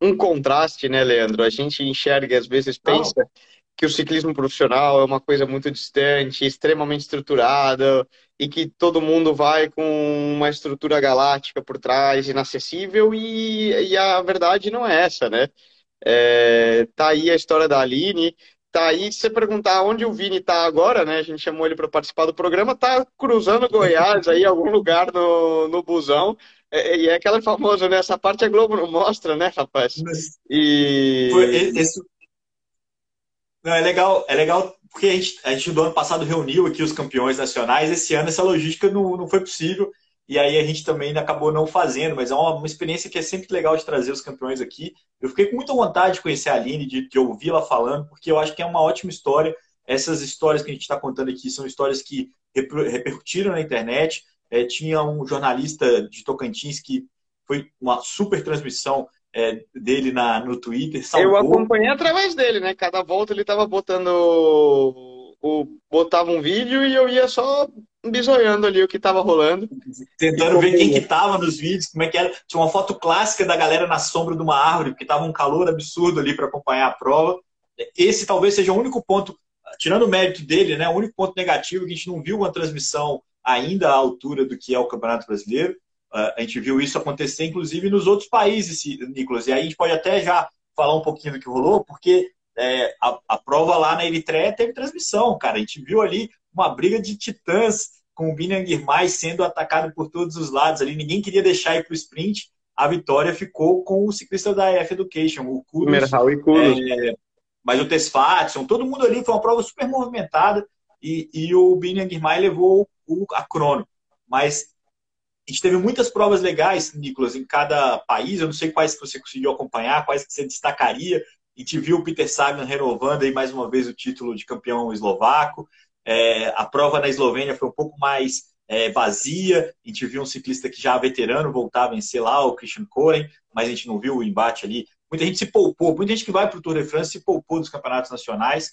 Um 0.00 0.16
contraste, 0.16 0.88
né, 0.88 1.02
Leandro? 1.04 1.42
A 1.42 1.50
gente 1.50 1.82
enxerga, 1.82 2.38
às 2.38 2.46
vezes 2.46 2.76
pensa 2.78 3.14
Não. 3.16 3.26
que 3.76 3.86
o 3.86 3.90
ciclismo 3.90 4.34
profissional 4.34 5.00
é 5.00 5.04
uma 5.04 5.20
coisa 5.20 5.46
muito 5.46 5.70
distante, 5.70 6.44
extremamente 6.44 7.02
estruturada, 7.02 8.06
e 8.38 8.48
que 8.48 8.66
todo 8.66 9.00
mundo 9.00 9.34
vai 9.34 9.70
com 9.70 10.34
uma 10.34 10.48
estrutura 10.48 11.00
galáctica 11.00 11.62
por 11.62 11.78
trás, 11.78 12.28
inacessível, 12.28 13.14
e, 13.14 13.70
e 13.90 13.96
a 13.96 14.20
verdade 14.22 14.70
não 14.70 14.86
é 14.86 15.04
essa, 15.04 15.30
né? 15.30 15.48
É, 16.04 16.86
tá 16.94 17.08
aí 17.08 17.30
a 17.30 17.34
história 17.34 17.66
da 17.66 17.80
Aline, 17.80 18.36
tá 18.74 18.88
aí, 18.88 19.12
se 19.12 19.20
você 19.20 19.30
perguntar 19.30 19.84
onde 19.84 20.04
o 20.04 20.12
Vini 20.12 20.40
tá 20.40 20.64
agora, 20.64 21.04
né? 21.04 21.18
A 21.18 21.22
gente 21.22 21.40
chamou 21.40 21.64
ele 21.64 21.76
para 21.76 21.86
participar 21.86 22.26
do 22.26 22.34
programa, 22.34 22.74
tá 22.74 23.06
cruzando 23.16 23.68
Goiás 23.68 24.26
aí, 24.26 24.44
algum 24.44 24.68
lugar 24.68 25.12
no, 25.12 25.68
no 25.68 25.80
busão. 25.80 26.36
É, 26.72 26.96
e 26.96 27.08
é 27.08 27.14
aquela 27.14 27.40
famosa, 27.40 27.88
né? 27.88 27.98
Essa 27.98 28.18
parte 28.18 28.44
a 28.44 28.48
Globo 28.48 28.76
não 28.76 28.90
mostra, 28.90 29.36
né, 29.36 29.52
rapaz? 29.56 29.94
E. 30.50 31.30
Esse... 31.76 32.02
Não, 33.62 33.72
é 33.72 33.80
legal, 33.80 34.24
é 34.28 34.34
legal 34.34 34.76
porque 34.90 35.06
a 35.06 35.12
gente, 35.12 35.40
a 35.44 35.52
gente 35.52 35.70
do 35.70 35.82
ano 35.82 35.94
passado 35.94 36.24
reuniu 36.24 36.66
aqui 36.66 36.82
os 36.82 36.92
campeões 36.92 37.38
nacionais, 37.38 37.92
esse 37.92 38.12
ano 38.14 38.28
essa 38.28 38.42
logística 38.42 38.90
não, 38.90 39.16
não 39.16 39.28
foi 39.28 39.38
possível. 39.38 39.92
E 40.26 40.38
aí 40.38 40.58
a 40.58 40.64
gente 40.64 40.84
também 40.84 41.16
acabou 41.16 41.52
não 41.52 41.66
fazendo, 41.66 42.16
mas 42.16 42.30
é 42.30 42.34
uma, 42.34 42.54
uma 42.54 42.66
experiência 42.66 43.10
que 43.10 43.18
é 43.18 43.22
sempre 43.22 43.52
legal 43.52 43.76
de 43.76 43.84
trazer 43.84 44.10
os 44.10 44.20
campeões 44.20 44.60
aqui. 44.60 44.94
Eu 45.20 45.28
fiquei 45.28 45.46
com 45.46 45.56
muita 45.56 45.74
vontade 45.74 46.14
de 46.14 46.22
conhecer 46.22 46.48
a 46.48 46.54
Aline, 46.54 46.86
de, 46.86 47.08
de 47.08 47.18
ouvir 47.18 47.50
ela 47.50 47.62
falando, 47.62 48.08
porque 48.08 48.30
eu 48.30 48.38
acho 48.38 48.54
que 48.54 48.62
é 48.62 48.66
uma 48.66 48.80
ótima 48.80 49.10
história. 49.10 49.54
Essas 49.86 50.22
histórias 50.22 50.62
que 50.62 50.70
a 50.70 50.72
gente 50.72 50.82
está 50.82 50.98
contando 50.98 51.30
aqui 51.30 51.50
são 51.50 51.66
histórias 51.66 52.00
que 52.00 52.30
repercutiram 52.54 53.52
na 53.52 53.60
internet. 53.60 54.22
É, 54.50 54.64
tinha 54.64 55.02
um 55.02 55.26
jornalista 55.26 56.08
de 56.08 56.24
Tocantins 56.24 56.80
que 56.80 57.04
foi 57.46 57.66
uma 57.80 58.00
super 58.00 58.42
transmissão 58.42 59.06
é, 59.34 59.62
dele 59.74 60.10
na, 60.10 60.40
no 60.40 60.58
Twitter. 60.58 61.06
Salvou. 61.06 61.30
Eu 61.30 61.36
acompanhei 61.36 61.88
através 61.88 62.34
dele, 62.34 62.60
né? 62.60 62.74
Cada 62.74 63.02
volta 63.02 63.32
ele 63.32 63.42
estava 63.42 63.66
botando 63.66 64.08
o, 65.44 65.66
botava 65.90 66.30
um 66.30 66.40
vídeo 66.40 66.84
e 66.84 66.94
eu 66.94 67.08
ia 67.08 67.28
só 67.28 67.68
bisoiando 68.10 68.66
ali 68.66 68.82
o 68.82 68.88
que 68.88 68.98
tava 68.98 69.20
rolando. 69.20 69.68
Tentando 70.18 70.60
ver 70.60 70.76
quem 70.76 70.92
que 70.92 71.00
tava 71.00 71.38
nos 71.38 71.56
vídeos, 71.56 71.86
como 71.86 72.02
é 72.02 72.08
que 72.08 72.18
era. 72.18 72.32
Tinha 72.46 72.60
uma 72.60 72.70
foto 72.70 72.94
clássica 72.94 73.44
da 73.44 73.56
galera 73.56 73.86
na 73.86 73.98
sombra 73.98 74.36
de 74.36 74.42
uma 74.42 74.56
árvore, 74.56 74.90
porque 74.90 75.04
tava 75.04 75.24
um 75.24 75.32
calor 75.32 75.68
absurdo 75.68 76.20
ali 76.20 76.34
para 76.34 76.46
acompanhar 76.46 76.88
a 76.88 76.92
prova. 76.92 77.38
Esse 77.96 78.26
talvez 78.26 78.54
seja 78.54 78.72
o 78.72 78.78
único 78.78 79.02
ponto, 79.04 79.38
tirando 79.78 80.04
o 80.04 80.08
mérito 80.08 80.44
dele, 80.44 80.76
né, 80.76 80.88
o 80.88 80.92
único 80.92 81.14
ponto 81.16 81.34
negativo 81.36 81.84
que 81.84 81.92
a 81.92 81.96
gente 81.96 82.08
não 82.08 82.22
viu 82.22 82.36
uma 82.36 82.52
transmissão 82.52 83.22
ainda 83.42 83.88
à 83.88 83.94
altura 83.94 84.44
do 84.44 84.56
que 84.56 84.74
é 84.74 84.78
o 84.78 84.86
Campeonato 84.86 85.26
Brasileiro. 85.26 85.74
Uh, 86.12 86.30
a 86.36 86.40
gente 86.40 86.60
viu 86.60 86.80
isso 86.80 86.96
acontecer, 86.96 87.44
inclusive, 87.46 87.90
nos 87.90 88.06
outros 88.06 88.28
países, 88.28 88.82
Nicolas. 89.08 89.46
E 89.46 89.52
aí 89.52 89.60
a 89.60 89.62
gente 89.64 89.76
pode 89.76 89.92
até 89.92 90.22
já 90.22 90.48
falar 90.76 90.94
um 90.94 91.02
pouquinho 91.02 91.34
do 91.34 91.40
que 91.40 91.48
rolou, 91.48 91.84
porque 91.84 92.30
é, 92.56 92.94
a, 93.02 93.18
a, 93.28 93.38
prova 93.38 93.76
lá 93.76 93.96
na 93.96 94.06
Eritreia 94.06 94.54
teve 94.54 94.72
transmissão, 94.72 95.36
cara. 95.38 95.56
A 95.56 95.60
gente 95.60 95.82
viu 95.82 96.00
ali 96.00 96.30
uma 96.54 96.74
briga 96.74 97.00
de 97.00 97.16
titãs 97.16 97.90
com 98.14 98.30
o 98.30 98.34
Binian 98.34 98.64
Girmay 98.64 99.08
sendo 99.08 99.42
atacado 99.42 99.92
por 99.92 100.08
todos 100.08 100.36
os 100.36 100.50
lados 100.50 100.80
ali. 100.80 100.94
Ninguém 100.94 101.20
queria 101.20 101.42
deixar 101.42 101.76
ir 101.76 101.84
para 101.84 101.92
o 101.92 101.96
sprint. 101.96 102.50
A 102.76 102.88
vitória 102.88 103.34
ficou 103.34 103.82
com 103.84 104.06
o 104.06 104.12
ciclista 104.12 104.54
da 104.54 104.70
F 104.70 104.94
Education, 104.94 105.42
o 105.46 105.64
Kudos. 105.64 105.92
É, 106.92 107.14
mas 107.62 107.80
o 107.80 107.88
Tesfatson, 107.88 108.66
todo 108.66 108.86
mundo 108.86 109.04
ali. 109.04 109.24
Foi 109.24 109.34
uma 109.34 109.40
prova 109.40 109.62
super 109.62 109.88
movimentada 109.88 110.66
e, 111.02 111.28
e 111.32 111.54
o 111.54 111.74
Binian 111.76 112.08
Girmay 112.08 112.40
levou 112.40 112.88
o, 113.06 113.26
a 113.32 113.42
crono. 113.42 113.86
Mas 114.28 114.74
a 115.46 115.50
gente 115.50 115.60
teve 115.60 115.76
muitas 115.76 116.08
provas 116.08 116.40
legais, 116.40 116.94
Nicolas, 116.94 117.34
em 117.34 117.44
cada 117.44 117.98
país. 117.98 118.40
Eu 118.40 118.46
não 118.46 118.52
sei 118.52 118.70
quais 118.70 118.94
que 118.94 119.00
você 119.00 119.20
conseguiu 119.20 119.50
acompanhar, 119.50 120.06
quais 120.06 120.24
que 120.24 120.32
você 120.32 120.46
destacaria 120.46 121.18
A 121.18 121.60
gente 121.60 121.78
viu 121.78 121.98
o 121.98 122.04
Peter 122.04 122.30
Sagan 122.30 122.64
renovando 122.64 123.22
aí 123.22 123.32
mais 123.32 123.52
uma 123.52 123.70
vez 123.70 123.86
o 123.86 123.92
título 123.92 124.34
de 124.34 124.46
campeão 124.46 124.92
eslovaco. 124.92 125.68
É, 126.04 126.48
a 126.48 126.64
prova 126.64 127.00
na 127.00 127.08
Eslovênia 127.08 127.56
foi 127.56 127.68
um 127.68 127.72
pouco 127.72 127.98
mais 127.98 128.54
é, 128.68 128.90
vazia. 128.90 129.74
A 129.84 129.88
gente 129.88 130.06
viu 130.06 130.22
um 130.22 130.26
ciclista 130.26 130.68
que 130.68 130.80
já 130.80 130.96
veterano 130.98 131.52
voltar 131.52 131.84
a 131.84 131.90
vencer 131.90 132.22
lá, 132.22 132.44
o 132.44 132.54
Christian 132.54 132.84
Koren, 132.84 133.28
mas 133.54 133.66
a 133.66 133.70
gente 133.70 133.86
não 133.86 133.98
viu 133.98 134.16
o 134.16 134.22
embate 134.22 134.66
ali. 134.66 134.86
Muita 135.10 135.24
gente 135.24 135.38
se 135.38 135.46
poupou, 135.46 135.96
muita 135.96 136.12
gente 136.12 136.24
que 136.24 136.32
vai 136.32 136.48
para 136.48 136.58
o 136.58 136.62
Tour 136.62 136.74
de 136.74 136.84
France 136.84 137.12
se 137.12 137.24
poupou 137.24 137.60
dos 137.60 137.68
campeonatos 137.68 138.10
nacionais. 138.10 138.72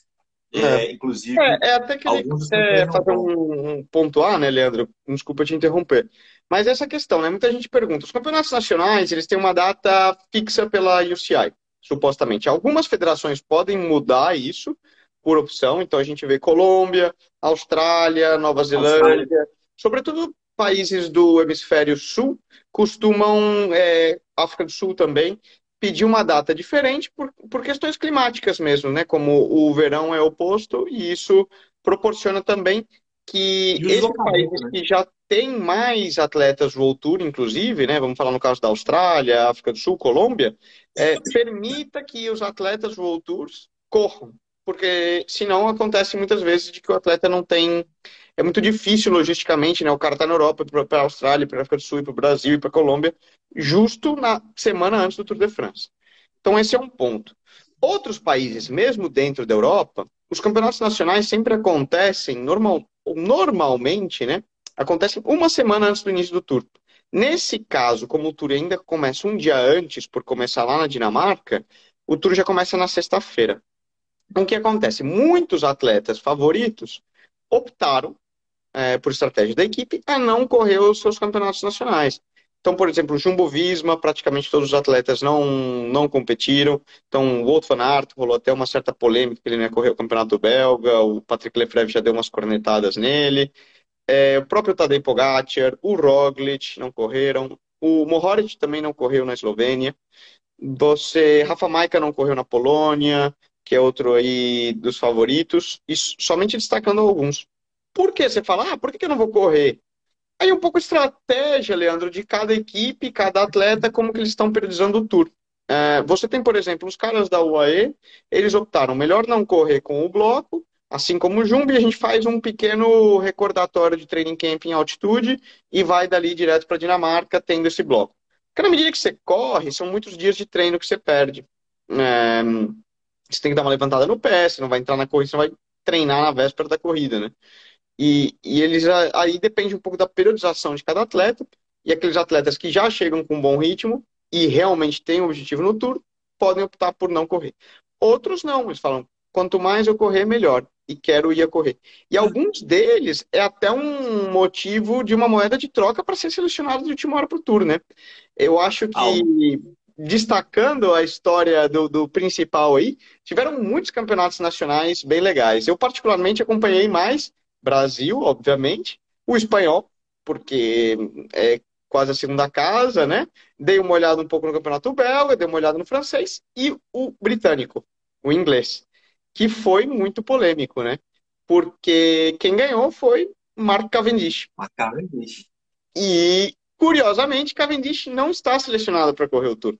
É, 0.53 0.59
é. 0.59 0.91
inclusive. 0.91 1.39
É, 1.39 1.57
é, 1.61 1.73
até 1.75 1.97
que 1.97 2.07
alguns 2.07 2.51
é, 2.51 2.85
fazer 2.87 3.11
um, 3.11 3.69
um 3.69 3.85
pontuar, 3.85 4.37
né, 4.37 4.49
Leandro? 4.49 4.89
Desculpa 5.07 5.45
te 5.45 5.55
interromper. 5.55 6.09
Mas 6.49 6.67
essa 6.67 6.85
questão, 6.85 7.21
né? 7.21 7.29
Muita 7.29 7.49
gente 7.51 7.69
pergunta: 7.69 8.05
os 8.05 8.11
campeonatos 8.11 8.51
nacionais 8.51 9.11
eles 9.11 9.27
têm 9.27 9.37
uma 9.37 9.53
data 9.53 10.17
fixa 10.31 10.69
pela 10.69 11.01
UCI, 11.03 11.53
supostamente. 11.81 12.49
Algumas 12.49 12.85
federações 12.85 13.41
podem 13.41 13.77
mudar 13.77 14.37
isso 14.37 14.75
por 15.21 15.37
opção, 15.37 15.81
então 15.81 15.99
a 15.99 16.03
gente 16.03 16.25
vê 16.25 16.39
Colômbia, 16.39 17.13
Austrália, 17.41 18.37
Nova 18.37 18.63
Zelândia, 18.63 18.95
Austrália. 18.95 19.47
sobretudo 19.77 20.35
países 20.55 21.09
do 21.09 21.41
hemisfério 21.41 21.97
sul 21.97 22.39
costumam, 22.71 23.73
é, 23.73 24.19
África 24.37 24.65
do 24.65 24.71
Sul 24.71 24.93
também, 24.93 25.39
pedir 25.79 26.05
uma 26.05 26.23
data 26.23 26.53
diferente 26.53 27.11
por, 27.15 27.33
por 27.49 27.63
questões 27.63 27.97
climáticas 27.97 28.59
mesmo, 28.59 28.91
né? 28.91 29.03
Como 29.03 29.31
o 29.31 29.73
verão 29.73 30.13
é 30.13 30.21
oposto 30.21 30.87
e 30.87 31.11
isso 31.11 31.47
proporciona 31.81 32.43
também 32.43 32.87
que 33.25 33.79
esses 33.83 34.11
países 34.15 34.61
né? 34.61 34.69
que 34.71 34.85
já 34.85 35.07
têm 35.27 35.57
mais 35.57 36.19
atletas 36.19 36.75
World 36.75 36.99
Tour, 36.99 37.21
inclusive, 37.21 37.87
né? 37.87 37.99
Vamos 37.99 38.17
falar 38.17 38.31
no 38.31 38.39
caso 38.39 38.61
da 38.61 38.67
Austrália, 38.67 39.47
África 39.47 39.71
do 39.71 39.79
Sul, 39.79 39.97
Colômbia, 39.97 40.55
é, 40.95 41.19
permita 41.33 42.03
que 42.03 42.29
os 42.29 42.41
atletas 42.41 42.97
World 42.97 43.23
Tours 43.23 43.69
corram, 43.89 44.33
porque 44.65 45.25
senão 45.27 45.67
acontece 45.67 46.17
muitas 46.17 46.41
vezes 46.41 46.71
de 46.71 46.81
que 46.81 46.91
o 46.91 46.95
atleta 46.95 47.27
não 47.29 47.43
tem 47.43 47.85
é 48.37 48.43
muito 48.43 48.61
difícil 48.61 49.11
logisticamente, 49.11 49.83
né? 49.83 49.91
O 49.91 49.97
cara 49.99 50.17
tá 50.17 50.25
na 50.25 50.33
Europa, 50.33 50.65
para 50.65 50.99
a 50.99 51.03
Austrália, 51.03 51.45
para 51.47 51.59
a 51.59 51.61
África 51.61 51.77
do 51.77 51.81
Sul, 51.83 52.03
para 52.03 52.11
o 52.11 52.15
Brasil 52.15 52.53
e 52.55 52.57
para 52.57 52.69
a 52.69 52.71
Colômbia, 52.71 53.13
justo 53.55 54.15
na 54.15 54.41
semana 54.55 54.97
antes 54.97 55.17
do 55.17 55.25
Tour 55.25 55.37
de 55.37 55.49
France. 55.49 55.89
Então 56.39 56.57
esse 56.57 56.75
é 56.75 56.79
um 56.79 56.89
ponto. 56.89 57.35
Outros 57.81 58.19
países, 58.19 58.69
mesmo 58.69 59.09
dentro 59.09 59.45
da 59.45 59.53
Europa, 59.53 60.07
os 60.29 60.39
campeonatos 60.39 60.79
nacionais 60.79 61.27
sempre 61.27 61.53
acontecem 61.53 62.37
normal, 62.37 62.85
normalmente, 63.05 64.25
né? 64.25 64.43
Acontecem 64.77 65.21
uma 65.25 65.49
semana 65.49 65.87
antes 65.87 66.03
do 66.03 66.09
início 66.09 66.33
do 66.33 66.41
Tour. 66.41 66.65
Nesse 67.11 67.59
caso, 67.59 68.07
como 68.07 68.29
o 68.29 68.33
Tour 68.33 68.51
ainda 68.51 68.77
começa 68.77 69.27
um 69.27 69.35
dia 69.35 69.57
antes, 69.57 70.07
por 70.07 70.23
começar 70.23 70.63
lá 70.63 70.77
na 70.77 70.87
Dinamarca, 70.87 71.65
o 72.07 72.15
Tour 72.17 72.33
já 72.33 72.43
começa 72.43 72.77
na 72.77 72.87
sexta-feira. 72.87 73.61
Então, 74.31 74.43
o 74.43 74.45
que 74.45 74.55
acontece? 74.55 75.03
Muitos 75.03 75.61
atletas 75.61 76.17
favoritos 76.17 77.03
optaram 77.49 78.15
é, 78.73 78.97
por 78.97 79.11
estratégia 79.11 79.53
da 79.53 79.63
equipe, 79.65 80.01
a 80.07 80.17
não 80.17 80.47
correr 80.47 80.79
os 80.79 81.01
seus 81.01 81.19
campeonatos 81.19 81.61
nacionais. 81.61 82.21
Então, 82.61 82.73
por 82.73 82.87
exemplo, 82.87 83.15
o 83.15 83.19
Jumbo 83.19 83.49
Visma, 83.49 83.99
praticamente 83.99 84.49
todos 84.49 84.69
os 84.69 84.73
atletas 84.73 85.21
não, 85.21 85.43
não 85.89 86.07
competiram. 86.07 86.79
Então, 87.09 87.41
o 87.41 87.45
Wout 87.45 87.67
van 87.67 87.83
Aert 87.83 88.11
rolou 88.15 88.35
até 88.37 88.53
uma 88.53 88.65
certa 88.65 88.93
polêmica 88.93 89.41
ele 89.43 89.57
não 89.57 89.63
ia 89.63 89.69
correr 89.69 89.89
o 89.89 89.95
campeonato 89.95 90.39
belga. 90.39 90.99
O 91.01 91.21
Patrick 91.21 91.59
Lefebvre 91.59 91.91
já 91.91 91.99
deu 91.99 92.13
umas 92.13 92.29
cornetadas 92.29 92.95
nele. 92.95 93.51
É, 94.07 94.37
o 94.39 94.45
próprio 94.45 94.75
Tadej 94.75 95.01
Pogacar, 95.01 95.77
o 95.81 95.95
Roglic 95.95 96.79
não 96.79 96.91
correram. 96.91 97.59
O 97.81 98.05
Mohoric 98.05 98.57
também 98.57 98.81
não 98.81 98.93
correu 98.93 99.25
na 99.25 99.33
Eslovênia. 99.33 99.93
Você, 100.59 101.43
Rafa 101.43 101.67
Maica 101.67 101.99
não 101.99 102.13
correu 102.13 102.35
na 102.35 102.43
Polônia, 102.43 103.35
que 103.71 103.75
é 103.75 103.79
outro 103.79 104.15
aí 104.15 104.73
dos 104.73 104.97
favoritos. 104.97 105.81
E 105.87 105.95
somente 105.95 106.57
destacando 106.57 106.99
alguns. 106.99 107.47
Por 107.93 108.11
que 108.11 108.27
você 108.27 108.43
fala, 108.43 108.73
ah, 108.73 108.77
por 108.77 108.91
que 108.91 109.05
eu 109.05 109.07
não 109.07 109.17
vou 109.17 109.29
correr? 109.29 109.79
Aí 110.37 110.51
um 110.51 110.59
pouco 110.59 110.77
estratégia, 110.77 111.73
Leandro, 111.73 112.11
de 112.11 112.25
cada 112.25 112.53
equipe, 112.53 113.13
cada 113.13 113.43
atleta, 113.43 113.89
como 113.89 114.11
que 114.11 114.19
eles 114.19 114.27
estão 114.27 114.51
priorizando 114.51 114.97
o 114.97 115.07
tour. 115.07 115.31
É, 115.69 116.01
você 116.01 116.27
tem, 116.27 116.43
por 116.43 116.57
exemplo, 116.57 116.85
os 116.85 116.97
caras 116.97 117.29
da 117.29 117.41
UAE, 117.41 117.95
eles 118.29 118.53
optaram 118.53 118.93
melhor 118.93 119.25
não 119.25 119.45
correr 119.45 119.79
com 119.79 120.03
o 120.03 120.09
bloco, 120.09 120.65
assim 120.89 121.17
como 121.17 121.39
o 121.39 121.45
Jumbo, 121.45 121.71
e 121.71 121.77
a 121.77 121.79
gente 121.79 121.95
faz 121.95 122.25
um 122.25 122.41
pequeno 122.41 123.19
recordatório 123.19 123.95
de 123.95 124.05
training 124.05 124.35
camp 124.35 124.65
em 124.65 124.73
altitude 124.73 125.39
e 125.71 125.81
vai 125.81 126.09
dali 126.09 126.35
direto 126.35 126.67
para 126.67 126.75
Dinamarca, 126.75 127.39
tendo 127.39 127.67
esse 127.67 127.83
bloco. 127.83 128.13
Porque 128.49 128.63
na 128.63 128.69
medida 128.69 128.91
que 128.91 128.97
você 128.97 129.17
corre, 129.23 129.71
são 129.71 129.87
muitos 129.87 130.17
dias 130.17 130.35
de 130.35 130.45
treino 130.45 130.77
que 130.77 130.85
você 130.85 130.97
perde. 130.97 131.45
É, 131.89 132.43
você 133.35 133.41
tem 133.41 133.51
que 133.51 133.55
dar 133.55 133.63
uma 133.63 133.69
levantada 133.71 134.07
no 134.07 134.19
pé, 134.19 134.47
você 134.49 134.61
não 134.61 134.69
vai 134.69 134.79
entrar 134.79 134.97
na 134.97 135.07
corrida, 135.07 135.31
você 135.31 135.37
vai 135.37 135.51
treinar 135.83 136.21
na 136.21 136.31
véspera 136.31 136.69
da 136.69 136.77
corrida, 136.77 137.19
né? 137.19 137.31
E, 137.99 138.35
e 138.43 138.61
eles 138.61 138.85
aí 139.13 139.39
depende 139.39 139.75
um 139.75 139.79
pouco 139.79 139.97
da 139.97 140.07
periodização 140.07 140.75
de 140.75 140.83
cada 140.83 141.01
atleta. 141.01 141.45
E 141.85 141.91
aqueles 141.91 142.17
atletas 142.17 142.57
que 142.57 142.71
já 142.71 142.89
chegam 142.89 143.23
com 143.23 143.35
um 143.37 143.41
bom 143.41 143.57
ritmo 143.57 144.03
e 144.31 144.47
realmente 144.47 145.01
têm 145.03 145.21
um 145.21 145.25
objetivo 145.25 145.61
no 145.61 145.73
tour, 145.73 146.01
podem 146.37 146.63
optar 146.63 146.93
por 146.93 147.09
não 147.09 147.27
correr. 147.27 147.53
Outros 147.99 148.43
não, 148.43 148.65
eles 148.65 148.79
falam, 148.79 149.07
quanto 149.31 149.59
mais 149.59 149.87
eu 149.87 149.95
correr, 149.97 150.25
melhor. 150.25 150.65
E 150.87 150.95
quero 150.95 151.31
ir 151.31 151.41
a 151.41 151.47
correr. 151.47 151.77
E 152.09 152.17
alguns 152.17 152.61
deles 152.61 153.25
é 153.31 153.39
até 153.39 153.71
um 153.71 154.31
motivo 154.31 155.03
de 155.03 155.15
uma 155.15 155.27
moeda 155.27 155.57
de 155.57 155.67
troca 155.67 156.03
para 156.03 156.15
ser 156.15 156.31
selecionado 156.31 156.83
de 156.83 156.89
última 156.89 157.17
hora 157.17 157.27
para 157.27 157.37
o 157.37 157.41
tour, 157.41 157.63
né? 157.63 157.79
Eu 158.35 158.59
acho 158.59 158.87
que, 158.89 159.59
destacando 159.97 160.93
a 160.93 161.03
história 161.03 161.67
do, 161.69 161.87
do 161.89 162.07
principal 162.07 162.75
aí, 162.75 162.97
tiveram 163.23 163.61
muitos 163.61 163.91
campeonatos 163.91 164.39
nacionais 164.39 165.03
bem 165.03 165.21
legais. 165.21 165.67
Eu, 165.67 165.77
particularmente, 165.77 166.41
acompanhei 166.41 166.87
mais 166.87 167.31
Brasil, 167.61 168.19
obviamente, 168.19 168.99
o 169.25 169.37
espanhol, 169.37 169.89
porque 170.25 170.97
é 171.33 171.61
quase 171.87 172.11
a 172.11 172.15
segunda 172.15 172.49
casa, 172.49 173.05
né? 173.05 173.27
Dei 173.59 173.79
uma 173.79 173.91
olhada 173.91 174.21
um 174.21 174.27
pouco 174.27 174.47
no 174.47 174.53
campeonato 174.53 174.93
belga, 174.93 175.35
dei 175.35 175.47
uma 175.47 175.57
olhada 175.57 175.77
no 175.77 175.85
francês 175.85 176.41
e 176.55 176.75
o 176.93 177.13
britânico, 177.21 177.85
o 178.23 178.31
inglês, 178.31 178.87
que 179.33 179.49
foi 179.49 179.85
muito 179.85 180.23
polêmico, 180.23 180.81
né? 180.83 180.97
Porque 181.45 182.37
quem 182.39 182.55
ganhou 182.55 182.91
foi 182.91 183.29
Mark 183.55 183.91
Cavendish. 183.91 184.47
Mark 184.57 184.71
Cavendish. 184.75 185.49
E, 185.95 186.55
curiosamente, 186.81 187.53
Cavendish 187.53 188.07
não 188.07 188.31
está 188.31 188.57
selecionado 188.57 189.13
para 189.13 189.29
correr 189.29 189.49
o 189.49 189.55
Tour. 189.55 189.77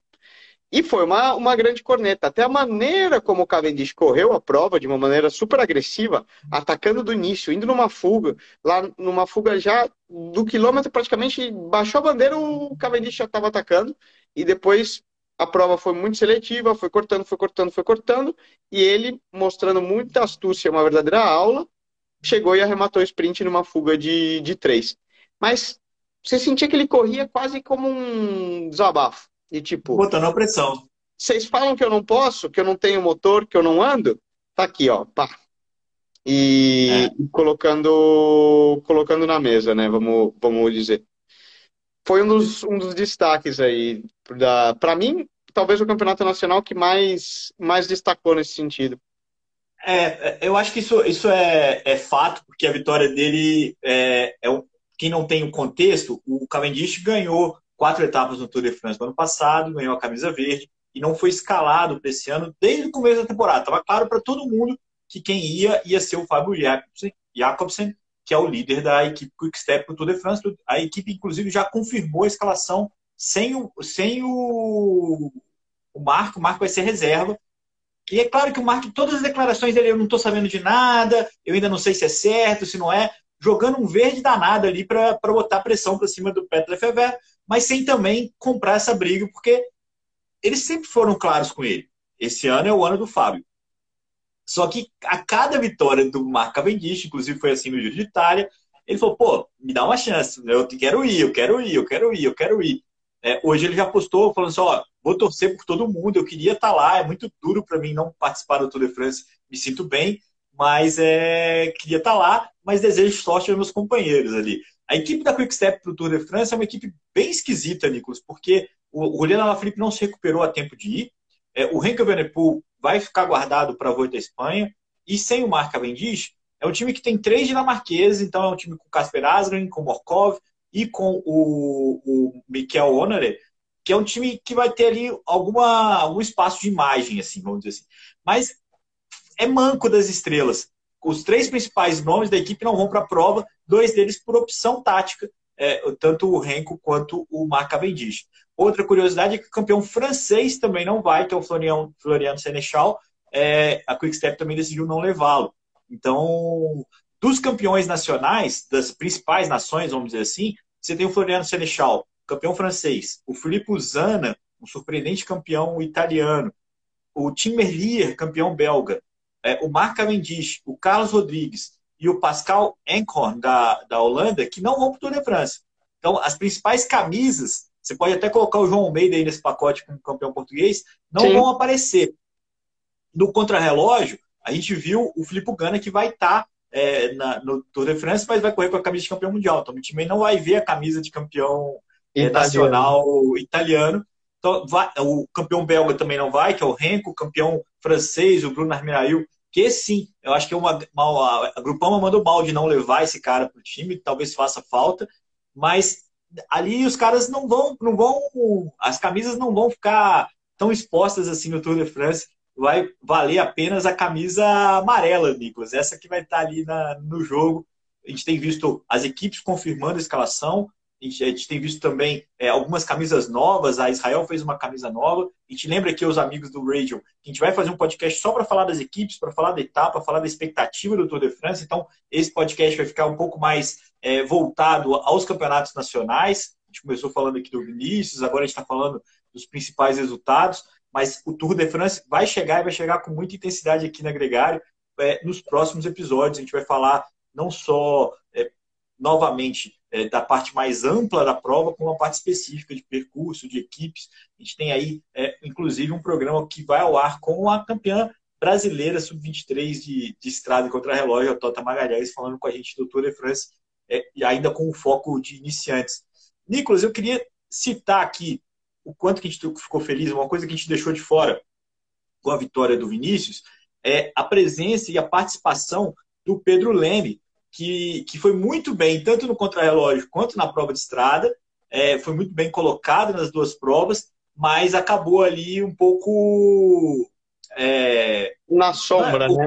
E 0.70 0.84
foi 0.84 1.04
uma, 1.04 1.34
uma 1.34 1.56
grande 1.56 1.82
corneta. 1.82 2.28
Até 2.28 2.44
a 2.44 2.48
maneira 2.48 3.20
como 3.20 3.42
o 3.42 3.46
Cavendish 3.46 3.92
correu 3.92 4.32
a 4.32 4.40
prova, 4.40 4.78
de 4.78 4.86
uma 4.86 4.96
maneira 4.96 5.28
super 5.28 5.58
agressiva, 5.58 6.24
atacando 6.48 7.02
do 7.02 7.12
início, 7.12 7.52
indo 7.52 7.66
numa 7.66 7.88
fuga, 7.88 8.36
lá 8.64 8.88
numa 8.96 9.26
fuga 9.26 9.58
já 9.58 9.90
do 10.08 10.44
quilômetro, 10.44 10.92
praticamente 10.92 11.50
baixou 11.50 11.98
a 11.98 12.02
bandeira, 12.02 12.38
o 12.38 12.76
Cavendish 12.76 13.16
já 13.16 13.24
estava 13.24 13.48
atacando. 13.48 13.96
E 14.36 14.44
depois 14.44 15.02
a 15.36 15.44
prova 15.44 15.76
foi 15.76 15.94
muito 15.94 16.16
seletiva, 16.18 16.72
foi 16.72 16.88
cortando, 16.88 17.24
foi 17.24 17.36
cortando, 17.36 17.72
foi 17.72 17.82
cortando. 17.82 18.36
E 18.70 18.80
ele, 18.80 19.20
mostrando 19.32 19.82
muita 19.82 20.22
astúcia, 20.22 20.70
uma 20.70 20.84
verdadeira 20.84 21.18
aula, 21.18 21.66
chegou 22.22 22.54
e 22.54 22.60
arrematou 22.60 23.02
o 23.02 23.04
sprint 23.04 23.42
numa 23.42 23.64
fuga 23.64 23.98
de, 23.98 24.40
de 24.40 24.54
três. 24.54 24.96
Mas 25.40 25.81
você 26.22 26.38
sentia 26.38 26.68
que 26.68 26.76
ele 26.76 26.86
corria 26.86 27.28
quase 27.28 27.62
como 27.62 27.88
um 27.88 28.68
desabafo 28.68 29.28
e 29.50 29.60
tipo. 29.60 29.96
Botando 29.96 30.24
a 30.24 30.32
pressão. 30.32 30.88
Vocês 31.18 31.44
falam 31.44 31.76
que 31.76 31.84
eu 31.84 31.90
não 31.90 32.02
posso, 32.02 32.50
que 32.50 32.60
eu 32.60 32.64
não 32.64 32.76
tenho 32.76 33.02
motor, 33.02 33.46
que 33.46 33.56
eu 33.56 33.62
não 33.62 33.82
ando? 33.82 34.18
Tá 34.54 34.64
aqui, 34.64 34.88
ó. 34.88 35.04
Pá. 35.04 35.28
E 36.24 37.08
é. 37.08 37.28
colocando, 37.30 38.82
colocando 38.84 39.26
na 39.26 39.40
mesa, 39.40 39.74
né? 39.74 39.88
Vamos, 39.88 40.32
vamos 40.40 40.72
dizer. 40.72 41.04
Foi 42.06 42.22
um 42.22 42.28
dos, 42.28 42.64
um 42.64 42.78
dos 42.78 42.94
destaques 42.94 43.60
aí. 43.60 44.04
Da, 44.36 44.74
pra 44.74 44.96
mim, 44.96 45.28
talvez 45.52 45.80
o 45.80 45.86
campeonato 45.86 46.24
nacional 46.24 46.62
que 46.62 46.74
mais, 46.74 47.52
mais 47.58 47.86
destacou 47.86 48.34
nesse 48.34 48.54
sentido. 48.54 49.00
É, 49.84 50.38
eu 50.40 50.56
acho 50.56 50.72
que 50.72 50.78
isso, 50.78 51.04
isso 51.04 51.28
é, 51.28 51.82
é 51.84 51.96
fato, 51.96 52.44
porque 52.46 52.66
a 52.66 52.72
vitória 52.72 53.08
dele 53.08 53.76
é, 53.82 54.36
é 54.40 54.48
quem 55.02 55.10
não 55.10 55.26
tem 55.26 55.42
o 55.42 55.50
contexto, 55.50 56.22
o 56.24 56.46
Cavendish 56.46 57.02
ganhou 57.02 57.58
quatro 57.76 58.04
etapas 58.04 58.38
no 58.38 58.46
Tour 58.46 58.62
de 58.62 58.70
France 58.70 59.00
no 59.00 59.06
ano 59.06 59.14
passado, 59.16 59.74
ganhou 59.74 59.96
a 59.96 59.98
camisa 59.98 60.30
verde 60.30 60.70
e 60.94 61.00
não 61.00 61.12
foi 61.12 61.28
escalado 61.28 62.00
para 62.00 62.08
esse 62.08 62.30
ano 62.30 62.54
desde 62.60 62.86
o 62.86 62.90
começo 62.92 63.20
da 63.20 63.26
temporada. 63.26 63.58
Estava 63.58 63.82
claro 63.82 64.08
para 64.08 64.20
todo 64.20 64.48
mundo 64.48 64.78
que 65.08 65.20
quem 65.20 65.44
ia 65.44 65.82
ia 65.84 65.98
ser 65.98 66.14
o 66.18 66.24
Fábio 66.24 66.54
Jacobsen, 67.34 67.96
que 68.24 68.32
é 68.32 68.38
o 68.38 68.46
líder 68.46 68.80
da 68.80 69.04
equipe 69.04 69.32
Quick 69.36 69.58
Step 69.58 69.88
no 69.88 69.96
Tour 69.96 70.06
de 70.06 70.20
France. 70.20 70.40
A 70.64 70.78
equipe, 70.78 71.12
inclusive, 71.12 71.50
já 71.50 71.64
confirmou 71.64 72.22
a 72.22 72.28
escalação 72.28 72.88
sem 73.16 73.56
o, 73.56 73.72
sem 73.82 74.22
o, 74.22 75.32
o 75.92 76.00
Marco. 76.00 76.38
O 76.38 76.42
Marco 76.42 76.60
vai 76.60 76.68
ser 76.68 76.82
reserva. 76.82 77.36
E 78.08 78.20
é 78.20 78.28
claro 78.28 78.52
que 78.52 78.60
o 78.60 78.64
Marco, 78.64 78.92
todas 78.92 79.16
as 79.16 79.22
declarações 79.22 79.74
dele, 79.74 79.90
eu 79.90 79.96
não 79.96 80.04
estou 80.04 80.18
sabendo 80.20 80.48
de 80.48 80.60
nada, 80.60 81.28
eu 81.44 81.54
ainda 81.54 81.68
não 81.68 81.78
sei 81.78 81.92
se 81.92 82.04
é 82.04 82.08
certo, 82.08 82.64
se 82.64 82.78
não 82.78 82.92
é, 82.92 83.10
jogando 83.42 83.80
um 83.80 83.86
verde 83.86 84.22
danado 84.22 84.68
ali 84.68 84.84
para 84.84 85.18
botar 85.24 85.60
pressão 85.62 85.98
para 85.98 86.06
cima 86.06 86.32
do 86.32 86.46
Petra 86.46 86.76
Fever, 86.76 87.18
mas 87.46 87.64
sem 87.64 87.84
também 87.84 88.32
comprar 88.38 88.76
essa 88.76 88.94
briga, 88.94 89.28
porque 89.32 89.66
eles 90.40 90.60
sempre 90.60 90.86
foram 90.86 91.18
claros 91.18 91.50
com 91.50 91.64
ele. 91.64 91.88
esse 92.20 92.46
ano 92.46 92.68
é 92.68 92.72
o 92.72 92.84
ano 92.84 92.96
do 92.96 93.06
Fábio. 93.06 93.44
Só 94.46 94.68
que 94.68 94.86
a 95.04 95.18
cada 95.18 95.58
vitória 95.58 96.08
do 96.08 96.24
Mark 96.24 96.54
Cavendish, 96.54 97.04
inclusive 97.04 97.38
foi 97.38 97.50
assim 97.50 97.70
no 97.70 97.80
Giro 97.80 97.94
de 97.94 98.02
Itália, 98.02 98.48
ele 98.86 98.98
falou, 98.98 99.16
pô, 99.16 99.48
me 99.58 99.72
dá 99.72 99.84
uma 99.84 99.96
chance, 99.96 100.40
eu 100.46 100.66
quero 100.66 101.04
ir, 101.04 101.20
eu 101.20 101.32
quero 101.32 101.60
ir, 101.60 101.74
eu 101.74 101.84
quero 101.84 102.12
ir, 102.14 102.24
eu 102.24 102.34
quero 102.34 102.62
ir. 102.62 102.84
É, 103.24 103.40
hoje 103.44 103.66
ele 103.66 103.76
já 103.76 103.86
postou 103.86 104.32
falando 104.32 104.50
assim, 104.50 104.60
ó, 104.60 104.84
vou 105.02 105.16
torcer 105.18 105.56
por 105.56 105.64
todo 105.64 105.88
mundo, 105.88 106.16
eu 106.16 106.24
queria 106.24 106.52
estar 106.52 106.70
tá 106.70 106.74
lá, 106.74 106.98
é 106.98 107.04
muito 107.04 107.32
duro 107.42 107.64
para 107.64 107.78
mim 107.78 107.92
não 107.92 108.12
participar 108.18 108.58
do 108.58 108.68
Tour 108.68 108.86
de 108.86 108.94
France, 108.94 109.24
me 109.50 109.56
sinto 109.56 109.84
bem, 109.84 110.20
mas 110.56 110.98
é, 110.98 111.72
queria 111.78 111.98
estar 111.98 112.12
tá 112.12 112.18
lá, 112.18 112.51
mas 112.64 112.80
desejo 112.80 113.20
sorte 113.22 113.50
aos 113.50 113.58
meus 113.58 113.70
companheiros 113.70 114.34
ali. 114.34 114.60
A 114.88 114.96
equipe 114.96 115.24
da 115.24 115.34
Quickstep 115.34 115.82
para 115.82 115.92
o 115.92 115.94
Tour 115.94 116.10
de 116.10 116.26
France 116.26 116.52
é 116.52 116.56
uma 116.56 116.64
equipe 116.64 116.92
bem 117.14 117.30
esquisita, 117.30 117.88
Nicolas, 117.88 118.20
porque 118.20 118.68
o 118.90 119.18
Juliano 119.18 119.44
Alaphilippe 119.44 119.78
não 119.78 119.90
se 119.90 120.04
recuperou 120.04 120.42
a 120.42 120.48
tempo 120.48 120.76
de 120.76 120.88
ir, 120.88 121.12
é, 121.54 121.66
o 121.66 121.78
Renko 121.78 122.02
Evenepoel 122.02 122.62
vai 122.80 123.00
ficar 123.00 123.24
guardado 123.24 123.76
para 123.76 123.90
a 123.90 123.92
Volta 123.92 124.16
à 124.16 124.18
Espanha, 124.18 124.74
e 125.06 125.18
sem 125.18 125.44
o 125.44 125.48
Mark 125.48 125.72
Cavendish, 125.72 126.32
é 126.60 126.66
um 126.66 126.72
time 126.72 126.92
que 126.92 127.02
tem 127.02 127.18
três 127.18 127.48
dinamarqueses, 127.48 128.20
então 128.20 128.44
é 128.44 128.48
um 128.48 128.56
time 128.56 128.76
com 128.76 128.88
Casper 128.88 129.24
Asgren, 129.24 129.68
com 129.68 129.82
Morkov 129.82 130.38
e 130.72 130.86
com 130.86 131.20
o, 131.26 132.00
o 132.04 132.42
Mikel 132.48 132.94
Honore, 132.94 133.36
que 133.84 133.92
é 133.92 133.96
um 133.96 134.04
time 134.04 134.38
que 134.44 134.54
vai 134.54 134.72
ter 134.72 134.86
ali 134.86 135.10
alguma, 135.26 135.96
algum 135.96 136.20
espaço 136.20 136.60
de 136.60 136.68
imagem, 136.68 137.18
assim, 137.18 137.42
vamos 137.42 137.60
dizer 137.60 137.80
assim. 137.80 137.86
Mas 138.24 138.54
é 139.38 139.46
manco 139.46 139.88
das 139.88 140.08
estrelas. 140.08 140.70
Os 141.02 141.22
três 141.24 141.48
principais 141.48 142.04
nomes 142.04 142.30
da 142.30 142.36
equipe 142.36 142.64
não 142.64 142.76
vão 142.76 142.88
para 142.88 143.00
a 143.00 143.06
prova, 143.06 143.44
dois 143.66 143.94
deles 143.94 144.22
por 144.22 144.36
opção 144.36 144.82
tática, 144.82 145.28
é, 145.56 145.82
tanto 145.98 146.28
o 146.28 146.38
Renko 146.38 146.78
quanto 146.78 147.26
o 147.30 147.46
Mark 147.46 147.70
Cavendish. 147.70 148.26
Outra 148.56 148.84
curiosidade 148.84 149.34
é 149.34 149.38
que 149.38 149.46
o 149.46 149.50
campeão 149.50 149.82
francês 149.82 150.58
também 150.58 150.84
não 150.84 151.02
vai, 151.02 151.26
que 151.26 151.34
é 151.34 151.36
o 151.36 151.42
Florian, 151.42 151.90
Floriano 151.98 152.38
Senechal. 152.38 153.00
É, 153.32 153.82
a 153.86 153.96
Quickstep 153.96 154.36
também 154.36 154.56
decidiu 154.56 154.86
não 154.86 155.00
levá-lo. 155.00 155.54
Então, 155.90 156.84
dos 157.20 157.38
campeões 157.38 157.86
nacionais, 157.86 158.66
das 158.70 158.90
principais 158.90 159.48
nações, 159.48 159.90
vamos 159.90 160.12
dizer 160.12 160.22
assim, 160.22 160.54
você 160.80 160.96
tem 160.96 161.06
o 161.06 161.12
Floriano 161.12 161.44
Senechal, 161.44 162.06
campeão 162.26 162.54
francês, 162.54 163.22
o 163.26 163.34
Filippo 163.34 163.78
Zana, 163.78 164.36
um 164.60 164.66
surpreendente 164.66 165.24
campeão 165.24 165.80
italiano, 165.80 166.52
o 167.14 167.30
Tim 167.30 167.54
Merlier, 167.54 168.16
campeão 168.16 168.54
belga, 168.54 169.02
é, 169.44 169.58
o 169.62 169.68
Mark 169.68 169.96
Cavendish, 169.96 170.60
o 170.64 170.76
Carlos 170.76 171.10
Rodrigues 171.10 171.72
e 171.98 172.08
o 172.08 172.18
Pascal 172.18 172.78
Enkhorn, 172.86 173.40
da, 173.40 173.82
da 173.84 174.00
Holanda, 174.00 174.46
que 174.46 174.60
não 174.60 174.78
vão 174.78 174.90
para 174.90 174.96
o 174.96 175.00
Tour 175.00 175.12
de 175.12 175.24
France. 175.24 175.60
Então, 175.98 176.18
as 176.18 176.36
principais 176.36 176.84
camisas, 176.84 177.70
você 177.80 177.96
pode 177.96 178.14
até 178.14 178.28
colocar 178.28 178.58
o 178.58 178.66
João 178.66 178.80
Almeida 178.80 179.16
aí 179.16 179.24
nesse 179.24 179.40
pacote 179.40 179.86
como 179.86 180.00
campeão 180.00 180.32
português, 180.32 180.82
não 181.10 181.22
Sim. 181.22 181.32
vão 181.34 181.48
aparecer. 181.48 182.14
No 183.14 183.32
contrarrelógio, 183.32 184.18
a 184.44 184.52
gente 184.52 184.74
viu 184.74 185.12
o 185.16 185.24
Filipe 185.24 185.54
Gana 185.56 185.78
que 185.78 185.90
vai 185.90 186.08
estar 186.08 186.42
tá, 186.42 186.48
é, 186.72 187.12
no 187.44 187.62
Tour 187.72 187.86
de 187.86 187.94
France, 187.94 188.24
mas 188.28 188.40
vai 188.40 188.52
correr 188.52 188.70
com 188.70 188.76
a 188.76 188.82
camisa 188.82 189.04
de 189.04 189.08
campeão 189.08 189.32
mundial. 189.32 189.60
Então 189.60 189.74
o 189.74 189.80
time 189.80 190.04
não 190.04 190.20
vai 190.20 190.38
ver 190.38 190.56
a 190.56 190.64
camisa 190.64 191.00
de 191.00 191.10
campeão 191.10 191.78
é, 192.14 192.30
nacional 192.30 193.04
italiano. 193.36 194.04
Então, 194.42 194.66
o 194.98 195.28
campeão 195.28 195.64
belga 195.64 195.94
também 195.94 196.18
não 196.18 196.30
vai, 196.30 196.54
que 196.54 196.62
é 196.62 196.66
o 196.66 196.72
Renko, 196.72 197.10
o 197.10 197.14
campeão 197.14 197.64
francês, 197.80 198.44
o 198.44 198.50
Bruno 198.50 198.72
Armirail, 198.72 199.24
que 199.52 199.70
sim, 199.70 200.08
eu 200.22 200.32
acho 200.32 200.48
que 200.48 200.54
é 200.54 200.56
uma, 200.56 200.78
uma, 200.92 201.52
a 201.54 201.60
Grupama 201.60 202.00
mandou 202.00 202.24
mal 202.24 202.42
de 202.42 202.52
não 202.52 202.66
levar 202.66 203.02
esse 203.04 203.20
cara 203.20 203.48
para 203.48 203.58
o 203.58 203.62
time, 203.62 203.96
talvez 203.98 204.34
faça 204.34 204.62
falta, 204.62 205.06
mas 205.54 206.04
ali 206.50 206.86
os 206.86 206.96
caras 206.96 207.28
não 207.28 207.46
vão, 207.46 207.76
não 207.80 207.96
vão, 207.96 208.20
as 208.80 208.98
camisas 208.98 209.38
não 209.38 209.54
vão 209.54 209.70
ficar 209.70 210.28
tão 210.56 210.72
expostas 210.72 211.28
assim 211.28 211.50
no 211.50 211.60
Tour 211.60 211.76
de 211.76 211.86
France 211.86 212.26
vai 212.56 212.88
valer 213.02 213.38
apenas 213.38 213.86
a 213.86 213.94
camisa 213.94 214.46
amarela, 214.78 215.34
Nicolas. 215.34 215.72
Essa 215.72 215.98
que 215.98 216.08
vai 216.08 216.20
estar 216.20 216.40
ali 216.40 216.64
na, 216.64 216.98
no 217.00 217.22
jogo. 217.24 217.66
A 218.06 218.10
gente 218.10 218.24
tem 218.24 218.38
visto 218.38 218.84
as 218.88 219.04
equipes 219.04 219.40
confirmando 219.40 219.96
a 219.96 220.00
escalação. 220.00 220.68
A 221.02 221.08
gente, 221.08 221.48
tem 221.48 221.60
visto 221.60 221.80
também 221.80 222.24
é, 222.38 222.48
algumas 222.48 222.84
camisas 222.84 223.28
novas. 223.28 223.80
A 223.80 223.90
Israel 223.90 224.26
fez 224.26 224.40
uma 224.40 224.56
camisa 224.56 224.90
nova. 224.90 225.24
A 225.24 225.52
gente 225.52 225.66
lembra 225.66 225.90
aqui 225.90 226.06
os 226.06 226.16
amigos 226.16 226.50
do 226.50 226.64
Radio 226.64 227.00
que 227.22 227.30
a 227.30 227.32
gente 227.32 227.40
vai 227.40 227.52
fazer 227.52 227.70
um 227.70 227.76
podcast 227.76 228.20
só 228.20 228.32
para 228.32 228.44
falar 228.44 228.64
das 228.64 228.78
equipes, 228.78 229.18
para 229.18 229.32
falar 229.32 229.52
da 229.52 229.60
etapa, 229.60 230.00
falar 230.00 230.20
da 230.20 230.26
expectativa 230.26 230.96
do 230.96 231.08
Tour 231.08 231.18
de 231.18 231.30
France. 231.30 231.64
Então, 231.64 231.86
esse 232.10 232.32
podcast 232.32 232.76
vai 232.76 232.86
ficar 232.86 233.06
um 233.06 233.16
pouco 233.16 233.38
mais 233.38 233.78
é, 234.00 234.22
voltado 234.24 234.94
aos 234.94 235.24
campeonatos 235.24 235.74
nacionais. 235.74 236.56
A 236.66 236.72
gente 236.72 236.82
começou 236.82 237.10
falando 237.10 237.38
aqui 237.38 237.50
do 237.50 237.64
Vinícius, 237.64 238.22
agora 238.22 238.44
a 238.44 238.46
gente 238.46 238.56
está 238.56 238.64
falando 238.64 239.02
dos 239.34 239.44
principais 239.44 239.98
resultados 239.98 240.62
mas 240.92 241.22
o 241.24 241.32
Tour 241.32 241.54
de 241.54 241.66
France 241.68 242.02
vai 242.06 242.26
chegar 242.26 242.60
e 242.60 242.64
vai 242.64 242.72
chegar 242.72 243.00
com 243.00 243.12
muita 243.12 243.34
intensidade 243.34 243.86
aqui 243.86 244.02
na 244.02 244.12
Gregário 244.12 244.60
é, 245.00 245.24
nos 245.24 245.40
próximos 245.40 245.86
episódios. 245.86 246.38
A 246.38 246.40
gente 246.42 246.52
vai 246.52 246.64
falar 246.64 247.04
não 247.34 247.50
só 247.50 248.12
é, 248.34 248.52
novamente 248.98 249.80
é, 249.92 250.08
da 250.08 250.22
parte 250.22 250.54
mais 250.54 250.82
ampla 250.84 251.24
da 251.24 251.34
prova, 251.34 251.74
como 251.74 251.90
uma 251.90 251.98
parte 251.98 252.14
específica 252.14 252.74
de 252.74 252.82
percurso, 252.82 253.46
de 253.46 253.58
equipes. 253.58 254.08
A 254.40 254.42
gente 254.42 254.56
tem 254.56 254.72
aí, 254.72 255.02
é, 255.14 255.36
inclusive, 255.42 255.92
um 255.92 256.00
programa 256.00 256.48
que 256.48 256.64
vai 256.64 256.80
ao 256.80 256.96
ar 256.96 257.20
com 257.20 257.48
a 257.50 257.64
campeã 257.64 258.10
brasileira 258.40 258.98
sub-23 258.98 259.74
de, 259.74 260.16
de 260.18 260.28
estrada 260.28 260.68
contra 260.68 260.94
relógio, 260.94 261.30
a 261.30 261.36
Tota 261.36 261.62
Magalhães, 261.62 262.12
falando 262.12 262.38
com 262.38 262.48
a 262.48 262.50
gente 262.50 262.74
do 262.74 262.88
Tour 262.88 263.02
de 263.02 263.12
France, 263.12 263.50
é, 263.88 264.02
e 264.16 264.24
ainda 264.24 264.50
com 264.50 264.68
o 264.68 264.74
foco 264.74 265.20
de 265.20 265.36
iniciantes. 265.36 266.02
Nicolas, 266.48 266.82
eu 266.82 266.90
queria 266.90 267.24
citar 267.48 268.02
aqui 268.02 268.42
o 268.84 268.92
quanto 268.92 269.20
que 269.20 269.28
a 269.28 269.30
gente 269.30 269.46
ficou 269.60 269.80
feliz, 269.80 270.10
uma 270.10 270.28
coisa 270.28 270.46
que 270.46 270.52
a 270.52 270.56
gente 270.56 270.68
deixou 270.68 270.92
de 270.92 271.00
fora 271.00 271.40
com 272.20 272.30
a 272.30 272.36
vitória 272.36 272.76
do 272.76 272.88
Vinícius, 272.88 273.42
é 273.84 274.10
a 274.16 274.24
presença 274.24 274.90
e 274.90 274.98
a 274.98 275.06
participação 275.06 275.94
do 276.24 276.40
Pedro 276.40 276.72
Leme, 276.72 277.20
que, 277.52 278.04
que 278.04 278.18
foi 278.18 278.32
muito 278.32 278.74
bem, 278.74 279.04
tanto 279.04 279.26
no 279.26 279.36
contrarrelógio 279.36 280.08
quanto 280.10 280.36
na 280.36 280.50
prova 280.50 280.72
de 280.72 280.78
estrada, 280.78 281.32
é, 281.70 281.98
foi 281.98 282.14
muito 282.14 282.32
bem 282.32 282.50
colocado 282.50 283.12
nas 283.12 283.30
duas 283.30 283.54
provas, 283.54 284.08
mas 284.36 284.74
acabou 284.74 285.22
ali 285.22 285.62
um 285.62 285.74
pouco. 285.74 287.08
É, 287.54 288.34
na 288.48 288.72
sombra, 288.72 289.28
né? 289.28 289.46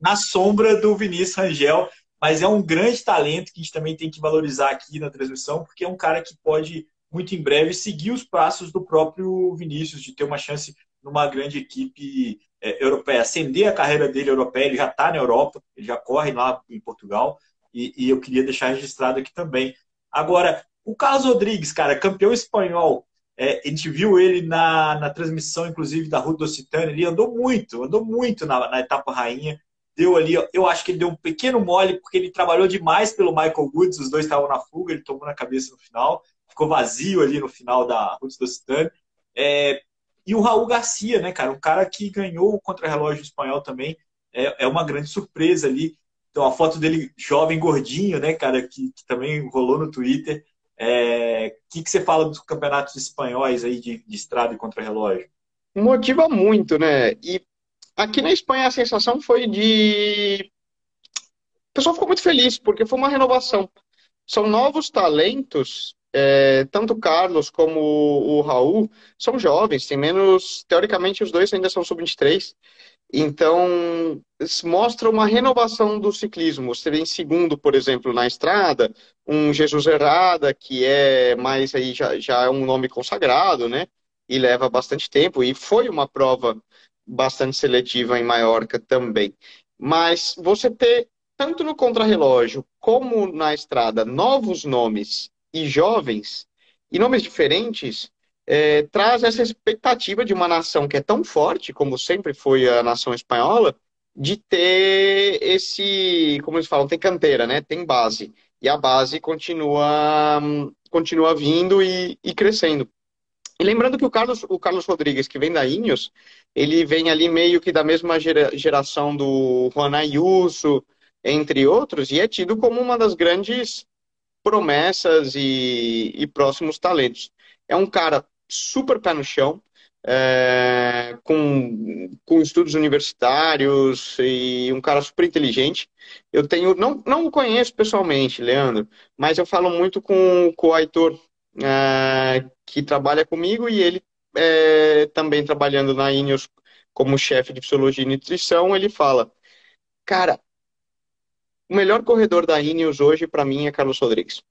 Na 0.00 0.16
sombra 0.16 0.80
do 0.80 0.96
Vinícius 0.96 1.36
Rangel, 1.36 1.90
mas 2.20 2.40
é 2.40 2.48
um 2.48 2.62
grande 2.62 3.04
talento 3.04 3.52
que 3.52 3.60
a 3.60 3.62
gente 3.62 3.72
também 3.72 3.94
tem 3.94 4.10
que 4.10 4.20
valorizar 4.20 4.70
aqui 4.70 4.98
na 4.98 5.10
transmissão, 5.10 5.62
porque 5.62 5.84
é 5.84 5.88
um 5.88 5.96
cara 5.96 6.22
que 6.22 6.34
pode 6.42 6.86
muito 7.12 7.34
em 7.34 7.42
breve, 7.42 7.72
seguir 7.72 8.10
os 8.10 8.24
passos 8.24 8.72
do 8.72 8.84
próprio 8.84 9.54
Vinícius, 9.54 10.02
de 10.02 10.12
ter 10.12 10.24
uma 10.24 10.36
chance 10.36 10.74
numa 11.04 11.26
grande 11.26 11.58
equipe 11.58 12.40
é, 12.60 12.82
europeia, 12.82 13.20
acender 13.20 13.68
a 13.68 13.72
carreira 13.72 14.08
dele 14.08 14.30
europeia. 14.30 14.64
Ele 14.64 14.76
já 14.76 14.88
está 14.88 15.10
na 15.10 15.18
Europa, 15.18 15.62
ele 15.76 15.86
já 15.86 15.96
corre 15.96 16.32
lá 16.32 16.62
em 16.68 16.80
Portugal, 16.80 17.38
e, 17.72 17.92
e, 17.96 18.10
eu 18.10 18.20
queria 18.20 18.42
deixar 18.42 18.68
registrado 18.68 19.18
aqui 19.18 19.32
também. 19.34 19.74
Agora, 20.10 20.64
o 20.84 20.94
Carlos 20.94 21.24
Rodrigues, 21.24 21.72
cara, 21.72 21.98
campeão 21.98 22.32
espanhol, 22.32 23.06
é, 23.36 23.60
a 23.64 23.68
gente 23.68 23.90
viu 23.90 24.18
ele 24.18 24.42
na, 24.42 24.98
na 24.98 25.10
transmissão, 25.10 25.66
inclusive, 25.66 26.08
da 26.08 26.18
Ruta 26.18 26.44
Occitânia, 26.44 26.92
ele 26.92 27.04
andou 27.04 27.34
muito, 27.34 27.82
andou 27.82 28.04
muito 28.04 28.46
na, 28.46 28.70
na 28.70 28.80
etapa 28.80 29.12
rainha, 29.12 29.60
deu 29.96 30.16
ali, 30.16 30.34
eu 30.52 30.66
acho 30.66 30.84
que 30.84 30.92
ele 30.92 30.98
deu 30.98 31.08
um 31.08 31.16
pequeno 31.16 31.60
mole, 31.60 32.00
porque 32.00 32.16
ele 32.16 32.30
trabalhou 32.30 32.66
demais 32.66 33.12
pelo 33.12 33.32
Michael 33.32 33.70
Woods, 33.74 33.98
os 33.98 34.10
dois 34.10 34.24
estavam 34.24 34.48
na 34.48 34.60
fuga, 34.60 34.92
ele 34.92 35.02
tomou 35.02 35.26
na 35.26 35.34
cabeça 35.34 35.72
no 35.72 35.78
final, 35.78 36.22
ficou 36.48 36.68
vazio 36.68 37.20
ali 37.22 37.40
no 37.40 37.48
final 37.48 37.86
da 37.86 38.16
Ruta 38.20 38.36
do 38.38 38.46
Citane. 38.46 38.90
É, 39.36 39.82
e 40.26 40.34
o 40.34 40.40
Raul 40.40 40.66
Garcia, 40.66 41.20
né, 41.20 41.32
cara? 41.32 41.52
Um 41.52 41.60
cara 41.60 41.84
que 41.84 42.10
ganhou 42.10 42.54
o 42.54 42.60
contra-relógio 42.60 43.22
espanhol 43.22 43.60
também. 43.62 43.96
É, 44.32 44.64
é 44.64 44.66
uma 44.66 44.84
grande 44.84 45.08
surpresa 45.08 45.68
ali. 45.68 45.96
Então, 46.30 46.46
a 46.46 46.52
foto 46.52 46.78
dele 46.78 47.12
jovem, 47.16 47.58
gordinho, 47.58 48.18
né, 48.18 48.32
cara, 48.32 48.66
que, 48.66 48.90
que 48.92 49.06
também 49.06 49.48
rolou 49.50 49.78
no 49.78 49.90
Twitter. 49.90 50.44
O 50.44 50.82
é, 50.82 51.56
que, 51.70 51.82
que 51.82 51.90
você 51.90 52.00
fala 52.00 52.24
dos 52.24 52.40
campeonatos 52.40 52.96
espanhóis 52.96 53.64
aí 53.64 53.78
de, 53.78 53.98
de 54.04 54.16
estrada 54.16 54.54
e 54.54 54.56
contra-relógio? 54.56 55.28
Motiva 55.76 56.28
muito, 56.28 56.78
né? 56.78 57.12
E 57.22 57.40
aqui 57.96 58.22
na 58.22 58.32
Espanha 58.32 58.66
a 58.66 58.72
sensação 58.72 59.20
foi 59.20 59.46
de. 59.46 60.50
O 61.70 61.74
pessoal 61.74 61.94
ficou 61.94 62.08
muito 62.08 62.22
feliz, 62.22 62.58
porque 62.58 62.86
foi 62.86 62.98
uma 62.98 63.08
renovação. 63.08 63.68
São 64.26 64.46
novos 64.46 64.88
talentos 64.88 65.94
é, 66.16 66.64
tanto 66.66 66.92
o 66.92 67.00
Carlos 67.00 67.50
como 67.50 67.80
o, 67.80 68.40
Raul 68.40 68.88
são 69.18 69.36
jovens, 69.38 69.86
tem 69.86 69.98
menos. 69.98 70.64
Teoricamente, 70.68 71.24
os 71.24 71.32
dois 71.32 71.52
ainda 71.52 71.68
são 71.68 71.84
sub-23. 71.84 72.54
Então, 73.12 74.22
mostra 74.64 75.10
uma 75.10 75.26
renovação 75.26 75.98
do 75.98 76.12
ciclismo. 76.12 76.74
Você 76.74 76.90
vê 76.90 77.00
em 77.00 77.06
segundo, 77.06 77.58
por 77.58 77.74
exemplo, 77.74 78.12
na 78.12 78.26
estrada, 78.26 78.92
um 79.26 79.52
Jesus 79.52 79.86
Herrada, 79.86 80.54
que 80.54 80.84
é 80.84 81.34
mais 81.36 81.74
aí, 81.74 81.92
já, 81.94 82.18
já 82.20 82.44
é 82.44 82.50
um 82.50 82.64
nome 82.64 82.88
consagrado, 82.88 83.68
né? 83.68 83.86
E 84.28 84.38
leva 84.38 84.68
bastante 84.70 85.10
tempo. 85.10 85.42
E 85.42 85.52
foi 85.54 85.88
uma 85.88 86.08
prova 86.08 86.56
bastante 87.06 87.56
seletiva 87.56 88.18
em 88.20 88.24
Maiorca 88.24 88.78
também. 88.78 89.34
Mas 89.78 90.34
você 90.38 90.70
ter, 90.70 91.08
tanto 91.36 91.64
no 91.64 91.74
contrarrelógio 91.74 92.64
como 92.80 93.32
na 93.32 93.52
estrada, 93.54 94.04
novos 94.04 94.64
nomes 94.64 95.33
e 95.54 95.68
jovens, 95.68 96.46
e 96.90 96.98
nomes 96.98 97.22
diferentes, 97.22 98.10
é, 98.46 98.82
traz 98.82 99.22
essa 99.22 99.42
expectativa 99.42 100.24
de 100.24 100.34
uma 100.34 100.48
nação 100.48 100.88
que 100.88 100.96
é 100.96 101.00
tão 101.00 101.24
forte, 101.24 101.72
como 101.72 101.96
sempre 101.98 102.34
foi 102.34 102.68
a 102.68 102.82
nação 102.82 103.14
espanhola, 103.14 103.74
de 104.16 104.36
ter 104.36 105.38
esse, 105.42 106.40
como 106.44 106.58
eles 106.58 106.68
falam, 106.68 106.86
tem 106.86 106.98
canteira, 106.98 107.46
né? 107.46 107.60
Tem 107.60 107.84
base. 107.84 108.34
E 108.60 108.68
a 108.68 108.76
base 108.76 109.20
continua, 109.20 110.40
continua 110.90 111.34
vindo 111.34 111.82
e, 111.82 112.18
e 112.22 112.34
crescendo. 112.34 112.88
E 113.58 113.64
lembrando 113.64 113.96
que 113.98 114.04
o 114.04 114.10
Carlos, 114.10 114.44
o 114.48 114.58
Carlos 114.58 114.86
Rodrigues, 114.86 115.28
que 115.28 115.38
vem 115.38 115.52
da 115.52 115.64
Ineos, 115.66 116.12
ele 116.54 116.84
vem 116.84 117.10
ali 117.10 117.28
meio 117.28 117.60
que 117.60 117.72
da 117.72 117.84
mesma 117.84 118.18
geração 118.18 119.16
do 119.16 119.70
Juan 119.72 119.96
Ayuso, 119.96 120.84
entre 121.22 121.66
outros, 121.66 122.10
e 122.10 122.20
é 122.20 122.28
tido 122.28 122.56
como 122.56 122.80
uma 122.80 122.98
das 122.98 123.14
grandes 123.14 123.86
promessas 124.44 125.34
e, 125.36 126.12
e 126.16 126.28
próximos 126.28 126.78
talentos. 126.78 127.32
É 127.68 127.76
um 127.76 127.86
cara 127.88 128.26
super 128.48 129.00
pé 129.00 129.14
no 129.14 129.24
chão, 129.24 129.62
é, 130.06 131.18
com, 131.24 132.10
com 132.26 132.40
estudos 132.42 132.74
universitários 132.74 134.16
e 134.20 134.70
um 134.72 134.80
cara 134.80 135.02
super 135.02 135.24
inteligente. 135.26 135.88
Eu 136.32 136.46
tenho, 136.46 136.74
não, 136.76 137.02
não 137.06 137.26
o 137.26 137.30
conheço 137.30 137.74
pessoalmente, 137.74 138.42
Leandro, 138.42 138.88
mas 139.18 139.38
eu 139.38 139.46
falo 139.46 139.70
muito 139.70 140.02
com, 140.02 140.52
com 140.56 140.68
o 140.68 140.74
Aitor, 140.74 141.18
é, 141.62 142.44
que 142.66 142.82
trabalha 142.82 143.24
comigo 143.26 143.68
e 143.68 143.80
ele 143.80 144.02
é, 144.36 145.06
também 145.08 145.44
trabalhando 145.44 145.94
na 145.94 146.12
Ineos 146.12 146.48
como 146.92 147.18
chefe 147.18 147.52
de 147.52 147.60
fisiologia 147.60 148.04
e 148.04 148.06
nutrição, 148.06 148.74
ele 148.76 148.88
fala, 148.88 149.32
cara, 150.04 150.40
o 151.68 151.74
melhor 151.74 152.02
corredor 152.02 152.46
da 152.46 152.60
Ineos 152.60 153.00
hoje 153.00 153.26
para 153.26 153.44
mim 153.44 153.66
é 153.66 153.72
Carlos 153.72 153.98
Rodrigues. 153.98 154.42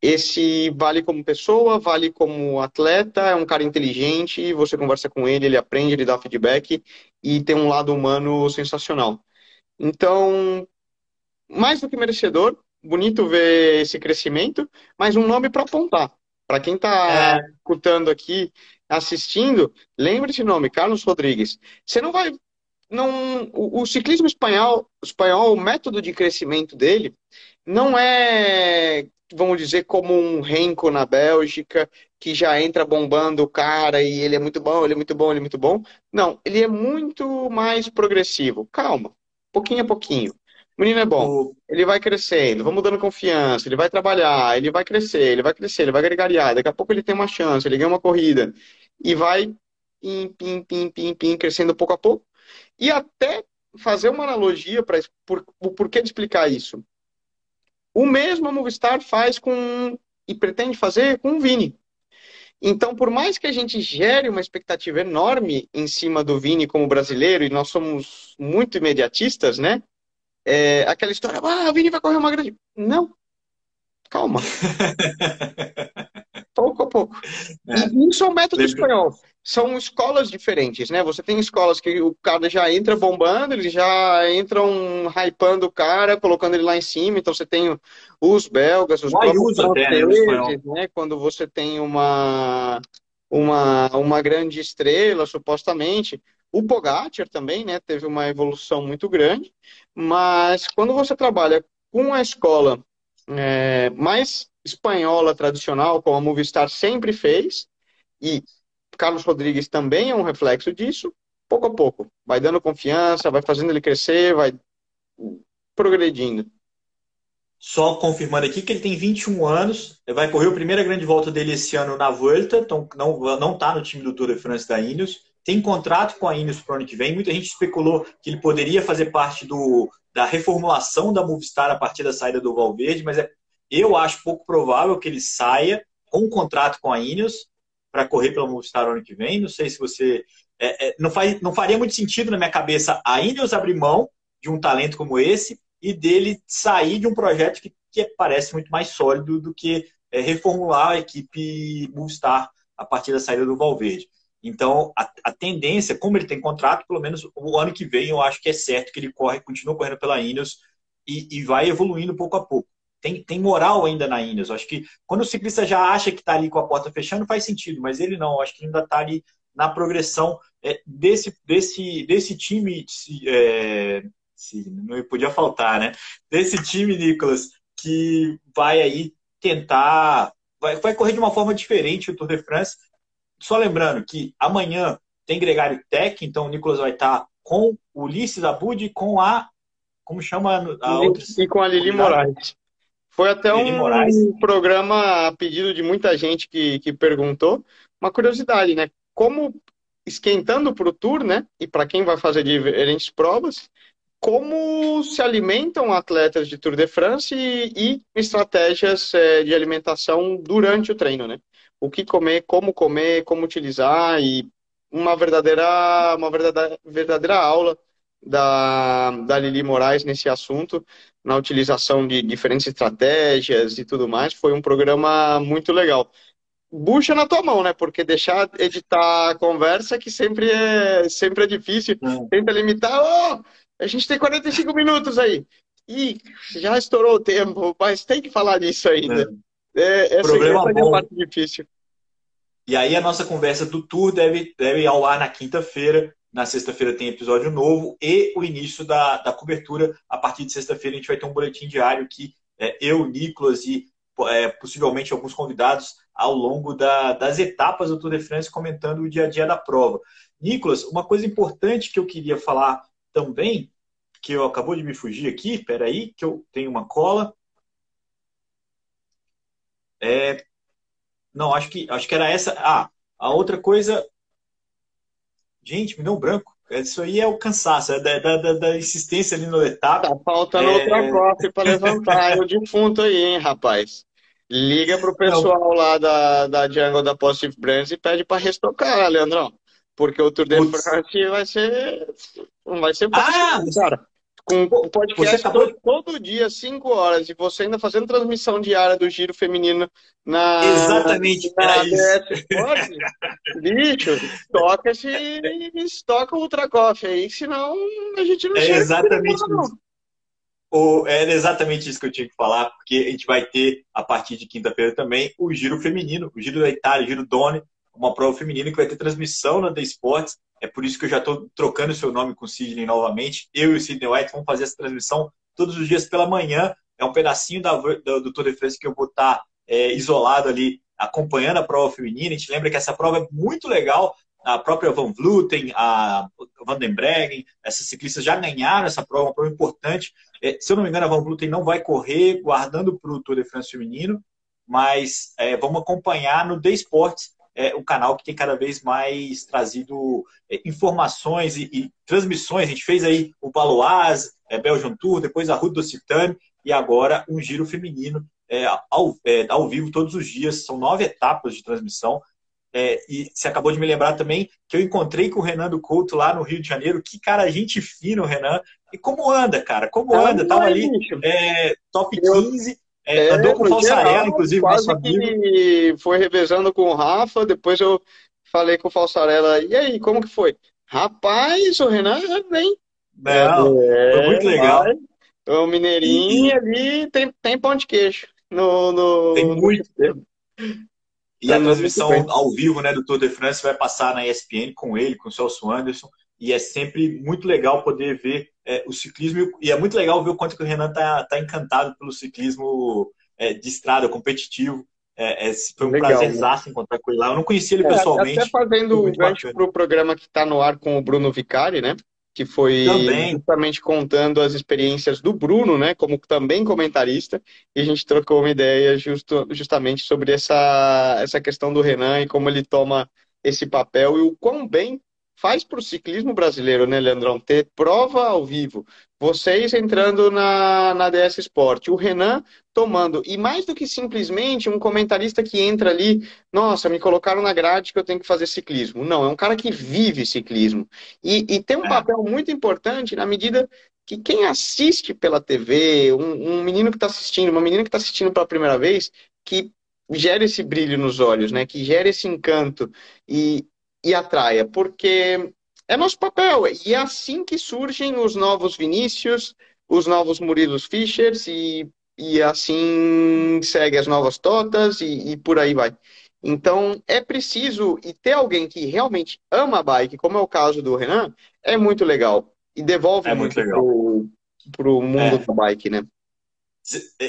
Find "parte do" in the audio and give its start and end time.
129.06-129.88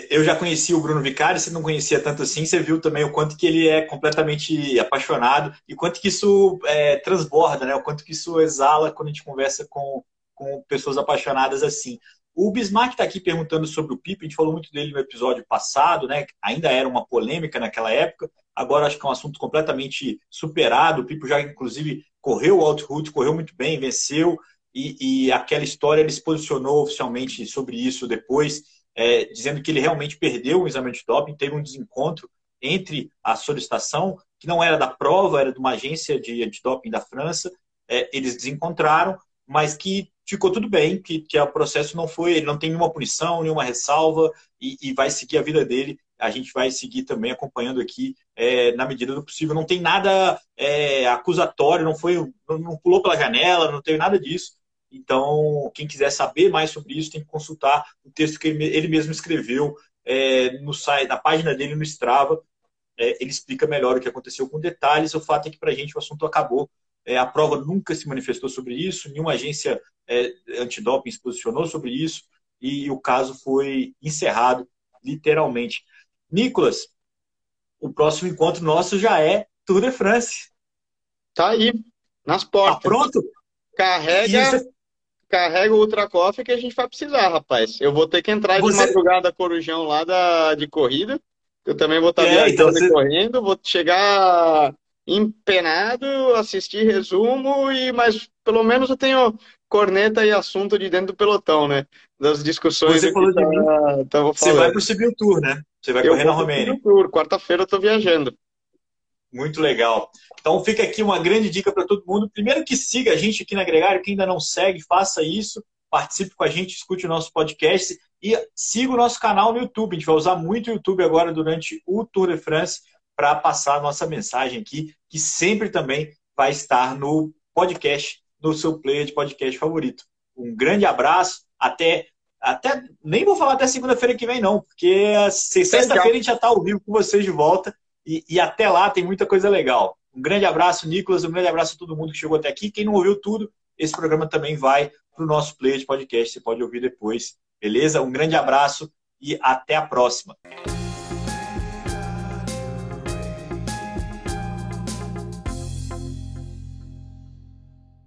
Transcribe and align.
Eu 0.09 0.23
já 0.23 0.35
conheci 0.35 0.73
o 0.73 0.81
Bruno 0.81 1.01
Vicari, 1.01 1.39
você 1.39 1.51
não 1.51 1.61
conhecia 1.61 2.01
tanto 2.01 2.23
assim, 2.23 2.43
você 2.45 2.59
viu 2.59 2.81
também 2.81 3.03
o 3.03 3.11
quanto 3.11 3.37
que 3.37 3.45
ele 3.45 3.67
é 3.67 3.81
completamente 3.81 4.79
apaixonado 4.79 5.55
e 5.67 5.75
quanto 5.75 6.01
que 6.01 6.07
isso 6.07 6.59
é, 6.65 6.97
transborda, 6.97 7.65
né? 7.65 7.75
O 7.75 7.83
quanto 7.83 8.03
que 8.03 8.13
isso 8.13 8.39
exala 8.41 8.91
quando 8.91 9.09
a 9.09 9.11
gente 9.11 9.23
conversa 9.23 9.65
com, 9.69 10.03
com 10.33 10.63
pessoas 10.67 10.97
apaixonadas 10.97 11.61
assim. 11.61 11.99
O 12.35 12.51
Bismarck 12.51 12.93
está 12.93 13.03
aqui 13.03 13.19
perguntando 13.19 13.67
sobre 13.67 13.93
o 13.93 13.97
Pipo, 13.97 14.23
a 14.23 14.25
gente 14.25 14.35
falou 14.35 14.53
muito 14.53 14.71
dele 14.71 14.91
no 14.91 14.97
episódio 14.99 15.45
passado, 15.47 16.07
né? 16.07 16.25
Ainda 16.41 16.71
era 16.71 16.87
uma 16.89 17.05
polêmica 17.05 17.59
naquela 17.59 17.91
época, 17.91 18.31
agora 18.55 18.87
acho 18.87 18.97
que 18.97 19.05
é 19.05 19.09
um 19.09 19.11
assunto 19.11 19.39
completamente 19.39 20.19
superado. 20.31 21.03
O 21.03 21.05
Pipo 21.05 21.27
já, 21.27 21.39
inclusive, 21.39 22.03
correu 22.19 22.57
o 22.57 22.61
Outroute, 22.61 23.11
correu 23.11 23.35
muito 23.35 23.55
bem, 23.55 23.79
venceu, 23.79 24.35
e, 24.73 25.27
e 25.27 25.31
aquela 25.31 25.63
história 25.63 26.01
ele 26.01 26.11
se 26.11 26.23
posicionou 26.23 26.81
oficialmente 26.81 27.45
sobre 27.45 27.77
isso 27.77 28.07
depois 28.07 28.63
é, 28.95 29.25
dizendo 29.25 29.61
que 29.61 29.71
ele 29.71 29.79
realmente 29.79 30.17
perdeu 30.17 30.61
o 30.61 30.67
exame 30.67 30.91
de 30.91 31.03
doping, 31.05 31.35
teve 31.35 31.55
um 31.55 31.63
desencontro 31.63 32.29
entre 32.61 33.09
a 33.23 33.35
solicitação, 33.35 34.17
que 34.39 34.47
não 34.47 34.63
era 34.63 34.77
da 34.77 34.87
prova, 34.87 35.41
era 35.41 35.51
de 35.51 35.59
uma 35.59 35.71
agência 35.71 36.19
de 36.19 36.43
antidoping 36.43 36.89
da 36.89 37.01
França, 37.01 37.51
é, 37.89 38.09
eles 38.15 38.35
desencontraram, 38.35 39.17
mas 39.45 39.75
que 39.75 40.09
ficou 40.25 40.51
tudo 40.51 40.69
bem, 40.69 41.01
que, 41.01 41.19
que 41.19 41.37
o 41.37 41.47
processo 41.47 41.97
não 41.97 42.07
foi, 42.07 42.33
ele 42.33 42.45
não 42.45 42.57
tem 42.57 42.69
nenhuma 42.69 42.91
punição, 42.91 43.43
nenhuma 43.43 43.63
ressalva 43.63 44.31
e, 44.59 44.77
e 44.81 44.93
vai 44.93 45.09
seguir 45.09 45.37
a 45.37 45.41
vida 45.41 45.65
dele. 45.65 45.97
A 46.17 46.29
gente 46.29 46.51
vai 46.53 46.71
seguir 46.71 47.03
também 47.03 47.31
acompanhando 47.31 47.81
aqui 47.81 48.15
é, 48.35 48.73
na 48.75 48.85
medida 48.85 49.13
do 49.13 49.23
possível. 49.23 49.53
Não 49.53 49.65
tem 49.65 49.81
nada 49.81 50.39
é, 50.55 51.05
acusatório, 51.07 51.83
não 51.83 51.95
foi, 51.95 52.15
não, 52.47 52.57
não 52.57 52.77
pulou 52.77 53.01
pela 53.01 53.17
janela, 53.17 53.71
não 53.71 53.81
teve 53.81 53.97
nada 53.97 54.17
disso. 54.17 54.53
Então, 54.93 55.71
quem 55.73 55.87
quiser 55.87 56.11
saber 56.11 56.49
mais 56.49 56.69
sobre 56.69 56.93
isso 56.93 57.11
tem 57.11 57.21
que 57.21 57.27
consultar 57.27 57.83
o 58.03 58.11
texto 58.11 58.39
que 58.39 58.47
ele 58.47 58.87
mesmo 58.87 59.11
escreveu 59.11 59.75
é, 60.05 60.59
no 60.59 60.73
site, 60.73 61.07
na 61.07 61.17
página 61.17 61.55
dele 61.55 61.75
no 61.75 61.83
Strava. 61.83 62.41
é, 62.97 63.17
ele 63.21 63.31
explica 63.31 63.65
melhor 63.67 63.97
o 63.97 63.99
que 63.99 64.07
aconteceu 64.07 64.47
com 64.47 64.59
detalhes. 64.59 65.13
O 65.15 65.21
fato 65.21 65.47
é 65.47 65.51
que, 65.51 65.57
para 65.57 65.71
a 65.71 65.75
gente, 65.75 65.95
o 65.95 65.99
assunto 65.99 66.25
acabou. 66.25 66.69
É, 67.05 67.17
a 67.17 67.25
prova 67.25 67.57
nunca 67.57 67.93
se 67.95 68.07
manifestou 68.07 68.47
sobre 68.47 68.75
isso, 68.75 69.09
nenhuma 69.11 69.33
agência 69.33 69.81
é, 70.07 70.31
antidoping 70.59 71.11
se 71.11 71.21
posicionou 71.21 71.65
sobre 71.65 71.91
isso, 71.91 72.23
e 72.61 72.89
o 72.89 72.99
caso 72.99 73.33
foi 73.43 73.93
encerrado, 74.01 74.67
literalmente. 75.03 75.83
Nicolas, 76.31 76.87
o 77.79 77.91
próximo 77.91 78.31
encontro 78.31 78.63
nosso 78.63 78.97
já 78.97 79.19
é 79.19 79.47
Tour 79.65 79.81
de 79.81 79.91
France. 79.91 80.49
Tá 81.33 81.49
aí, 81.49 81.73
nas 82.25 82.43
portas. 82.45 82.83
Tá 82.83 82.89
pronto? 82.89 83.21
Carrega, 83.75 84.55
Isso. 84.55 84.73
Carrega 85.33 85.73
o 85.73 85.79
Ultra 85.79 86.07
Coffee 86.07 86.45
que 86.45 86.51
a 86.51 86.57
gente 86.57 86.75
vai 86.75 86.87
precisar, 86.87 87.27
rapaz. 87.29 87.81
Eu 87.81 87.91
vou 87.91 88.07
ter 88.07 88.21
que 88.21 88.29
entrar 88.29 88.59
Você... 88.61 88.77
de 88.77 88.85
madrugada 88.85 89.33
corujão 89.33 89.81
lá 89.83 90.03
da, 90.03 90.53
de 90.53 90.67
corrida. 90.67 91.19
Eu 91.65 91.75
também 91.75 91.99
vou 91.99 92.11
estar 92.11 92.21
tá 92.21 92.27
é, 92.27 92.31
viajando 92.31 92.53
então 92.53 92.71
você... 92.71 92.89
correndo, 92.89 93.41
vou 93.41 93.57
chegar 93.63 94.75
empenado, 95.07 96.05
assistir 96.35 96.85
resumo 96.85 97.71
e 97.71 97.91
mas 97.91 98.29
pelo 98.43 98.63
menos 98.63 98.91
eu 98.91 98.95
tenho 98.95 99.33
corneta 99.67 100.23
e 100.23 100.31
assunto 100.31 100.77
de 100.77 100.87
dentro 100.87 101.07
do 101.07 101.15
pelotão, 101.15 101.67
né? 101.67 101.87
Das 102.19 102.43
discussões 102.43 103.01
você 103.01 103.11
falou 103.11 103.33
tá, 103.33 103.41
de 103.41 103.47
mim. 103.47 104.05
Tá, 104.09 104.21
você 104.21 104.53
vai 104.53 104.71
pro 104.71 104.79
Civil 104.79 105.13
Tour, 105.17 105.41
né? 105.41 105.61
Você 105.81 105.91
vai 105.91 106.05
eu 106.05 106.11
correr 106.11 106.25
na 106.25 106.31
Romênia. 106.31 106.79
Tour, 106.81 107.09
quarta-feira 107.09 107.63
eu 107.63 107.67
tô 107.67 107.79
viajando. 107.79 108.37
Muito 109.33 109.59
legal. 109.59 110.11
Então 110.39 110.63
fica 110.63 110.83
aqui 110.83 111.01
uma 111.01 111.17
grande 111.17 111.49
dica 111.49 111.71
para 111.71 111.87
todo 111.87 112.05
mundo. 112.05 112.29
Primeiro 112.29 112.63
que 112.63 112.77
siga 112.77 113.13
a 113.13 113.15
gente 113.15 113.41
aqui 113.41 113.55
na 113.55 113.63
Gregário, 113.63 114.01
quem 114.03 114.11
ainda 114.11 114.27
não 114.27 114.39
segue, 114.39 114.83
faça 114.83 115.23
isso, 115.23 115.63
participe 115.89 116.35
com 116.35 116.43
a 116.43 116.47
gente, 116.47 116.75
escute 116.75 117.07
o 117.07 117.09
nosso 117.09 117.33
podcast 117.33 117.97
e 118.21 118.37
siga 118.55 118.93
o 118.93 118.97
nosso 118.97 119.19
canal 119.19 119.51
no 119.51 119.59
YouTube. 119.59 119.95
A 119.95 119.99
gente 119.99 120.05
vai 120.05 120.15
usar 120.15 120.35
muito 120.35 120.67
o 120.69 120.73
YouTube 120.73 121.03
agora 121.03 121.33
durante 121.33 121.81
o 121.87 122.05
Tour 122.05 122.27
de 122.27 122.37
France 122.37 122.81
para 123.15 123.33
passar 123.33 123.77
a 123.77 123.81
nossa 123.81 124.05
mensagem 124.05 124.61
aqui, 124.61 124.93
que 125.09 125.17
sempre 125.17 125.69
também 125.69 126.11
vai 126.37 126.51
estar 126.51 126.95
no 126.95 127.33
podcast, 127.55 128.21
no 128.39 128.53
seu 128.53 128.79
player 128.79 129.05
de 129.05 129.13
podcast 129.13 129.57
favorito. 129.57 130.03
Um 130.37 130.55
grande 130.55 130.85
abraço, 130.85 131.41
até 131.59 132.05
até 132.39 132.83
nem 133.01 133.23
vou 133.23 133.37
falar 133.37 133.53
até 133.53 133.65
segunda-feira 133.65 134.15
que 134.15 134.27
vem 134.27 134.41
não, 134.41 134.61
porque 134.61 135.13
sexta-feira 135.31 136.09
a 136.09 136.13
gente 136.13 136.25
já 136.25 136.33
está 136.33 136.47
ao 136.47 136.61
vivo 136.61 136.81
com 136.81 136.91
vocês 136.91 137.23
de 137.23 137.31
volta 137.31 137.73
e, 138.05 138.23
e, 138.29 138.39
até 138.39 138.69
lá 138.69 138.89
tem 138.89 139.03
muita 139.03 139.25
coisa 139.25 139.49
legal. 139.49 139.97
Um 140.13 140.21
grande 140.21 140.45
abraço, 140.45 140.87
Nicolas, 140.87 141.23
um 141.23 141.31
grande 141.31 141.47
abraço 141.47 141.75
a 141.75 141.77
todo 141.77 141.95
mundo 141.95 142.11
que 142.11 142.17
chegou 142.17 142.37
até 142.37 142.49
aqui. 142.49 142.69
Quem 142.69 142.85
não 142.85 142.93
ouviu 142.93 143.19
tudo, 143.19 143.51
esse 143.77 143.93
programa 143.93 144.27
também 144.27 144.55
vai 144.55 144.91
para 145.15 145.23
o 145.23 145.27
nosso 145.27 145.57
player 145.57 145.77
de 145.77 145.85
podcast, 145.85 146.33
você 146.33 146.41
pode 146.41 146.61
ouvir 146.61 146.81
depois, 146.81 147.35
beleza? 147.61 148.01
Um 148.01 148.11
grande 148.11 148.35
abraço 148.35 148.91
e 149.21 149.37
até 149.41 149.75
a 149.75 149.81
próxima. 149.81 150.35